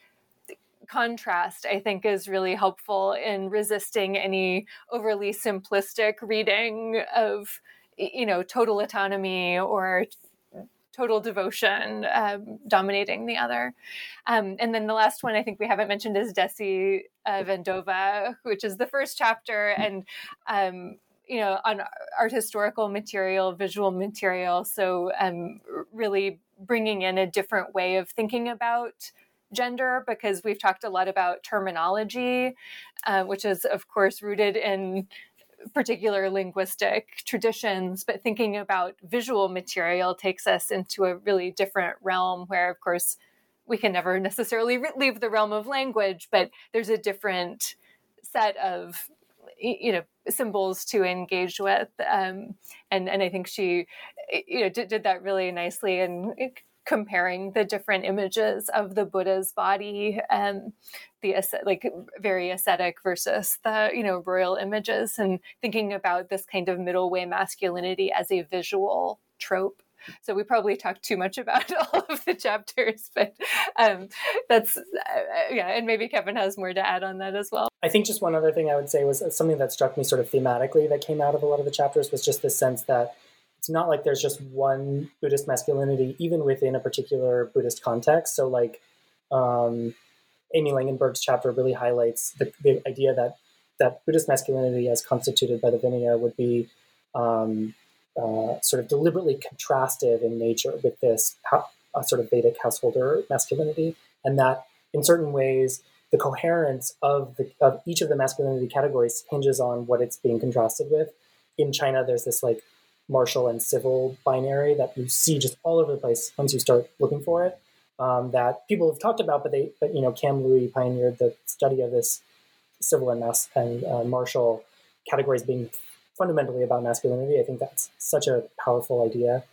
contrast, 0.87 1.66
I 1.66 1.81
think, 1.81 2.05
is 2.05 2.29
really 2.29 2.55
helpful 2.55 3.12
in 3.12 3.51
resisting 3.51 4.16
any 4.16 4.66
overly 4.90 5.33
simplistic 5.33 6.14
reading 6.22 7.03
of 7.14 7.61
you 7.99 8.27
know 8.27 8.42
total 8.42 8.81
autonomy 8.81 9.59
or 9.59 10.05
total 10.97 11.21
devotion 11.21 12.07
um, 12.13 12.59
dominating 12.67 13.27
the 13.27 13.37
other. 13.37 13.75
Um, 14.27 14.57
and 14.59 14.75
then 14.75 14.87
the 14.87 14.95
last 14.95 15.23
one 15.23 15.35
I 15.35 15.43
think 15.43 15.61
we 15.61 15.67
haven't 15.67 15.89
mentioned 15.89 16.17
is 16.17 16.33
Desi 16.33 17.03
uh, 17.27 17.43
Vendova, 17.45 18.37
which 18.43 18.65
is 18.65 18.77
the 18.77 18.87
first 18.87 19.19
chapter. 19.19 19.69
And 19.71 20.05
um, 20.47 20.97
you 21.29 21.41
know, 21.41 21.59
on 21.65 21.83
art 22.19 22.33
historical 22.33 22.89
material, 22.89 23.53
visual 23.53 23.91
material. 23.91 24.65
So, 24.65 25.11
um, 25.19 25.61
really 25.93 26.39
bringing 26.61 27.03
in 27.03 27.19
a 27.19 27.27
different 27.27 27.75
way 27.75 27.97
of 27.97 28.09
thinking 28.09 28.49
about 28.49 29.11
gender 29.53 30.05
because 30.07 30.43
we've 30.45 30.59
talked 30.59 30.85
a 30.85 30.89
lot 30.89 31.09
about 31.09 31.43
terminology, 31.43 32.55
uh, 33.07 33.25
which 33.25 33.45
is, 33.45 33.65
of 33.65 33.89
course, 33.89 34.23
rooted 34.23 34.57
in 34.57 35.09
particular 35.75 36.31
linguistic 36.31 37.23
traditions, 37.25 38.05
but 38.05 38.23
thinking 38.23 38.57
about 38.57 38.95
visual 39.03 39.49
material 39.49 40.14
takes 40.14 40.47
us 40.47 40.71
into 40.71 41.05
a 41.05 41.16
really 41.16 41.51
different 41.51 41.97
realm 42.03 42.47
where, 42.49 42.71
of 42.71 42.81
course, 42.81 43.16
we 43.66 43.77
can 43.77 43.92
never 43.92 44.19
necessarily 44.21 44.79
leave 44.97 45.21
the 45.21 45.31
realm 45.31 45.53
of 45.53 45.66
language, 45.66 46.29
but 46.31 46.51
there's 46.73 46.88
a 46.88 46.99
different 46.99 47.75
set 48.23 48.57
of 48.57 49.09
you 49.59 49.92
know 49.92 50.03
symbols 50.29 50.85
to 50.85 51.05
engage 51.05 51.61
with 51.61 51.88
um, 52.11 52.55
and 52.90 53.09
and 53.09 53.23
I 53.23 53.29
think 53.29 53.47
she 53.47 53.87
you 54.47 54.61
know 54.61 54.69
did, 54.69 54.88
did 54.88 55.05
that 55.05 55.23
really 55.23 55.51
nicely 55.53 56.01
and 56.01 56.35
comparing 56.87 57.53
the 57.53 57.64
different 57.64 58.05
images 58.05 58.70
of 58.70 58.94
the 58.94 59.05
Buddha's 59.05 59.53
body 59.53 60.20
and 60.31 60.72
the 61.20 61.35
like 61.64 61.92
very 62.20 62.51
ascetic 62.51 63.03
versus 63.03 63.59
the 63.64 63.90
you 63.92 64.05
know 64.05 64.22
royal 64.25 64.55
images 64.55 65.18
and 65.18 65.40
thinking 65.61 65.92
about 65.92 66.31
this 66.31 66.46
kind 66.46 66.68
of 66.68 66.79
middle 66.79 67.11
way 67.11 67.25
masculinity 67.25 68.11
as 68.12 68.31
a 68.31 68.42
visual 68.42 69.20
trope. 69.38 69.83
So 70.22 70.35
we 70.35 70.44
probably 70.44 70.77
talked 70.77 71.03
too 71.03 71.16
much 71.16 71.37
about 71.37 71.72
all 71.92 72.07
of 72.09 72.25
the 72.25 72.35
chapters 72.35 73.11
but 73.14 73.35
um, 73.77 74.09
that's 74.49 74.77
uh, 74.77 74.83
yeah 75.51 75.68
and 75.68 75.87
maybe 75.87 76.09
kevin 76.09 76.37
has 76.37 76.57
more 76.57 76.72
to 76.72 76.87
add 76.87 77.03
on 77.03 77.18
that 77.18 77.35
as 77.35 77.51
well. 77.51 77.68
I 77.83 77.88
think 77.88 78.07
just 78.07 78.22
one 78.22 78.35
other 78.37 78.53
thing 78.53 78.70
i 78.70 78.77
would 78.77 78.88
say 78.88 79.03
was 79.05 79.22
something 79.37 79.59
that 79.59 79.72
struck 79.72 79.96
me 79.99 80.05
sort 80.05 80.20
of 80.20 80.31
thematically 80.31 80.88
that 80.88 81.01
came 81.01 81.20
out 81.20 81.35
of 81.35 81.42
a 81.42 81.46
lot 81.46 81.59
of 81.59 81.64
the 81.64 81.72
chapters 81.72 82.12
was 82.12 82.25
just 82.25 82.42
the 82.42 82.51
sense 82.51 82.83
that 82.83 83.16
it's 83.59 83.71
not 83.71 83.88
like 83.88 84.05
there's 84.05 84.23
just 84.23 84.40
one 84.40 85.11
Buddhist 85.21 85.49
masculinity, 85.49 86.14
even 86.19 86.45
within 86.45 86.75
a 86.75 86.81
particular 86.81 87.51
Buddhist 87.55 87.83
context. 87.83 88.37
So, 88.37 88.49
like 88.49 88.81
um, 89.33 89.95
Amy 90.55 90.71
Langenberg's 90.71 91.21
chapter 91.21 91.51
really 91.51 91.73
highlights 91.73 92.33
the, 92.33 92.53
the, 92.62 92.83
idea 92.87 93.14
that 93.14 93.37
that 93.79 94.05
Buddhist 94.07 94.29
masculinity, 94.29 94.88
as 94.88 95.03
constituted 95.03 95.61
by 95.61 95.71
the 95.71 95.79
Vinaya, 95.79 96.19
would 96.19 96.37
be 96.37 96.69
um, 97.14 97.75
uh, 98.16 98.61
sort 98.62 98.81
of 98.81 98.88
deliberately 98.88 99.37
contrastive 99.37 100.23
in 100.23 100.38
nature 100.38 100.73
with 100.83 100.99
this 101.01 101.37
uh, 101.53 102.03
sort 102.03 102.21
of 102.21 102.31
Vedic 102.31 102.57
householder 102.62 103.23
masculinity, 103.29 103.97
and 104.25 104.38
that 104.38 104.64
in 104.95 105.05
certain 105.05 105.33
ways 105.33 105.83
the 106.12 106.19
coherence 106.19 106.95
of 107.03 107.37
the 107.37 107.51
of 107.61 107.81
each 107.87 108.01
of 108.01 108.09
the 108.09 108.16
masculinity 108.16 108.69
categories 108.69 109.25
hinges 109.31 109.61
on 109.61 109.87
what 109.87 110.01
it's 110.01 110.16
being 110.16 110.40
contrasted 110.40 110.87
with. 110.90 111.09
In 111.59 111.73
China, 111.73 112.05
there's 112.07 112.25
this 112.25 112.42
like 112.42 112.62
martial 113.09 113.49
and 113.49 113.62
civil 113.62 114.16
binary 114.25 114.75
that 114.75 114.97
you 114.97 115.09
see 115.09 115.38
just 115.38 115.57
all 115.62 115.79
over 115.79 115.92
the 115.92 115.99
place 115.99 116.33
once 116.37 116.53
you 116.53 116.61
start 116.61 116.88
looking 116.99 117.23
for 117.23 117.45
it. 117.45 117.59
Um, 117.99 118.31
that 118.33 118.69
people 118.69 118.90
have 118.90 119.01
talked 119.01 119.21
about, 119.21 119.42
but 119.42 119.53
they, 119.53 119.71
but 119.81 119.95
you 119.95 120.03
know, 120.03 120.12
Kam 120.12 120.45
Louie 120.45 120.69
pioneered 120.69 121.19
the 121.19 121.35
study 121.47 121.81
of 121.81 121.92
this 121.92 122.21
civil 122.81 123.11
and 123.11 123.21
mass 123.21 123.49
and 123.55 123.85
uh, 123.85 124.05
martial 124.05 124.64
categories 125.09 125.42
being 125.42 125.71
fundamentally 126.16 126.62
about 126.62 126.83
masculinity. 126.83 127.40
I 127.40 127.42
think 127.42 127.59
that's 127.59 127.90
such 127.99 128.27
a 128.27 128.45
powerful 128.62 129.03
idea. 129.03 129.45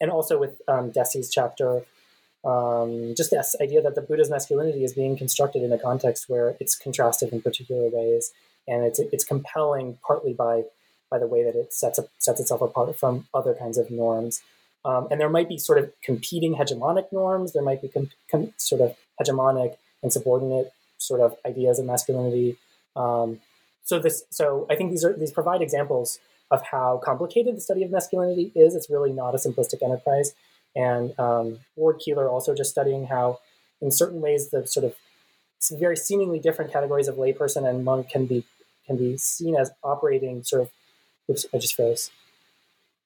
And 0.00 0.10
also 0.10 0.38
with 0.38 0.60
um, 0.66 0.90
Desi's 0.90 1.30
chapter, 1.30 1.82
um, 2.44 3.14
just 3.16 3.30
this 3.30 3.54
idea 3.60 3.82
that 3.82 3.94
the 3.94 4.00
Buddha's 4.00 4.30
masculinity 4.30 4.82
is 4.82 4.94
being 4.94 5.16
constructed 5.16 5.62
in 5.62 5.72
a 5.72 5.78
context 5.78 6.28
where 6.28 6.56
it's 6.58 6.74
contrasted 6.74 7.32
in 7.32 7.40
particular 7.40 7.88
ways, 7.88 8.32
and 8.66 8.84
it's 8.84 8.98
it's 8.98 9.24
compelling 9.24 9.98
partly 10.04 10.32
by 10.32 10.64
by 11.12 11.18
the 11.18 11.26
way 11.26 11.44
that 11.44 11.54
it 11.54 11.74
sets 11.74 11.98
up, 11.98 12.08
sets 12.18 12.40
itself 12.40 12.62
apart 12.62 12.98
from 12.98 13.26
other 13.34 13.54
kinds 13.54 13.76
of 13.76 13.90
norms. 13.90 14.42
Um, 14.82 15.08
and 15.10 15.20
there 15.20 15.28
might 15.28 15.48
be 15.48 15.58
sort 15.58 15.78
of 15.78 15.92
competing 16.02 16.54
hegemonic 16.54 17.12
norms. 17.12 17.52
There 17.52 17.62
might 17.62 17.82
be 17.82 17.88
com- 17.88 18.10
com- 18.30 18.54
sort 18.56 18.80
of 18.80 18.96
hegemonic 19.20 19.76
and 20.02 20.10
subordinate 20.10 20.72
sort 20.96 21.20
of 21.20 21.36
ideas 21.44 21.78
of 21.78 21.84
masculinity. 21.84 22.56
Um, 22.96 23.40
so 23.84 23.98
this, 23.98 24.24
so 24.30 24.66
I 24.70 24.74
think 24.74 24.90
these 24.90 25.04
are 25.04 25.12
these 25.12 25.30
provide 25.30 25.60
examples 25.60 26.18
of 26.50 26.62
how 26.62 27.00
complicated 27.04 27.56
the 27.56 27.60
study 27.60 27.82
of 27.82 27.90
masculinity 27.90 28.50
is. 28.54 28.74
It's 28.74 28.88
really 28.88 29.12
not 29.12 29.34
a 29.34 29.38
simplistic 29.38 29.82
enterprise. 29.82 30.34
And 30.74 31.18
um, 31.18 31.60
Ward 31.76 31.98
Keeler 31.98 32.28
also 32.28 32.54
just 32.54 32.70
studying 32.70 33.06
how, 33.06 33.40
in 33.82 33.90
certain 33.90 34.22
ways, 34.22 34.48
the 34.48 34.66
sort 34.66 34.84
of 34.86 34.94
very 35.78 35.96
seemingly 35.96 36.38
different 36.38 36.72
categories 36.72 37.06
of 37.06 37.16
layperson 37.16 37.68
and 37.68 37.84
monk 37.84 38.08
can 38.08 38.24
be 38.26 38.44
can 38.86 38.96
be 38.96 39.16
seen 39.16 39.56
as 39.56 39.70
operating 39.84 40.42
sort 40.42 40.62
of 40.62 40.70
Oops, 41.30 41.46
I 41.54 41.58
just 41.58 41.74
froze. 41.74 42.10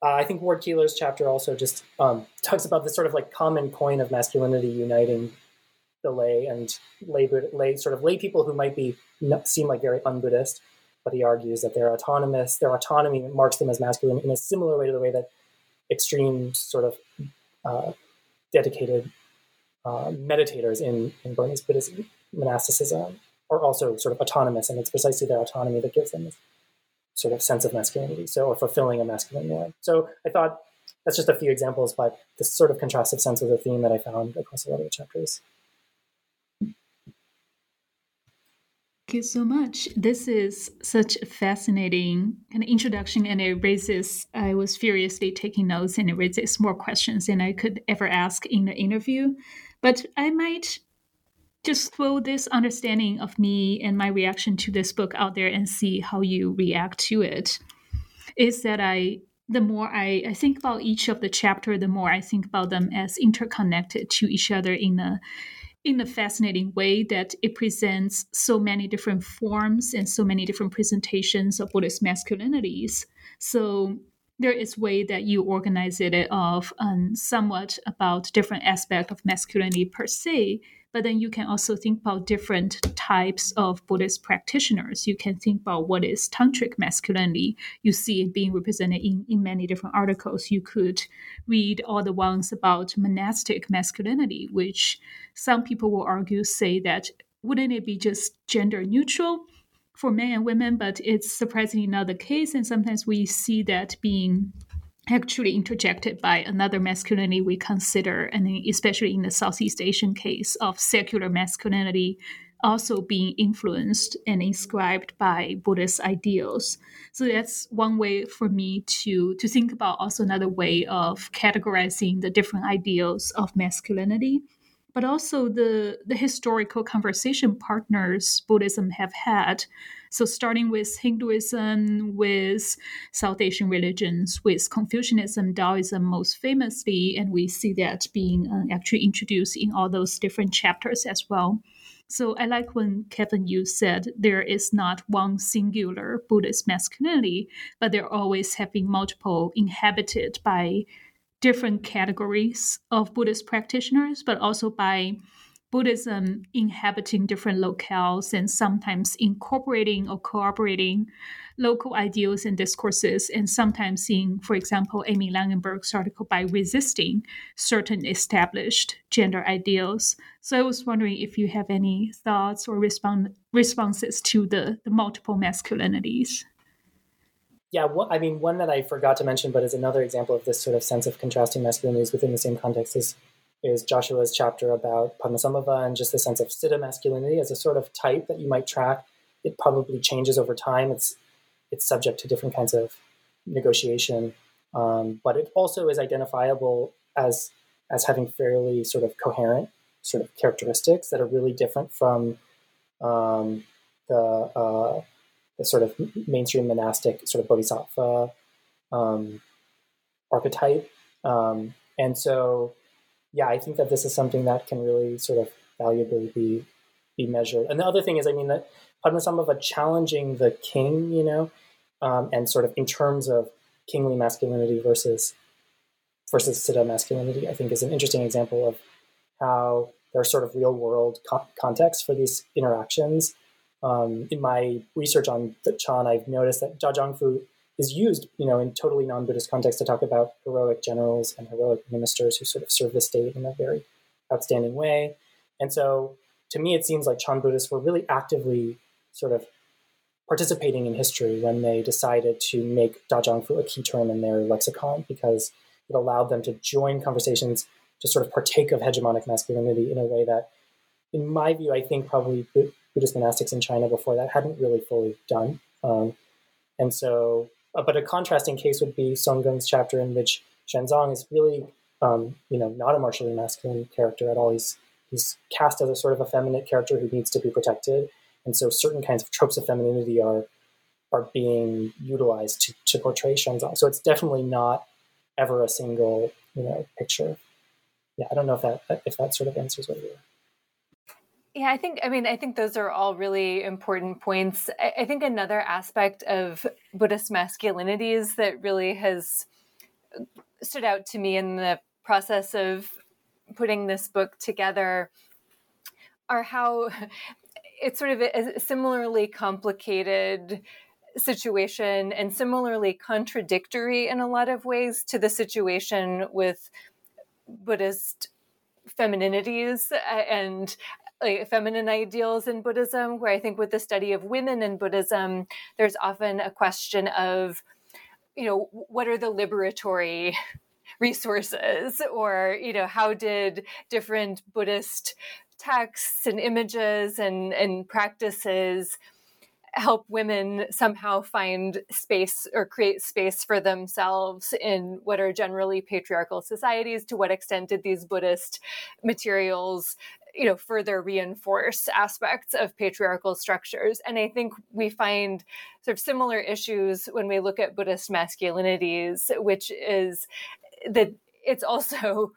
uh, 0.02 0.12
I 0.12 0.24
think 0.24 0.42
Ward 0.42 0.60
Keeler's 0.60 0.94
chapter 0.94 1.28
also 1.28 1.54
just 1.56 1.84
um, 1.98 2.26
talks 2.42 2.64
about 2.64 2.84
this 2.84 2.94
sort 2.94 3.06
of 3.06 3.14
like 3.14 3.32
common 3.32 3.70
coin 3.70 4.00
of 4.00 4.10
masculinity 4.10 4.68
uniting 4.68 5.32
the 6.02 6.10
lay 6.10 6.46
and 6.46 6.78
lay, 7.06 7.28
lay 7.52 7.76
sort 7.76 7.94
of 7.94 8.02
lay 8.02 8.18
people 8.18 8.44
who 8.44 8.52
might 8.52 8.76
be 8.76 8.96
seem 9.44 9.66
like 9.66 9.80
very 9.80 10.00
un-Buddhist, 10.04 10.60
but 11.04 11.14
he 11.14 11.24
argues 11.24 11.62
that 11.62 11.74
they're 11.74 11.90
autonomous. 11.90 12.58
Their 12.58 12.74
autonomy 12.74 13.20
marks 13.32 13.56
them 13.56 13.70
as 13.70 13.80
masculine 13.80 14.20
in 14.20 14.30
a 14.30 14.36
similar 14.36 14.78
way 14.78 14.86
to 14.86 14.92
the 14.92 15.00
way 15.00 15.10
that 15.10 15.30
extreme 15.90 16.52
sort 16.54 16.84
of 16.84 16.96
uh, 17.64 17.92
dedicated 18.52 19.10
uh, 19.84 20.10
meditators 20.10 20.80
in, 20.80 21.12
in 21.24 21.34
Burmese 21.34 21.60
Buddhism, 21.62 22.06
monasticism, 22.32 23.18
are 23.50 23.60
also 23.60 23.96
sort 23.96 24.12
of 24.12 24.20
autonomous, 24.20 24.68
and 24.68 24.78
it's 24.78 24.90
precisely 24.90 25.26
their 25.26 25.38
autonomy 25.38 25.80
that 25.80 25.94
gives 25.94 26.10
them 26.10 26.24
this 26.24 26.36
sort 27.16 27.34
of 27.34 27.42
sense 27.42 27.64
of 27.64 27.72
masculinity, 27.72 28.26
so 28.26 28.46
or 28.46 28.54
fulfilling 28.54 29.00
a 29.00 29.04
masculine 29.04 29.48
norm. 29.48 29.74
So 29.80 30.08
I 30.24 30.30
thought 30.30 30.60
that's 31.04 31.16
just 31.16 31.28
a 31.28 31.34
few 31.34 31.50
examples, 31.50 31.92
but 31.92 32.18
this 32.38 32.52
sort 32.52 32.70
of 32.70 32.78
contrastive 32.78 33.20
sense 33.20 33.42
of 33.42 33.48
the 33.48 33.58
theme 33.58 33.82
that 33.82 33.90
I 33.90 33.98
found 33.98 34.36
across 34.36 34.64
a 34.64 34.70
lot 34.70 34.80
of 34.80 34.84
the 34.84 34.90
chapters. 34.90 35.40
Thank 39.08 39.14
you 39.14 39.22
so 39.22 39.44
much. 39.44 39.88
This 39.96 40.26
is 40.26 40.72
such 40.82 41.16
a 41.22 41.26
fascinating 41.26 42.38
kind 42.50 42.64
of 42.64 42.68
introduction, 42.68 43.24
and 43.24 43.40
it 43.40 43.54
raises. 43.54 44.26
I 44.34 44.54
was 44.54 44.76
furiously 44.76 45.30
taking 45.30 45.68
notes, 45.68 45.96
and 45.96 46.10
it 46.10 46.14
raises 46.14 46.58
more 46.58 46.74
questions 46.74 47.26
than 47.26 47.40
I 47.40 47.52
could 47.52 47.80
ever 47.86 48.08
ask 48.08 48.46
in 48.46 48.64
the 48.64 48.74
interview. 48.74 49.34
But 49.80 50.04
I 50.16 50.30
might 50.30 50.80
just 51.66 51.94
throw 51.94 52.20
this 52.20 52.46
understanding 52.46 53.20
of 53.20 53.38
me 53.38 53.80
and 53.82 53.98
my 53.98 54.06
reaction 54.06 54.56
to 54.56 54.70
this 54.70 54.92
book 54.92 55.12
out 55.16 55.34
there 55.34 55.48
and 55.48 55.68
see 55.68 56.00
how 56.00 56.20
you 56.20 56.54
react 56.56 56.98
to 56.98 57.22
it. 57.22 57.58
Is 58.36 58.62
that 58.62 58.80
I 58.80 59.18
the 59.48 59.60
more 59.60 59.88
I, 59.88 60.24
I 60.28 60.34
think 60.34 60.58
about 60.58 60.82
each 60.82 61.08
of 61.08 61.20
the 61.20 61.28
chapter, 61.28 61.78
the 61.78 61.86
more 61.86 62.10
I 62.10 62.20
think 62.20 62.46
about 62.46 62.70
them 62.70 62.90
as 62.92 63.16
interconnected 63.16 64.10
to 64.10 64.26
each 64.26 64.50
other 64.50 64.72
in 64.72 64.98
a 64.98 65.20
in 65.84 66.00
a 66.00 66.06
fascinating 66.06 66.72
way 66.74 67.04
that 67.04 67.32
it 67.42 67.54
presents 67.54 68.26
so 68.32 68.58
many 68.58 68.88
different 68.88 69.22
forms 69.22 69.94
and 69.94 70.08
so 70.08 70.24
many 70.24 70.44
different 70.44 70.72
presentations 70.72 71.60
of 71.60 71.70
Buddhist 71.72 72.02
masculinities. 72.02 73.06
So 73.38 73.96
there 74.40 74.52
is 74.52 74.76
way 74.76 75.04
that 75.04 75.22
you 75.22 75.42
organize 75.42 76.00
it 76.00 76.28
of 76.30 76.72
um, 76.80 77.14
somewhat 77.14 77.78
about 77.86 78.32
different 78.32 78.64
aspect 78.64 79.12
of 79.12 79.24
masculinity 79.24 79.84
per 79.84 80.08
se 80.08 80.60
but 80.96 81.02
then 81.02 81.20
you 81.20 81.28
can 81.28 81.46
also 81.46 81.76
think 81.76 82.00
about 82.00 82.24
different 82.24 82.80
types 82.96 83.52
of 83.58 83.86
Buddhist 83.86 84.22
practitioners. 84.22 85.06
You 85.06 85.14
can 85.14 85.36
think 85.36 85.60
about 85.60 85.88
what 85.88 86.06
is 86.06 86.26
tantric 86.30 86.78
masculinity. 86.78 87.54
You 87.82 87.92
see 87.92 88.22
it 88.22 88.32
being 88.32 88.50
represented 88.50 89.02
in, 89.02 89.26
in 89.28 89.42
many 89.42 89.66
different 89.66 89.94
articles. 89.94 90.50
You 90.50 90.62
could 90.62 91.02
read 91.46 91.82
all 91.86 92.02
the 92.02 92.14
ones 92.14 92.50
about 92.50 92.96
monastic 92.96 93.68
masculinity, 93.68 94.48
which 94.50 94.98
some 95.34 95.62
people 95.64 95.90
will 95.90 96.02
argue 96.02 96.44
say 96.44 96.80
that 96.80 97.10
wouldn't 97.42 97.74
it 97.74 97.84
be 97.84 97.98
just 97.98 98.32
gender 98.46 98.82
neutral? 98.82 99.40
for 99.96 100.10
men 100.10 100.32
and 100.32 100.44
women, 100.44 100.76
but 100.76 101.00
it's 101.02 101.32
surprisingly 101.32 101.86
not 101.86 102.06
the 102.06 102.14
case. 102.14 102.54
And 102.54 102.66
sometimes 102.66 103.06
we 103.06 103.24
see 103.24 103.62
that 103.62 103.96
being 104.02 104.52
actually 105.08 105.54
interjected 105.54 106.20
by 106.20 106.38
another 106.38 106.80
masculinity 106.80 107.40
we 107.40 107.56
consider, 107.56 108.26
and 108.26 108.48
especially 108.68 109.14
in 109.14 109.22
the 109.22 109.30
Southeast 109.30 109.80
Asian 109.80 110.14
case 110.14 110.56
of 110.56 110.80
secular 110.80 111.28
masculinity 111.28 112.18
also 112.62 113.02
being 113.02 113.34
influenced 113.36 114.16
and 114.26 114.42
inscribed 114.42 115.12
by 115.18 115.56
Buddhist 115.62 116.00
ideals. 116.00 116.78
So 117.12 117.26
that's 117.26 117.68
one 117.70 117.98
way 117.98 118.24
for 118.24 118.48
me 118.48 118.80
to 119.02 119.34
to 119.34 119.46
think 119.48 119.72
about 119.72 119.98
also 120.00 120.22
another 120.22 120.48
way 120.48 120.86
of 120.86 121.30
categorizing 121.32 122.22
the 122.22 122.30
different 122.30 122.64
ideals 122.64 123.30
of 123.32 123.54
masculinity 123.54 124.42
but 124.96 125.04
also 125.04 125.46
the, 125.46 125.98
the 126.06 126.16
historical 126.16 126.82
conversation 126.82 127.54
partners 127.54 128.40
Buddhism 128.48 128.88
have 128.88 129.12
had. 129.12 129.66
So, 130.10 130.24
starting 130.24 130.70
with 130.70 130.98
Hinduism, 130.98 132.16
with 132.16 132.76
South 133.12 133.40
Asian 133.40 133.68
religions, 133.68 134.40
with 134.44 134.70
Confucianism, 134.70 135.54
Taoism, 135.54 136.02
most 136.04 136.38
famously, 136.38 137.16
and 137.18 137.30
we 137.30 137.48
see 137.48 137.72
that 137.74 138.06
being 138.12 138.48
uh, 138.50 138.74
actually 138.74 139.04
introduced 139.04 139.56
in 139.56 139.72
all 139.72 139.88
those 139.88 140.18
different 140.18 140.52
chapters 140.52 141.06
as 141.06 141.24
well. 141.28 141.60
So 142.08 142.36
I 142.36 142.46
like 142.46 142.74
when 142.74 143.06
Kevin 143.10 143.48
you 143.48 143.66
said 143.66 144.12
there 144.16 144.42
is 144.42 144.72
not 144.72 145.02
one 145.08 145.38
singular 145.38 146.22
Buddhist 146.28 146.66
masculinity, 146.66 147.48
but 147.80 147.90
they're 147.90 148.12
always 148.12 148.54
having 148.54 148.88
multiple 148.88 149.52
inhabited 149.56 150.38
by 150.44 150.84
different 151.40 151.82
categories 151.82 152.78
of 152.90 153.12
Buddhist 153.12 153.46
practitioners, 153.46 154.22
but 154.22 154.38
also 154.38 154.70
by 154.70 155.16
Buddhism 155.70 156.42
inhabiting 156.54 157.26
different 157.26 157.58
locales 157.58 158.32
and 158.32 158.50
sometimes 158.50 159.16
incorporating 159.16 160.08
or 160.08 160.18
cooperating 160.18 161.06
local 161.58 161.94
ideals 161.94 162.44
and 162.44 162.56
discourses, 162.56 163.30
and 163.30 163.48
sometimes 163.48 164.04
seeing, 164.04 164.38
for 164.40 164.54
example, 164.54 165.04
Amy 165.08 165.32
Langenberg's 165.32 165.94
article, 165.94 166.26
by 166.26 166.42
resisting 166.42 167.24
certain 167.56 168.06
established 168.06 168.96
gender 169.10 169.46
ideals. 169.46 170.16
So 170.40 170.58
I 170.58 170.62
was 170.62 170.84
wondering 170.84 171.16
if 171.16 171.38
you 171.38 171.48
have 171.48 171.70
any 171.70 172.12
thoughts 172.14 172.68
or 172.68 172.78
respond, 172.78 173.34
responses 173.52 174.20
to 174.22 174.46
the, 174.46 174.78
the 174.84 174.90
multiple 174.90 175.36
masculinities 175.36 176.44
yeah, 177.72 177.88
I 178.10 178.18
mean, 178.18 178.40
one 178.40 178.58
that 178.58 178.70
I 178.70 178.80
forgot 178.80 179.16
to 179.18 179.24
mention, 179.24 179.50
but 179.50 179.62
is 179.62 179.74
another 179.74 180.00
example 180.00 180.34
of 180.34 180.44
this 180.44 180.62
sort 180.62 180.76
of 180.76 180.82
sense 180.82 181.06
of 181.06 181.18
contrasting 181.18 181.62
masculinities 181.62 182.12
within 182.12 182.32
the 182.32 182.38
same 182.38 182.56
context 182.56 182.96
is 182.96 183.16
is 183.62 183.82
Joshua's 183.82 184.34
chapter 184.34 184.70
about 184.70 185.18
Padmasambhava 185.18 185.86
and 185.86 185.96
just 185.96 186.12
the 186.12 186.18
sense 186.18 186.40
of 186.40 186.48
Siddha 186.48 186.78
masculinity 186.78 187.40
as 187.40 187.50
a 187.50 187.56
sort 187.56 187.76
of 187.76 187.92
type 187.92 188.28
that 188.28 188.38
you 188.38 188.48
might 188.48 188.66
track. 188.66 189.06
It 189.44 189.58
probably 189.58 189.98
changes 190.00 190.38
over 190.38 190.54
time. 190.54 190.90
It's 190.90 191.16
it's 191.72 191.84
subject 191.84 192.20
to 192.20 192.28
different 192.28 192.54
kinds 192.54 192.74
of 192.74 192.96
negotiation, 193.44 194.34
um, 194.74 195.20
but 195.24 195.36
it 195.36 195.50
also 195.54 195.88
is 195.88 195.98
identifiable 195.98 196.92
as 197.16 197.50
as 197.90 198.04
having 198.04 198.28
fairly 198.28 198.84
sort 198.84 199.04
of 199.04 199.16
coherent 199.16 199.68
sort 200.02 200.22
of 200.22 200.34
characteristics 200.36 201.08
that 201.08 201.20
are 201.20 201.26
really 201.26 201.52
different 201.52 201.92
from 201.92 202.38
um, 203.00 203.64
the 204.08 204.16
uh, 204.16 205.02
the 205.58 205.64
sort 205.64 205.82
of 205.82 205.94
mainstream 206.26 206.68
monastic 206.68 207.26
sort 207.26 207.42
of 207.42 207.48
bodhisattva 207.48 208.32
um, 208.92 209.40
archetype. 210.30 210.90
Um, 211.24 211.74
and 211.98 212.16
so, 212.16 212.74
yeah, 213.36 213.48
I 213.48 213.58
think 213.58 213.76
that 213.76 213.90
this 213.90 214.04
is 214.04 214.14
something 214.14 214.44
that 214.46 214.66
can 214.66 214.82
really 214.82 215.18
sort 215.18 215.38
of 215.38 215.48
valuably 215.78 216.32
be 216.34 216.64
be 217.16 217.26
measured. 217.26 217.66
And 217.70 217.78
the 217.78 217.86
other 217.86 218.02
thing 218.02 218.16
is, 218.16 218.26
I 218.26 218.32
mean, 218.32 218.48
that 218.48 218.68
Padmasambhava 219.04 219.60
challenging 219.60 220.36
the 220.36 220.50
king, 220.50 221.12
you 221.12 221.24
know, 221.24 221.50
um, 222.02 222.28
and 222.32 222.48
sort 222.48 222.64
of 222.64 222.72
in 222.76 222.86
terms 222.86 223.28
of 223.28 223.50
kingly 223.86 224.16
masculinity 224.16 224.80
versus 224.80 225.34
versus 226.30 226.58
Siddha 226.58 226.86
masculinity, 226.86 227.48
I 227.48 227.54
think 227.54 227.70
is 227.70 227.82
an 227.82 227.92
interesting 227.92 228.22
example 228.22 228.66
of 228.68 228.78
how 229.40 229.90
there 230.12 230.20
are 230.22 230.24
sort 230.24 230.44
of 230.44 230.54
real 230.54 230.74
world 230.74 231.18
co- 231.28 231.46
contexts 231.60 232.02
for 232.02 232.14
these 232.14 232.44
interactions 232.56 233.34
um, 233.82 234.26
in 234.30 234.40
my 234.40 234.82
research 234.94 235.28
on 235.28 235.56
the 235.64 235.72
Chan, 235.72 236.06
I've 236.06 236.26
noticed 236.26 236.60
that 236.60 236.78
Da 236.78 236.92
Zhangfu 236.92 237.42
is 237.78 237.92
used, 237.92 238.28
you 238.38 238.46
know, 238.46 238.58
in 238.58 238.72
totally 238.72 239.04
non-Buddhist 239.04 239.50
context 239.50 239.78
to 239.78 239.84
talk 239.84 240.02
about 240.02 240.32
heroic 240.44 240.82
generals 240.82 241.34
and 241.38 241.48
heroic 241.48 241.80
ministers 241.90 242.36
who 242.36 242.44
sort 242.44 242.62
of 242.64 242.70
serve 242.70 242.92
the 242.92 243.00
state 243.00 243.36
in 243.36 243.44
a 243.44 243.52
very 243.52 243.84
outstanding 244.32 244.74
way. 244.74 245.16
And 245.60 245.72
so, 245.72 246.16
to 246.50 246.58
me, 246.58 246.74
it 246.74 246.84
seems 246.86 247.06
like 247.06 247.18
Chan 247.18 247.40
Buddhists 247.40 247.70
were 247.70 247.78
really 247.78 248.08
actively 248.08 248.78
sort 249.12 249.32
of 249.32 249.46
participating 250.28 250.86
in 250.86 250.94
history 250.94 251.40
when 251.40 251.62
they 251.62 251.82
decided 251.82 252.40
to 252.40 252.64
make 252.64 253.06
Da 253.08 253.20
Zhangfu 253.20 253.58
a 253.58 253.64
key 253.64 253.82
term 253.82 254.10
in 254.10 254.20
their 254.20 254.38
lexicon 254.38 255.04
because 255.08 255.52
it 255.88 255.94
allowed 255.94 256.30
them 256.30 256.42
to 256.42 256.52
join 256.54 257.00
conversations 257.00 257.66
to 258.00 258.08
sort 258.08 258.26
of 258.26 258.32
partake 258.32 258.72
of 258.72 258.80
hegemonic 258.80 259.26
masculinity 259.26 259.90
in 259.90 259.98
a 259.98 260.04
way 260.04 260.24
that, 260.24 260.50
in 261.12 261.26
my 261.26 261.54
view, 261.54 261.72
I 261.72 261.80
think 261.80 262.08
probably 262.08 262.46
Buddhist 262.94 263.14
monastics 263.14 263.52
in 263.52 263.60
China 263.60 263.88
before 263.88 264.16
that 264.16 264.30
hadn't 264.30 264.60
really 264.60 264.80
fully 264.80 265.16
done. 265.28 265.60
Um, 265.84 266.14
and 266.78 266.92
so, 266.92 267.48
uh, 267.76 267.82
but 267.82 267.96
a 267.96 268.02
contrasting 268.02 268.56
case 268.56 268.80
would 268.80 268.96
be 268.96 269.14
Song 269.14 269.42
Geng's 269.42 269.66
chapter 269.66 270.00
in 270.00 270.14
which 270.14 270.42
Xuanzang 270.66 271.12
is 271.12 271.26
really, 271.30 271.66
um, 272.02 272.36
you 272.50 272.58
know, 272.58 272.70
not 272.70 272.94
a 272.94 272.98
martially 272.98 273.32
masculine 273.32 273.88
character 273.94 274.30
at 274.30 274.36
all. 274.36 274.50
He's 274.50 274.76
he's 275.10 275.36
cast 275.56 275.80
as 275.80 275.88
a 275.88 275.96
sort 275.96 276.12
of 276.14 276.26
effeminate 276.26 276.68
character 276.68 276.98
who 276.98 277.08
needs 277.08 277.30
to 277.30 277.38
be 277.38 277.50
protected, 277.50 278.08
and 278.44 278.56
so 278.56 278.70
certain 278.70 279.02
kinds 279.02 279.22
of 279.22 279.30
tropes 279.30 279.56
of 279.56 279.66
femininity 279.66 280.20
are 280.20 280.46
are 281.12 281.28
being 281.32 281.92
utilized 282.02 282.60
to, 282.62 282.74
to 282.86 282.98
portray 282.98 283.34
Xuanzang. 283.34 283.78
So 283.78 283.86
it's 283.86 284.00
definitely 284.00 284.42
not 284.42 284.84
ever 285.38 285.62
a 285.62 285.68
single, 285.68 286.32
you 286.54 286.64
know, 286.64 286.86
picture. 286.98 287.36
Yeah, 288.16 288.26
I 288.30 288.34
don't 288.34 288.46
know 288.46 288.54
if 288.54 288.62
that 288.62 289.02
if 289.04 289.16
that 289.18 289.34
sort 289.34 289.48
of 289.48 289.56
answers 289.56 289.88
what 289.88 289.98
you're 289.98 290.10
yeah, 291.56 291.70
I 291.70 291.78
think, 291.78 292.00
I 292.02 292.10
mean, 292.10 292.26
I 292.26 292.36
think 292.36 292.54
those 292.54 292.76
are 292.76 292.90
all 292.90 293.14
really 293.14 293.64
important 293.64 294.20
points. 294.20 294.68
I, 294.78 294.92
I 294.98 295.04
think 295.06 295.22
another 295.22 295.58
aspect 295.58 296.22
of 296.24 296.66
Buddhist 296.92 297.30
masculinities 297.30 298.36
that 298.36 298.62
really 298.62 298.94
has 298.96 299.46
uh, 300.14 300.24
stood 300.62 300.84
out 300.84 301.06
to 301.06 301.18
me 301.18 301.38
in 301.38 301.56
the 301.56 301.80
process 302.04 302.54
of 302.54 302.90
putting 303.54 303.86
this 303.86 304.06
book 304.06 304.38
together 304.38 305.08
are 306.28 306.42
how 306.42 306.90
it's 307.82 307.98
sort 307.98 308.10
of 308.10 308.20
a 308.20 308.60
similarly 308.60 309.26
complicated 309.26 310.60
situation 311.16 312.12
and 312.12 312.34
similarly 312.34 312.92
contradictory 312.92 314.08
in 314.08 314.20
a 314.20 314.28
lot 314.28 314.50
of 314.50 314.66
ways 314.66 315.02
to 315.04 315.18
the 315.18 315.30
situation 315.30 316.26
with 316.32 316.70
Buddhist 317.48 318.28
femininities 318.98 319.90
uh, 319.90 319.96
and 319.96 320.76
like 321.22 321.48
feminine 321.48 321.88
ideals 321.88 322.46
in 322.46 322.62
Buddhism, 322.62 323.18
where 323.18 323.32
I 323.32 323.40
think 323.40 323.58
with 323.58 323.70
the 323.70 323.78
study 323.78 324.12
of 324.12 324.24
women 324.24 324.62
in 324.62 324.76
Buddhism, 324.76 325.46
there's 325.78 325.96
often 326.02 326.40
a 326.40 326.50
question 326.50 327.08
of, 327.08 327.62
you 328.36 328.44
know, 328.44 328.68
what 328.72 329.08
are 329.08 329.18
the 329.18 329.32
liberatory 329.32 330.34
resources? 331.00 332.00
Or 332.12 332.56
you 332.60 332.72
know 332.72 332.86
how 332.86 333.14
did 333.14 333.64
different 333.90 334.42
buddhist 334.52 335.14
texts 335.58 336.26
and 336.26 336.38
images 336.38 337.18
and 337.18 337.54
and 337.54 337.88
practices 337.88 338.98
help 339.76 340.06
women 340.08 340.64
somehow 340.70 341.20
find 341.20 341.82
space 341.90 342.48
or 342.54 342.64
create 342.64 343.02
space 343.02 343.44
for 343.44 343.60
themselves 343.60 344.54
in 344.60 345.00
what 345.04 345.20
are 345.20 345.32
generally 345.32 345.82
patriarchal 345.82 346.40
societies? 346.40 347.04
To 347.06 347.16
what 347.16 347.30
extent 347.30 347.68
did 347.68 347.82
these 347.82 348.04
buddhist 348.04 348.60
materials 349.04 349.96
you 350.36 350.44
know 350.44 350.56
further 350.56 351.02
reinforce 351.02 351.88
aspects 351.88 352.54
of 352.54 352.76
patriarchal 352.76 353.34
structures. 353.34 354.00
And 354.06 354.18
i 354.18 354.28
think 354.28 354.52
we 354.72 354.90
find 354.90 355.44
sort 355.82 355.96
of 355.96 356.00
similar 356.00 356.38
issues 356.38 357.06
when 357.06 357.28
we 357.28 357.40
look 357.40 357.58
at 357.58 357.74
buddhist 357.74 358.10
masculinities 358.10 359.30
which 359.42 359.70
is 359.70 360.26
that 360.90 361.12
it's 361.44 361.62
also 361.64 362.32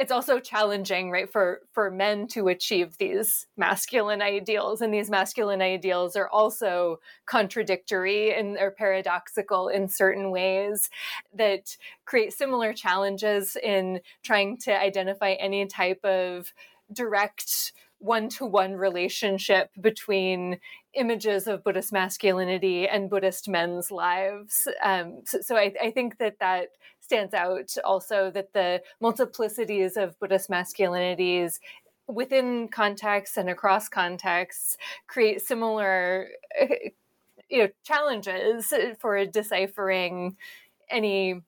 it's 0.00 0.10
also 0.10 0.40
challenging 0.40 1.10
right 1.10 1.30
for 1.30 1.60
for 1.72 1.90
men 1.90 2.26
to 2.26 2.48
achieve 2.48 2.96
these 2.96 3.46
masculine 3.58 4.22
ideals. 4.22 4.80
And 4.80 4.94
these 4.94 5.10
masculine 5.10 5.60
ideals 5.60 6.16
are 6.16 6.28
also 6.30 7.00
contradictory 7.26 8.34
and 8.34 8.56
are 8.56 8.70
paradoxical 8.70 9.68
in 9.68 9.88
certain 9.88 10.30
ways 10.30 10.88
that 11.34 11.76
create 12.06 12.32
similar 12.32 12.72
challenges 12.72 13.58
in 13.62 14.00
trying 14.22 14.56
to 14.60 14.72
identify 14.72 15.32
any 15.32 15.66
type 15.66 16.02
of 16.02 16.54
direct 16.92 17.72
one-to-one 17.98 18.74
relationship 18.74 19.70
between 19.78 20.58
images 20.94 21.46
of 21.46 21.62
buddhist 21.62 21.92
masculinity 21.92 22.88
and 22.88 23.10
buddhist 23.10 23.46
men's 23.48 23.90
lives. 23.90 24.66
Um, 24.82 25.20
so, 25.26 25.40
so 25.42 25.56
I, 25.56 25.74
I 25.80 25.90
think 25.90 26.18
that 26.18 26.38
that 26.40 26.68
stands 27.10 27.34
out 27.34 27.74
also 27.84 28.30
that 28.30 28.52
the 28.52 28.80
multiplicities 29.02 29.96
of 29.96 30.16
Buddhist 30.20 30.48
masculinities 30.48 31.58
within 32.06 32.68
contexts 32.68 33.36
and 33.36 33.50
across 33.50 33.88
contexts 33.88 34.76
create 35.08 35.40
similar 35.42 36.28
you 37.48 37.58
know 37.58 37.68
challenges 37.82 38.72
for 39.00 39.26
deciphering 39.26 40.36
any 40.88 41.40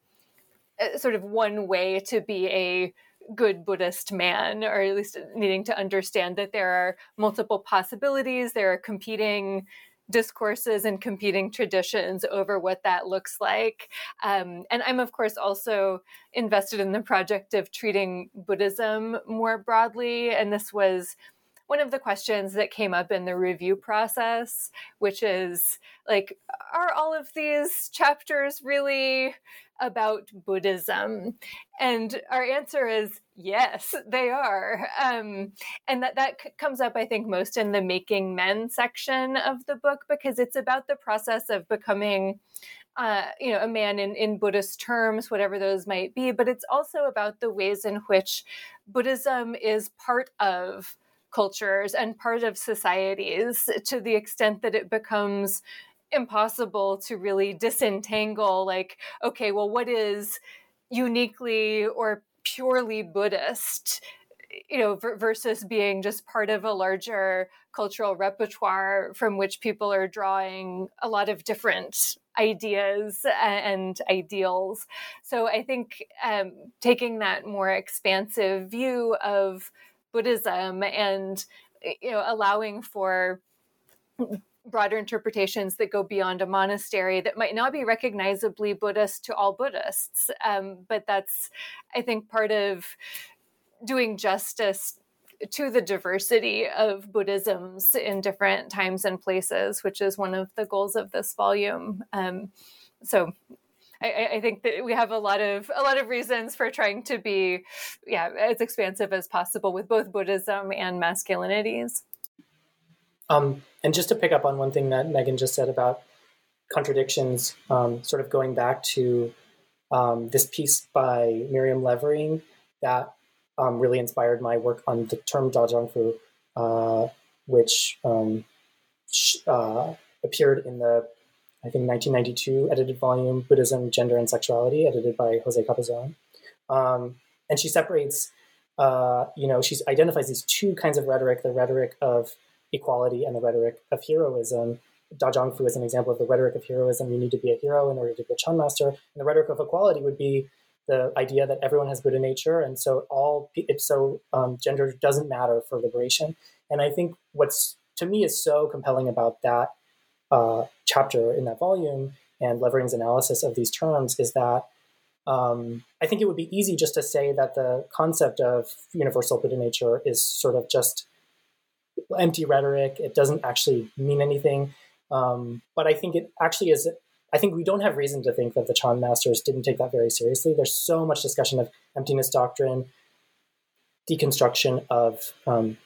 uh, 0.80 0.98
sort 0.98 1.14
of 1.14 1.22
one 1.22 1.68
way 1.68 2.00
to 2.00 2.20
be 2.20 2.48
a 2.48 2.92
good 3.34 3.64
Buddhist 3.64 4.12
man, 4.12 4.64
or 4.64 4.80
at 4.80 4.96
least 4.96 5.18
needing 5.34 5.64
to 5.64 5.78
understand 5.78 6.36
that 6.36 6.52
there 6.52 6.70
are 6.70 6.96
multiple 7.16 7.58
possibilities, 7.58 8.52
there 8.52 8.72
are 8.72 8.78
competing 8.78 9.66
discourses 10.10 10.84
and 10.84 11.00
competing 11.00 11.50
traditions 11.50 12.24
over 12.30 12.58
what 12.58 12.82
that 12.82 13.06
looks 13.06 13.38
like. 13.40 13.88
Um, 14.22 14.64
and 14.70 14.82
I'm, 14.86 15.00
of 15.00 15.12
course, 15.12 15.36
also 15.36 16.02
invested 16.34 16.80
in 16.80 16.92
the 16.92 17.00
project 17.00 17.54
of 17.54 17.70
treating 17.70 18.30
Buddhism 18.34 19.18
more 19.26 19.58
broadly. 19.58 20.30
And 20.30 20.52
this 20.52 20.72
was 20.72 21.16
one 21.66 21.80
of 21.80 21.90
the 21.90 21.98
questions 21.98 22.52
that 22.52 22.70
came 22.70 22.92
up 22.92 23.10
in 23.10 23.24
the 23.24 23.36
review 23.36 23.76
process, 23.76 24.70
which 24.98 25.22
is 25.22 25.78
like, 26.06 26.36
are 26.74 26.92
all 26.92 27.18
of 27.18 27.32
these 27.34 27.88
chapters 27.90 28.60
really 28.62 29.34
about 29.82 30.30
Buddhism? 30.46 31.34
And 31.78 32.20
our 32.30 32.42
answer 32.42 32.86
is 32.86 33.20
yes, 33.36 33.94
they 34.08 34.30
are. 34.30 34.88
Um, 35.02 35.52
and 35.88 36.02
that, 36.02 36.16
that 36.16 36.36
c- 36.42 36.50
comes 36.56 36.80
up, 36.80 36.92
I 36.96 37.04
think, 37.04 37.26
most 37.26 37.56
in 37.56 37.72
the 37.72 37.82
Making 37.82 38.34
Men 38.34 38.70
section 38.70 39.36
of 39.36 39.66
the 39.66 39.76
book 39.76 40.04
because 40.08 40.38
it's 40.38 40.56
about 40.56 40.86
the 40.86 40.96
process 40.96 41.50
of 41.50 41.68
becoming. 41.68 42.40
Uh, 42.94 43.24
you 43.40 43.50
know, 43.50 43.60
a 43.60 43.66
man 43.66 43.98
in, 43.98 44.14
in 44.16 44.36
Buddhist 44.36 44.78
terms, 44.78 45.30
whatever 45.30 45.58
those 45.58 45.86
might 45.86 46.14
be, 46.14 46.30
but 46.30 46.46
it's 46.46 46.66
also 46.70 47.04
about 47.04 47.40
the 47.40 47.48
ways 47.48 47.86
in 47.86 48.02
which 48.06 48.44
Buddhism 48.86 49.54
is 49.54 49.88
part 49.96 50.28
of 50.40 50.94
cultures 51.32 51.94
and 51.94 52.18
part 52.18 52.42
of 52.42 52.56
societies 52.56 53.68
to 53.86 54.00
the 54.00 54.14
extent 54.14 54.62
that 54.62 54.74
it 54.74 54.90
becomes 54.90 55.62
impossible 56.12 56.98
to 56.98 57.16
really 57.16 57.52
disentangle 57.54 58.66
like 58.66 58.98
okay 59.22 59.52
well 59.52 59.68
what 59.68 59.88
is 59.88 60.38
uniquely 60.90 61.86
or 61.86 62.22
purely 62.44 63.02
buddhist 63.02 64.02
you 64.68 64.78
know 64.78 64.96
versus 64.96 65.64
being 65.64 66.02
just 66.02 66.26
part 66.26 66.50
of 66.50 66.64
a 66.64 66.72
larger 66.72 67.48
cultural 67.74 68.14
repertoire 68.16 69.12
from 69.14 69.38
which 69.38 69.60
people 69.60 69.92
are 69.92 70.06
drawing 70.06 70.88
a 71.02 71.08
lot 71.08 71.28
of 71.30 71.42
different 71.44 72.16
ideas 72.38 73.24
and 73.42 73.98
ideals. 74.10 74.86
So 75.22 75.46
i 75.48 75.62
think 75.62 76.04
um, 76.24 76.52
taking 76.80 77.18
that 77.20 77.46
more 77.46 77.70
expansive 77.70 78.70
view 78.70 79.16
of 79.22 79.70
buddhism 80.12 80.82
and 80.82 81.44
you 82.00 82.10
know 82.10 82.22
allowing 82.26 82.82
for 82.82 83.40
broader 84.66 84.96
interpretations 84.96 85.76
that 85.76 85.90
go 85.90 86.02
beyond 86.02 86.40
a 86.40 86.46
monastery 86.46 87.20
that 87.20 87.36
might 87.36 87.54
not 87.54 87.72
be 87.72 87.84
recognizably 87.84 88.72
Buddhist 88.72 89.24
to 89.24 89.34
all 89.34 89.52
Buddhists. 89.52 90.30
Um, 90.44 90.78
but 90.88 91.04
that's, 91.06 91.50
I 91.94 92.02
think, 92.02 92.28
part 92.28 92.52
of 92.52 92.86
doing 93.84 94.16
justice 94.16 94.98
to 95.50 95.70
the 95.70 95.80
diversity 95.80 96.68
of 96.68 97.12
Buddhisms 97.12 97.94
in 97.94 98.20
different 98.20 98.70
times 98.70 99.04
and 99.04 99.20
places, 99.20 99.82
which 99.82 100.00
is 100.00 100.16
one 100.16 100.34
of 100.34 100.50
the 100.54 100.66
goals 100.66 100.94
of 100.94 101.10
this 101.10 101.34
volume. 101.34 102.04
Um, 102.12 102.50
so 103.02 103.32
I, 104.00 104.30
I, 104.34 104.40
think 104.40 104.62
that 104.62 104.84
we 104.84 104.92
have 104.92 105.10
a 105.10 105.18
lot 105.18 105.40
of 105.40 105.70
a 105.74 105.82
lot 105.82 105.98
of 105.98 106.08
reasons 106.08 106.54
for 106.54 106.70
trying 106.70 107.02
to 107.04 107.18
be, 107.18 107.64
yeah, 108.06 108.30
as 108.38 108.60
expansive 108.60 109.12
as 109.12 109.28
possible 109.28 109.72
with 109.72 109.88
both 109.88 110.12
Buddhism 110.12 110.72
and 110.72 111.00
masculinities. 111.00 112.02
Um, 113.32 113.62
and 113.82 113.94
just 113.94 114.10
to 114.10 114.14
pick 114.14 114.32
up 114.32 114.44
on 114.44 114.58
one 114.58 114.72
thing 114.72 114.90
that 114.90 115.08
Megan 115.08 115.36
just 115.38 115.54
said 115.54 115.68
about 115.68 116.02
contradictions, 116.72 117.56
um, 117.70 118.02
sort 118.02 118.20
of 118.20 118.28
going 118.28 118.54
back 118.54 118.82
to 118.82 119.32
um, 119.90 120.28
this 120.28 120.46
piece 120.46 120.86
by 120.92 121.46
Miriam 121.50 121.82
Levering 121.82 122.42
that 122.82 123.14
um, 123.56 123.78
really 123.78 123.98
inspired 123.98 124.42
my 124.42 124.56
work 124.56 124.82
on 124.86 125.06
the 125.06 125.16
term 125.16 125.50
Da 125.50 125.66
Zhangfu, 125.66 126.14
uh, 126.56 127.08
which 127.46 127.98
um, 128.04 128.44
sh- 129.10 129.36
uh, 129.46 129.94
appeared 130.24 130.64
in 130.66 130.78
the 130.78 131.08
I 131.64 131.70
think 131.70 131.86
1992 131.86 132.70
edited 132.72 132.98
volume 132.98 133.46
Buddhism, 133.48 133.90
Gender 133.90 134.18
and 134.18 134.28
Sexuality, 134.28 134.86
edited 134.86 135.16
by 135.16 135.38
José 135.46 135.64
Cabezón. 135.64 136.16
Um, 136.68 137.16
and 137.48 137.58
she 137.58 137.68
separates, 137.68 138.32
uh, 138.78 139.26
you 139.36 139.46
know, 139.46 139.62
she 139.62 139.76
identifies 139.86 140.28
these 140.28 140.42
two 140.42 140.74
kinds 140.74 140.98
of 140.98 141.06
rhetoric: 141.06 141.42
the 141.42 141.52
rhetoric 141.52 141.96
of 142.00 142.32
equality 142.72 143.24
and 143.24 143.34
the 143.34 143.40
rhetoric 143.40 143.82
of 143.90 144.02
heroism. 144.06 144.80
Da 145.16 145.30
Zhangfu 145.30 145.66
is 145.66 145.76
an 145.76 145.82
example 145.82 146.12
of 146.12 146.18
the 146.18 146.24
rhetoric 146.24 146.54
of 146.54 146.64
heroism. 146.64 147.12
You 147.12 147.18
need 147.18 147.30
to 147.32 147.38
be 147.38 147.52
a 147.52 147.56
hero 147.56 147.90
in 147.90 147.98
order 147.98 148.14
to 148.14 148.22
be 148.22 148.32
a 148.32 148.36
Chan 148.36 148.56
master. 148.56 148.88
And 148.88 148.96
the 149.16 149.24
rhetoric 149.24 149.48
of 149.48 149.60
equality 149.60 150.00
would 150.00 150.16
be 150.16 150.48
the 150.88 151.12
idea 151.16 151.46
that 151.46 151.58
everyone 151.62 151.88
has 151.88 152.00
Buddha 152.00 152.18
nature, 152.18 152.60
and 152.60 152.78
so 152.78 153.06
all 153.08 153.50
so 153.78 154.20
um, 154.32 154.58
gender 154.60 154.92
doesn't 155.00 155.28
matter 155.28 155.62
for 155.68 155.78
liberation. 155.78 156.34
And 156.70 156.82
I 156.82 156.90
think 156.90 157.14
what's 157.32 157.76
to 157.96 158.06
me 158.06 158.24
is 158.24 158.42
so 158.42 158.66
compelling 158.66 159.08
about 159.08 159.42
that 159.42 159.68
uh, 160.30 160.64
chapter 160.86 161.32
in 161.32 161.44
that 161.44 161.58
volume 161.58 162.14
and 162.40 162.60
Levering's 162.60 162.92
analysis 162.92 163.42
of 163.42 163.54
these 163.54 163.70
terms 163.70 164.18
is 164.18 164.32
that 164.32 164.64
um, 165.26 165.84
I 166.02 166.06
think 166.06 166.20
it 166.20 166.24
would 166.24 166.36
be 166.36 166.54
easy 166.56 166.74
just 166.74 166.94
to 166.94 167.02
say 167.02 167.32
that 167.32 167.54
the 167.54 167.86
concept 167.92 168.40
of 168.40 168.74
universal 168.92 169.38
Buddha 169.38 169.56
nature 169.56 170.02
is 170.04 170.24
sort 170.24 170.56
of 170.56 170.68
just 170.68 171.06
empty 172.18 172.44
rhetoric. 172.44 172.96
It 172.98 173.14
doesn't 173.14 173.44
actually 173.44 173.90
mean 173.96 174.20
anything. 174.20 174.74
Um, 175.10 175.62
but 175.76 175.86
I 175.86 175.94
think 175.94 176.14
it 176.14 176.30
actually 176.40 176.70
is. 176.70 176.88
I 177.32 177.38
think 177.38 177.54
we 177.54 177.64
don't 177.64 177.80
have 177.80 177.96
reason 177.96 178.22
to 178.24 178.32
think 178.32 178.54
that 178.54 178.66
the 178.66 178.74
Chan 178.74 179.00
masters 179.00 179.40
didn't 179.40 179.62
take 179.62 179.78
that 179.78 179.92
very 179.92 180.10
seriously. 180.10 180.54
There's 180.54 180.74
so 180.74 181.06
much 181.06 181.22
discussion 181.22 181.58
of 181.58 181.70
emptiness 181.96 182.28
doctrine, 182.28 182.86
deconstruction 184.10 184.84
of 184.90 185.32
um, 185.46 185.78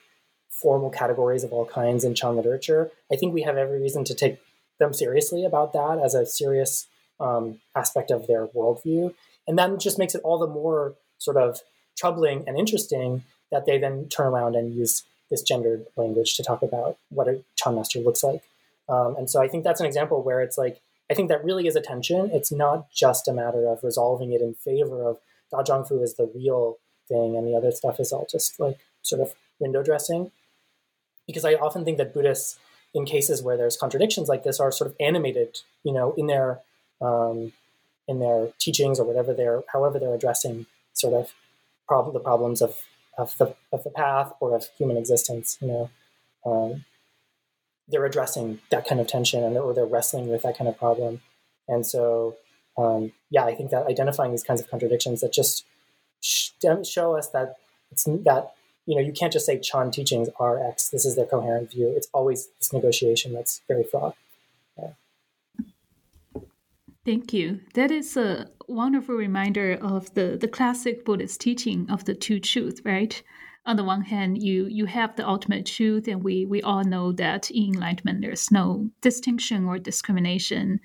formal 0.51 0.91
categories 0.91 1.45
of 1.45 1.53
all 1.53 1.67
kinds 1.67 2.05
in 2.05 2.15
Chan 2.15 2.37
literature. 2.37 2.91
I 3.13 3.17
think 3.17 3.35
we 3.35 3.43
have 3.43 3.57
every 3.57 3.81
reason 3.81 4.05
to 4.05 4.15
take 4.15 4.39
them 4.79 4.93
seriously 4.93 5.45
about 5.45 5.73
that 5.73 5.99
as 6.03 6.15
a 6.15 6.27
serious 6.27 6.87
um, 7.21 7.61
aspect 7.75 8.11
of 8.11 8.27
their 8.27 8.47
worldview. 8.49 9.15
and 9.49 9.59
that 9.59 9.79
just 9.79 9.99
makes 9.99 10.15
it 10.15 10.21
all 10.23 10.39
the 10.39 10.47
more 10.47 10.95
sort 11.19 11.37
of 11.37 11.61
troubling 11.97 12.45
and 12.47 12.59
interesting 12.59 13.23
that 13.51 13.65
they 13.65 13.79
then 13.79 14.09
turn 14.09 14.27
around 14.27 14.55
and 14.55 14.75
use 14.75 15.05
this 15.31 15.43
gendered 15.43 15.87
language 15.97 16.35
to 16.35 16.43
talk 16.43 16.63
about 16.63 16.97
what 17.11 17.29
a 17.29 17.43
Chan 17.57 17.75
master 17.75 18.01
looks 18.01 18.23
like. 18.23 18.43
Um, 18.89 19.17
and 19.17 19.29
so 19.29 19.43
I 19.43 19.49
think 19.49 19.65
that's 19.65 19.81
an 19.81 19.87
example 19.87 20.23
where 20.23 20.41
it's 20.41 20.57
like, 20.57 20.81
I 21.11 21.15
think 21.15 21.29
that 21.29 21.45
really 21.45 21.67
is 21.67 21.77
a 21.77 21.81
tension. 21.81 22.31
It's 22.33 22.53
not 22.53 22.91
just 22.91 23.29
a 23.29 23.33
matter 23.33 23.67
of 23.69 23.83
resolving 23.83 24.33
it 24.33 24.41
in 24.41 24.55
favor 24.55 25.03
of 25.03 25.19
Da 25.51 25.63
Zhangfu 25.63 26.03
is 26.03 26.15
the 26.15 26.31
real 26.35 26.79
thing 27.09 27.37
and 27.37 27.47
the 27.47 27.57
other 27.57 27.71
stuff 27.71 28.01
is 28.01 28.13
all 28.13 28.27
just 28.31 28.59
like 28.59 28.79
sort 29.03 29.21
of 29.21 29.35
window 29.59 29.83
dressing. 29.83 30.31
Because 31.27 31.45
I 31.45 31.55
often 31.55 31.85
think 31.85 31.99
that 31.99 32.15
Buddhists, 32.15 32.59
in 32.95 33.05
cases 33.05 33.43
where 33.43 33.57
there's 33.57 33.77
contradictions 33.77 34.29
like 34.29 34.45
this, 34.45 34.61
are 34.61 34.71
sort 34.71 34.91
of 34.91 34.97
animated, 35.01 35.59
you 35.83 35.93
know, 35.93 36.15
in 36.17 36.27
their 36.27 36.61
um, 37.01 37.53
in 38.09 38.21
their 38.21 38.49
teachings 38.59 39.01
or 39.01 39.07
whatever 39.07 39.35
they're, 39.35 39.63
however 39.73 39.99
they're 39.99 40.15
addressing 40.15 40.67
sort 40.93 41.15
of 41.15 41.33
the 42.13 42.21
problems 42.21 42.63
of 42.63 42.77
of 43.19 43.37
the 43.39 43.55
of 43.73 43.85
the 43.85 43.91
path 43.91 44.33
or 44.41 44.55
of 44.55 44.67
human 44.77 44.97
existence. 44.97 45.59
You 45.61 45.69
know, 45.69 45.91
um, 46.45 46.85
they're 47.89 48.05
addressing 48.05 48.61
that 48.71 48.87
kind 48.87 49.01
of 49.01 49.07
tension, 49.07 49.43
and 49.43 49.57
or 49.57 49.75
they're 49.75 49.87
wrestling 49.87 50.29
with 50.29 50.43
that 50.43 50.57
kind 50.57 50.69
of 50.69 50.79
problem. 50.79 51.21
And 51.69 51.87
so, 51.87 52.37
um, 52.77 53.13
yeah, 53.31 53.45
I 53.45 53.55
think 53.55 53.71
that 53.71 53.87
identifying 53.87 54.31
these 54.31 54.45
kinds 54.45 54.61
of 54.61 54.69
contradictions 54.69 55.21
that 55.21 55.33
just 55.33 55.65
show 56.21 57.17
us 57.17 57.29
that 57.29 57.57
it's 57.91 58.05
that 58.05 58.55
you 58.87 58.95
know 58.95 59.01
you 59.01 59.13
can't 59.13 59.33
just 59.33 59.47
say 59.47 59.59
Chan 59.59 59.91
teachings 59.93 60.29
are 60.39 60.63
X. 60.63 60.91
This 60.91 61.05
is 61.05 61.17
their 61.17 61.27
coherent 61.27 61.71
view. 61.71 61.93
It's 61.97 62.09
always 62.13 62.49
this 62.59 62.73
negotiation 62.73 63.33
that's 63.33 63.63
very 63.69 63.85
fraught. 63.85 64.17
Thank 67.07 67.33
you. 67.33 67.61
That 67.75 67.93
is 67.93 68.17
a 68.17 68.49
wonderful 68.67 69.15
reminder 69.15 69.79
of 69.81 70.13
the, 70.15 70.37
the 70.41 70.49
classic 70.49 71.05
Buddhist 71.05 71.41
teaching 71.41 71.89
of 71.89 72.05
the 72.05 72.17
two 72.17 72.41
truths, 72.41 72.81
right? 72.85 73.23
On 73.65 73.77
the 73.77 73.85
one 73.85 74.03
hand, 74.03 74.43
you 74.43 74.67
you 74.67 74.87
have 74.87 75.15
the 75.15 75.27
ultimate 75.27 75.67
truth, 75.67 76.09
and 76.09 76.25
we 76.25 76.47
we 76.47 76.63
all 76.63 76.83
know 76.83 77.13
that 77.13 77.49
in 77.53 77.75
enlightenment 77.75 78.23
there's 78.23 78.51
no 78.51 78.91
distinction 79.03 79.67
or 79.67 79.79
discrimination, 79.79 80.81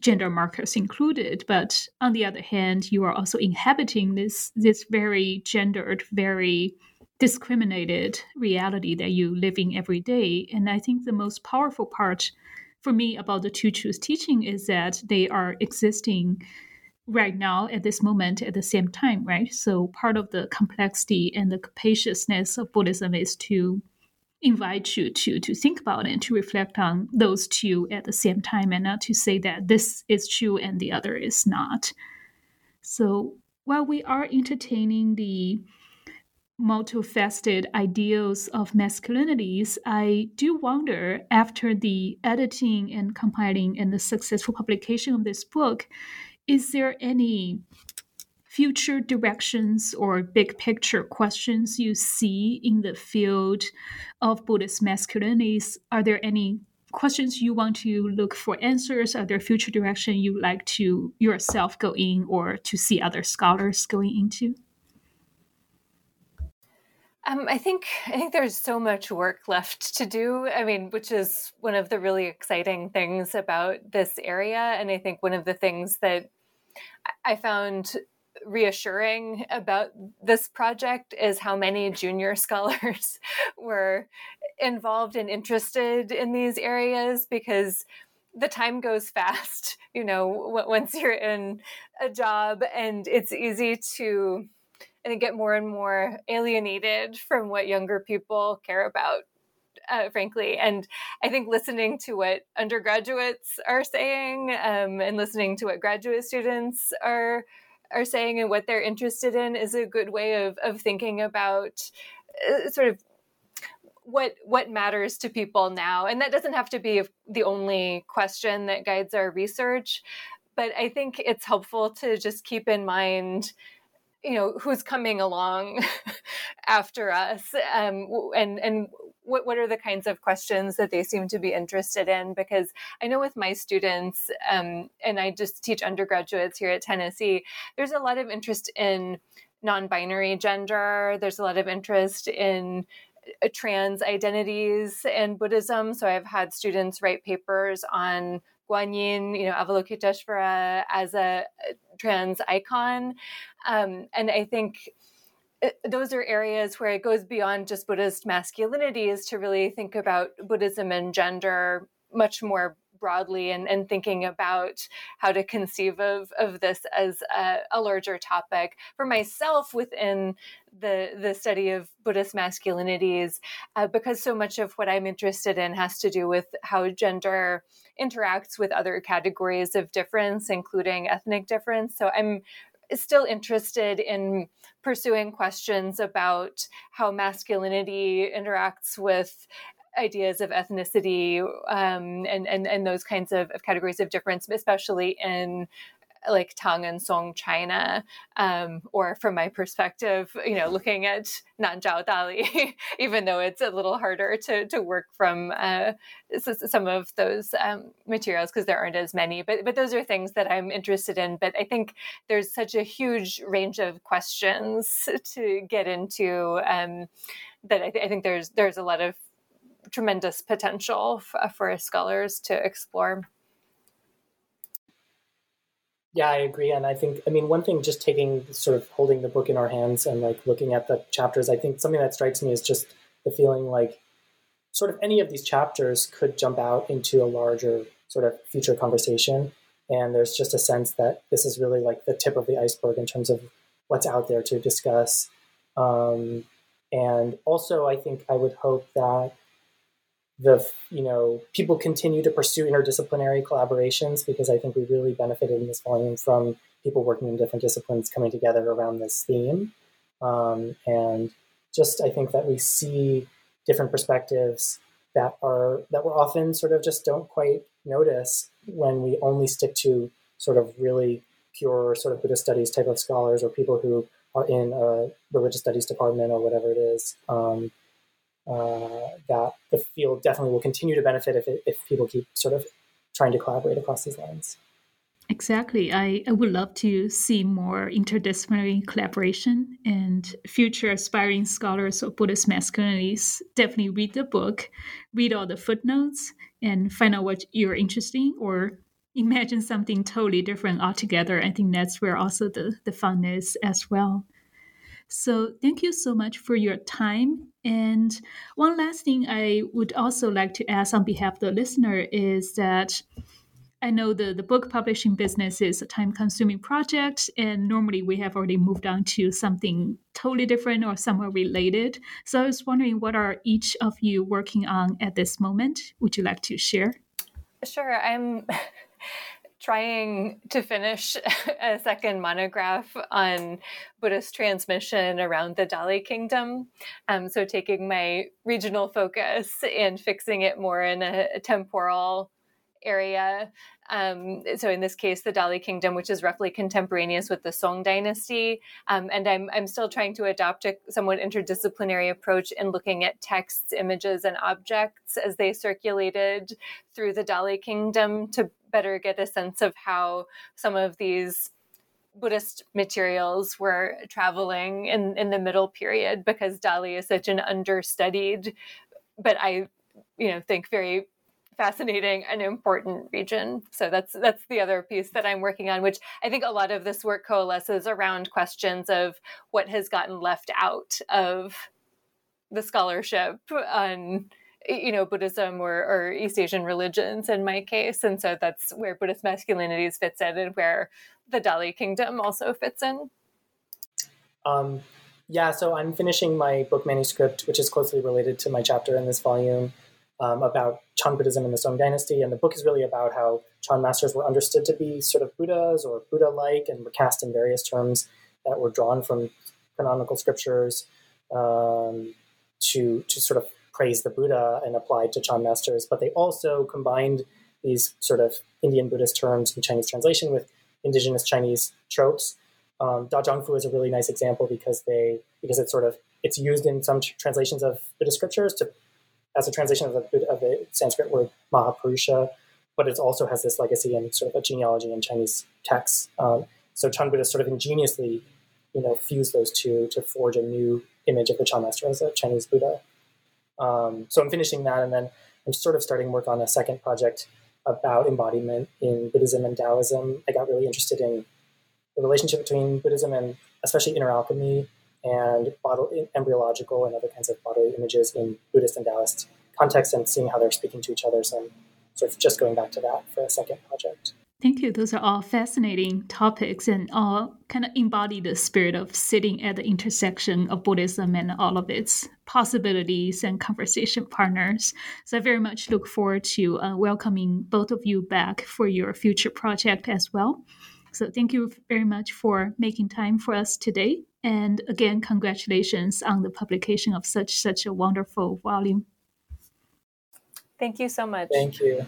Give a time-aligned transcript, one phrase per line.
[0.00, 1.44] gender markers included.
[1.46, 6.74] But on the other hand, you are also inhabiting this this very gendered, very
[7.20, 10.48] discriminated reality that you live in every day.
[10.52, 12.32] And I think the most powerful part
[12.82, 16.42] for me about the two truths teaching is that they are existing
[17.06, 19.52] right now at this moment at the same time, right?
[19.52, 23.82] So part of the complexity and the capaciousness of Buddhism is to
[24.44, 28.40] invite you to to think about and to reflect on those two at the same
[28.40, 31.92] time and not to say that this is true and the other is not.
[32.80, 35.60] So while we are entertaining the
[36.60, 44.54] multifaceted ideals of masculinities, I do wonder after the editing and compiling and the successful
[44.54, 45.88] publication of this book,
[46.46, 47.60] is there any
[48.44, 53.64] future directions or big picture questions you see in the field
[54.20, 55.78] of Buddhist masculinities?
[55.90, 56.60] Are there any
[56.92, 59.16] questions you want to look for answers?
[59.16, 63.86] Are there future direction you like to yourself go in or to see other scholars
[63.86, 64.54] going into?
[67.26, 70.48] Um, I think I think there's so much work left to do.
[70.48, 74.98] I mean, which is one of the really exciting things about this area, and I
[74.98, 76.30] think one of the things that
[77.24, 77.96] I found
[78.46, 79.90] reassuring about
[80.22, 83.18] this project is how many junior scholars
[83.56, 84.08] were
[84.58, 87.84] involved and interested in these areas because
[88.34, 90.26] the time goes fast you know
[90.66, 91.60] once you're in
[92.00, 94.46] a job and it's easy to
[95.04, 99.22] and get more and more alienated from what younger people care about
[99.90, 100.58] uh, frankly.
[100.58, 100.86] And
[101.22, 106.92] I think listening to what undergraduates are saying um, and listening to what graduate students
[107.02, 107.44] are
[107.90, 111.90] are saying and what they're interested in is a good way of of thinking about
[112.48, 112.98] uh, sort of
[114.04, 116.06] what what matters to people now.
[116.06, 120.02] And that doesn't have to be the only question that guides our research,
[120.56, 123.52] but I think it's helpful to just keep in mind
[124.24, 125.84] you know who's coming along
[126.66, 128.06] after us um,
[128.36, 128.88] and and
[129.24, 132.34] what, what are the kinds of questions that they seem to be interested in?
[132.34, 137.44] Because i know with my students um, and i just teach undergraduates here at tennessee
[137.76, 139.18] there's a lot of interest in
[139.62, 141.16] non-binary gender.
[141.20, 142.84] There's a lot of interest in
[143.42, 145.94] uh, trans identities in buddhism.
[145.94, 148.40] So i've had students write papers on
[148.70, 151.44] Guanyin, you know, Avalokiteshvara as a
[151.98, 153.14] trans icon.
[153.66, 154.88] Um, and I think
[155.62, 159.94] uh, those are areas where it goes beyond just Buddhist masculinity is to really think
[159.94, 164.86] about Buddhism and gender much more broadly and, and thinking about
[165.18, 168.76] how to conceive of, of this as a, a larger topic.
[168.96, 170.36] For myself, within
[170.80, 173.40] the, the study of Buddhist masculinities,
[173.74, 177.64] uh, because so much of what I'm interested in has to do with how gender
[178.00, 181.98] interacts with other categories of difference, including ethnic difference.
[181.98, 182.42] So I'm
[182.94, 184.48] still interested in
[184.82, 189.46] pursuing questions about how masculinity interacts with
[189.98, 195.16] ideas of ethnicity um, and, and, and those kinds of, of, categories of difference, especially
[195.22, 195.68] in
[196.28, 198.04] like Tang and Song China,
[198.36, 201.24] um, or from my perspective, you know, looking at
[201.60, 205.92] Nanzhao Dali, even though it's a little harder to, to work from uh,
[206.38, 209.42] some of those um, materials because there aren't as many.
[209.42, 211.36] But but those are things that I'm interested in.
[211.36, 211.94] But I think
[212.28, 217.06] there's such a huge range of questions to get into um,
[217.64, 219.14] that I, th- I think there's there's a lot of
[219.90, 223.22] tremendous potential f- for scholars to explore.
[226.14, 226.70] Yeah, I agree.
[226.72, 229.56] And I think, I mean, one thing, just taking sort of holding the book in
[229.56, 232.60] our hands and like looking at the chapters, I think something that strikes me is
[232.60, 232.86] just
[233.24, 234.00] the feeling like
[234.72, 238.74] sort of any of these chapters could jump out into a larger sort of future
[238.74, 239.52] conversation.
[239.88, 242.98] And there's just a sense that this is really like the tip of the iceberg
[242.98, 243.40] in terms of
[243.88, 245.30] what's out there to discuss.
[245.76, 246.44] Um,
[246.90, 249.32] and also, I think I would hope that
[250.38, 255.60] the you know people continue to pursue interdisciplinary collaborations because I think we really benefited
[255.60, 259.72] in this volume from people working in different disciplines coming together around this theme,
[260.20, 261.30] um, and
[261.74, 263.28] just I think that we see
[263.66, 264.80] different perspectives
[265.14, 269.74] that are that we're often sort of just don't quite notice when we only stick
[269.74, 271.22] to sort of really
[271.54, 275.60] pure sort of Buddhist studies type of scholars or people who are in a religious
[275.60, 277.16] studies department or whatever it is.
[277.28, 277.70] Um,
[278.46, 282.54] uh, that the field definitely will continue to benefit if, it, if people keep sort
[282.54, 282.66] of
[283.14, 284.56] trying to collaborate across these lines.
[285.28, 285.92] Exactly.
[285.92, 292.48] I, I would love to see more interdisciplinary collaboration and future aspiring scholars of Buddhist
[292.48, 294.68] masculinities definitely read the book,
[295.14, 298.78] read all the footnotes, and find out what you're interested in or
[299.14, 301.42] imagine something totally different altogether.
[301.42, 304.26] I think that's where also the, the fun is as well.
[305.12, 307.48] So thank you so much for your time.
[307.66, 308.18] And
[308.56, 312.54] one last thing I would also like to ask on behalf of the listener is
[312.54, 313.02] that
[313.82, 318.16] I know the, the book publishing business is a time consuming project, and normally we
[318.16, 321.98] have already moved on to something totally different or somewhat related.
[322.24, 325.78] So I was wondering what are each of you working on at this moment?
[326.00, 326.94] Would you like to share?
[327.64, 328.00] Sure.
[328.00, 328.46] I'm
[329.62, 331.16] trying to finish
[331.62, 333.58] a second monograph on
[334.00, 336.68] Buddhist transmission around the Dali Kingdom.
[337.08, 342.30] Um, so, taking my regional focus and fixing it more in a, a temporal
[342.84, 343.52] area.
[343.90, 347.82] Um, so in this case, the Dali Kingdom, which is roughly contemporaneous with the Song
[347.82, 353.04] Dynasty, um, and I'm I'm still trying to adopt a somewhat interdisciplinary approach in looking
[353.04, 356.56] at texts, images, and objects as they circulated
[356.94, 361.50] through the Dali Kingdom to better get a sense of how some of these
[362.14, 368.54] Buddhist materials were traveling in, in the middle period because Dali is such an understudied,
[369.18, 369.68] but I,
[370.18, 371.06] you know, think very
[371.56, 373.62] fascinating and important region.
[373.70, 376.70] So that's that's the other piece that I'm working on, which I think a lot
[376.70, 379.20] of this work coalesces around questions of
[379.50, 381.54] what has gotten left out of
[382.50, 384.26] the scholarship on
[384.68, 388.94] you know Buddhism or, or East Asian religions in my case, and so that's where
[388.94, 390.90] Buddhist masculinities fits in, and where
[391.28, 393.10] the Dali Kingdom also fits in.
[394.44, 394.80] Um,
[395.28, 399.06] yeah, so I'm finishing my book manuscript, which is closely related to my chapter in
[399.06, 399.72] this volume
[400.20, 402.22] um, about Chan Buddhism in the Song Dynasty.
[402.22, 405.36] And the book is really about how Chan masters were understood to be sort of
[405.36, 408.08] Buddhas or Buddha like and were cast in various terms
[408.44, 409.30] that were drawn from
[409.76, 410.86] canonical scriptures
[411.34, 412.14] um,
[412.60, 415.86] to, to sort of praise the Buddha and applied to Chan masters.
[415.88, 417.24] But they also combined
[417.62, 420.50] these sort of Indian Buddhist terms in Chinese translation with
[420.84, 422.36] indigenous Chinese tropes.
[422.80, 425.96] Um, Da Zhang Fu is a really nice example because they because it's sort of
[426.22, 428.70] it's used in some tr- translations of Buddhist scriptures to
[429.36, 432.28] as a translation of the, of the Sanskrit word Mahapurusha,
[432.76, 436.08] but it also has this legacy and sort of a genealogy in Chinese texts.
[436.18, 436.44] Um,
[436.74, 438.22] so Chan Buddha sort of ingeniously,
[438.74, 442.02] you know, fused those two to forge a new image of the Chan Master as
[442.02, 442.80] a Chinese Buddha.
[443.62, 445.08] Um, so I'm finishing that, and then
[445.46, 447.28] I'm sort of starting work on a second project
[447.64, 450.24] about embodiment in Buddhism and Taoism.
[450.28, 451.24] I got really interested in
[451.96, 454.66] the relationship between Buddhism and especially inner alchemy
[455.04, 460.08] and bodily, embryological and other kinds of bodily images in Buddhist and Taoist context and
[460.08, 461.22] seeing how they're speaking to each other.
[461.22, 461.50] So I'm
[461.94, 464.12] sort of just going back to that for a second project.
[464.42, 464.72] Thank you.
[464.72, 469.54] Those are all fascinating topics and all kind of embody the spirit of sitting at
[469.54, 474.74] the intersection of Buddhism and all of its possibilities and conversation partners.
[475.04, 478.92] So I very much look forward to uh, welcoming both of you back for your
[478.94, 480.42] future project as well.
[480.90, 484.02] So thank you very much for making time for us today.
[484.24, 488.86] And again, congratulations on the publication of such such a wonderful volume.
[490.58, 491.28] Thank you so much.
[491.32, 491.86] Thank you.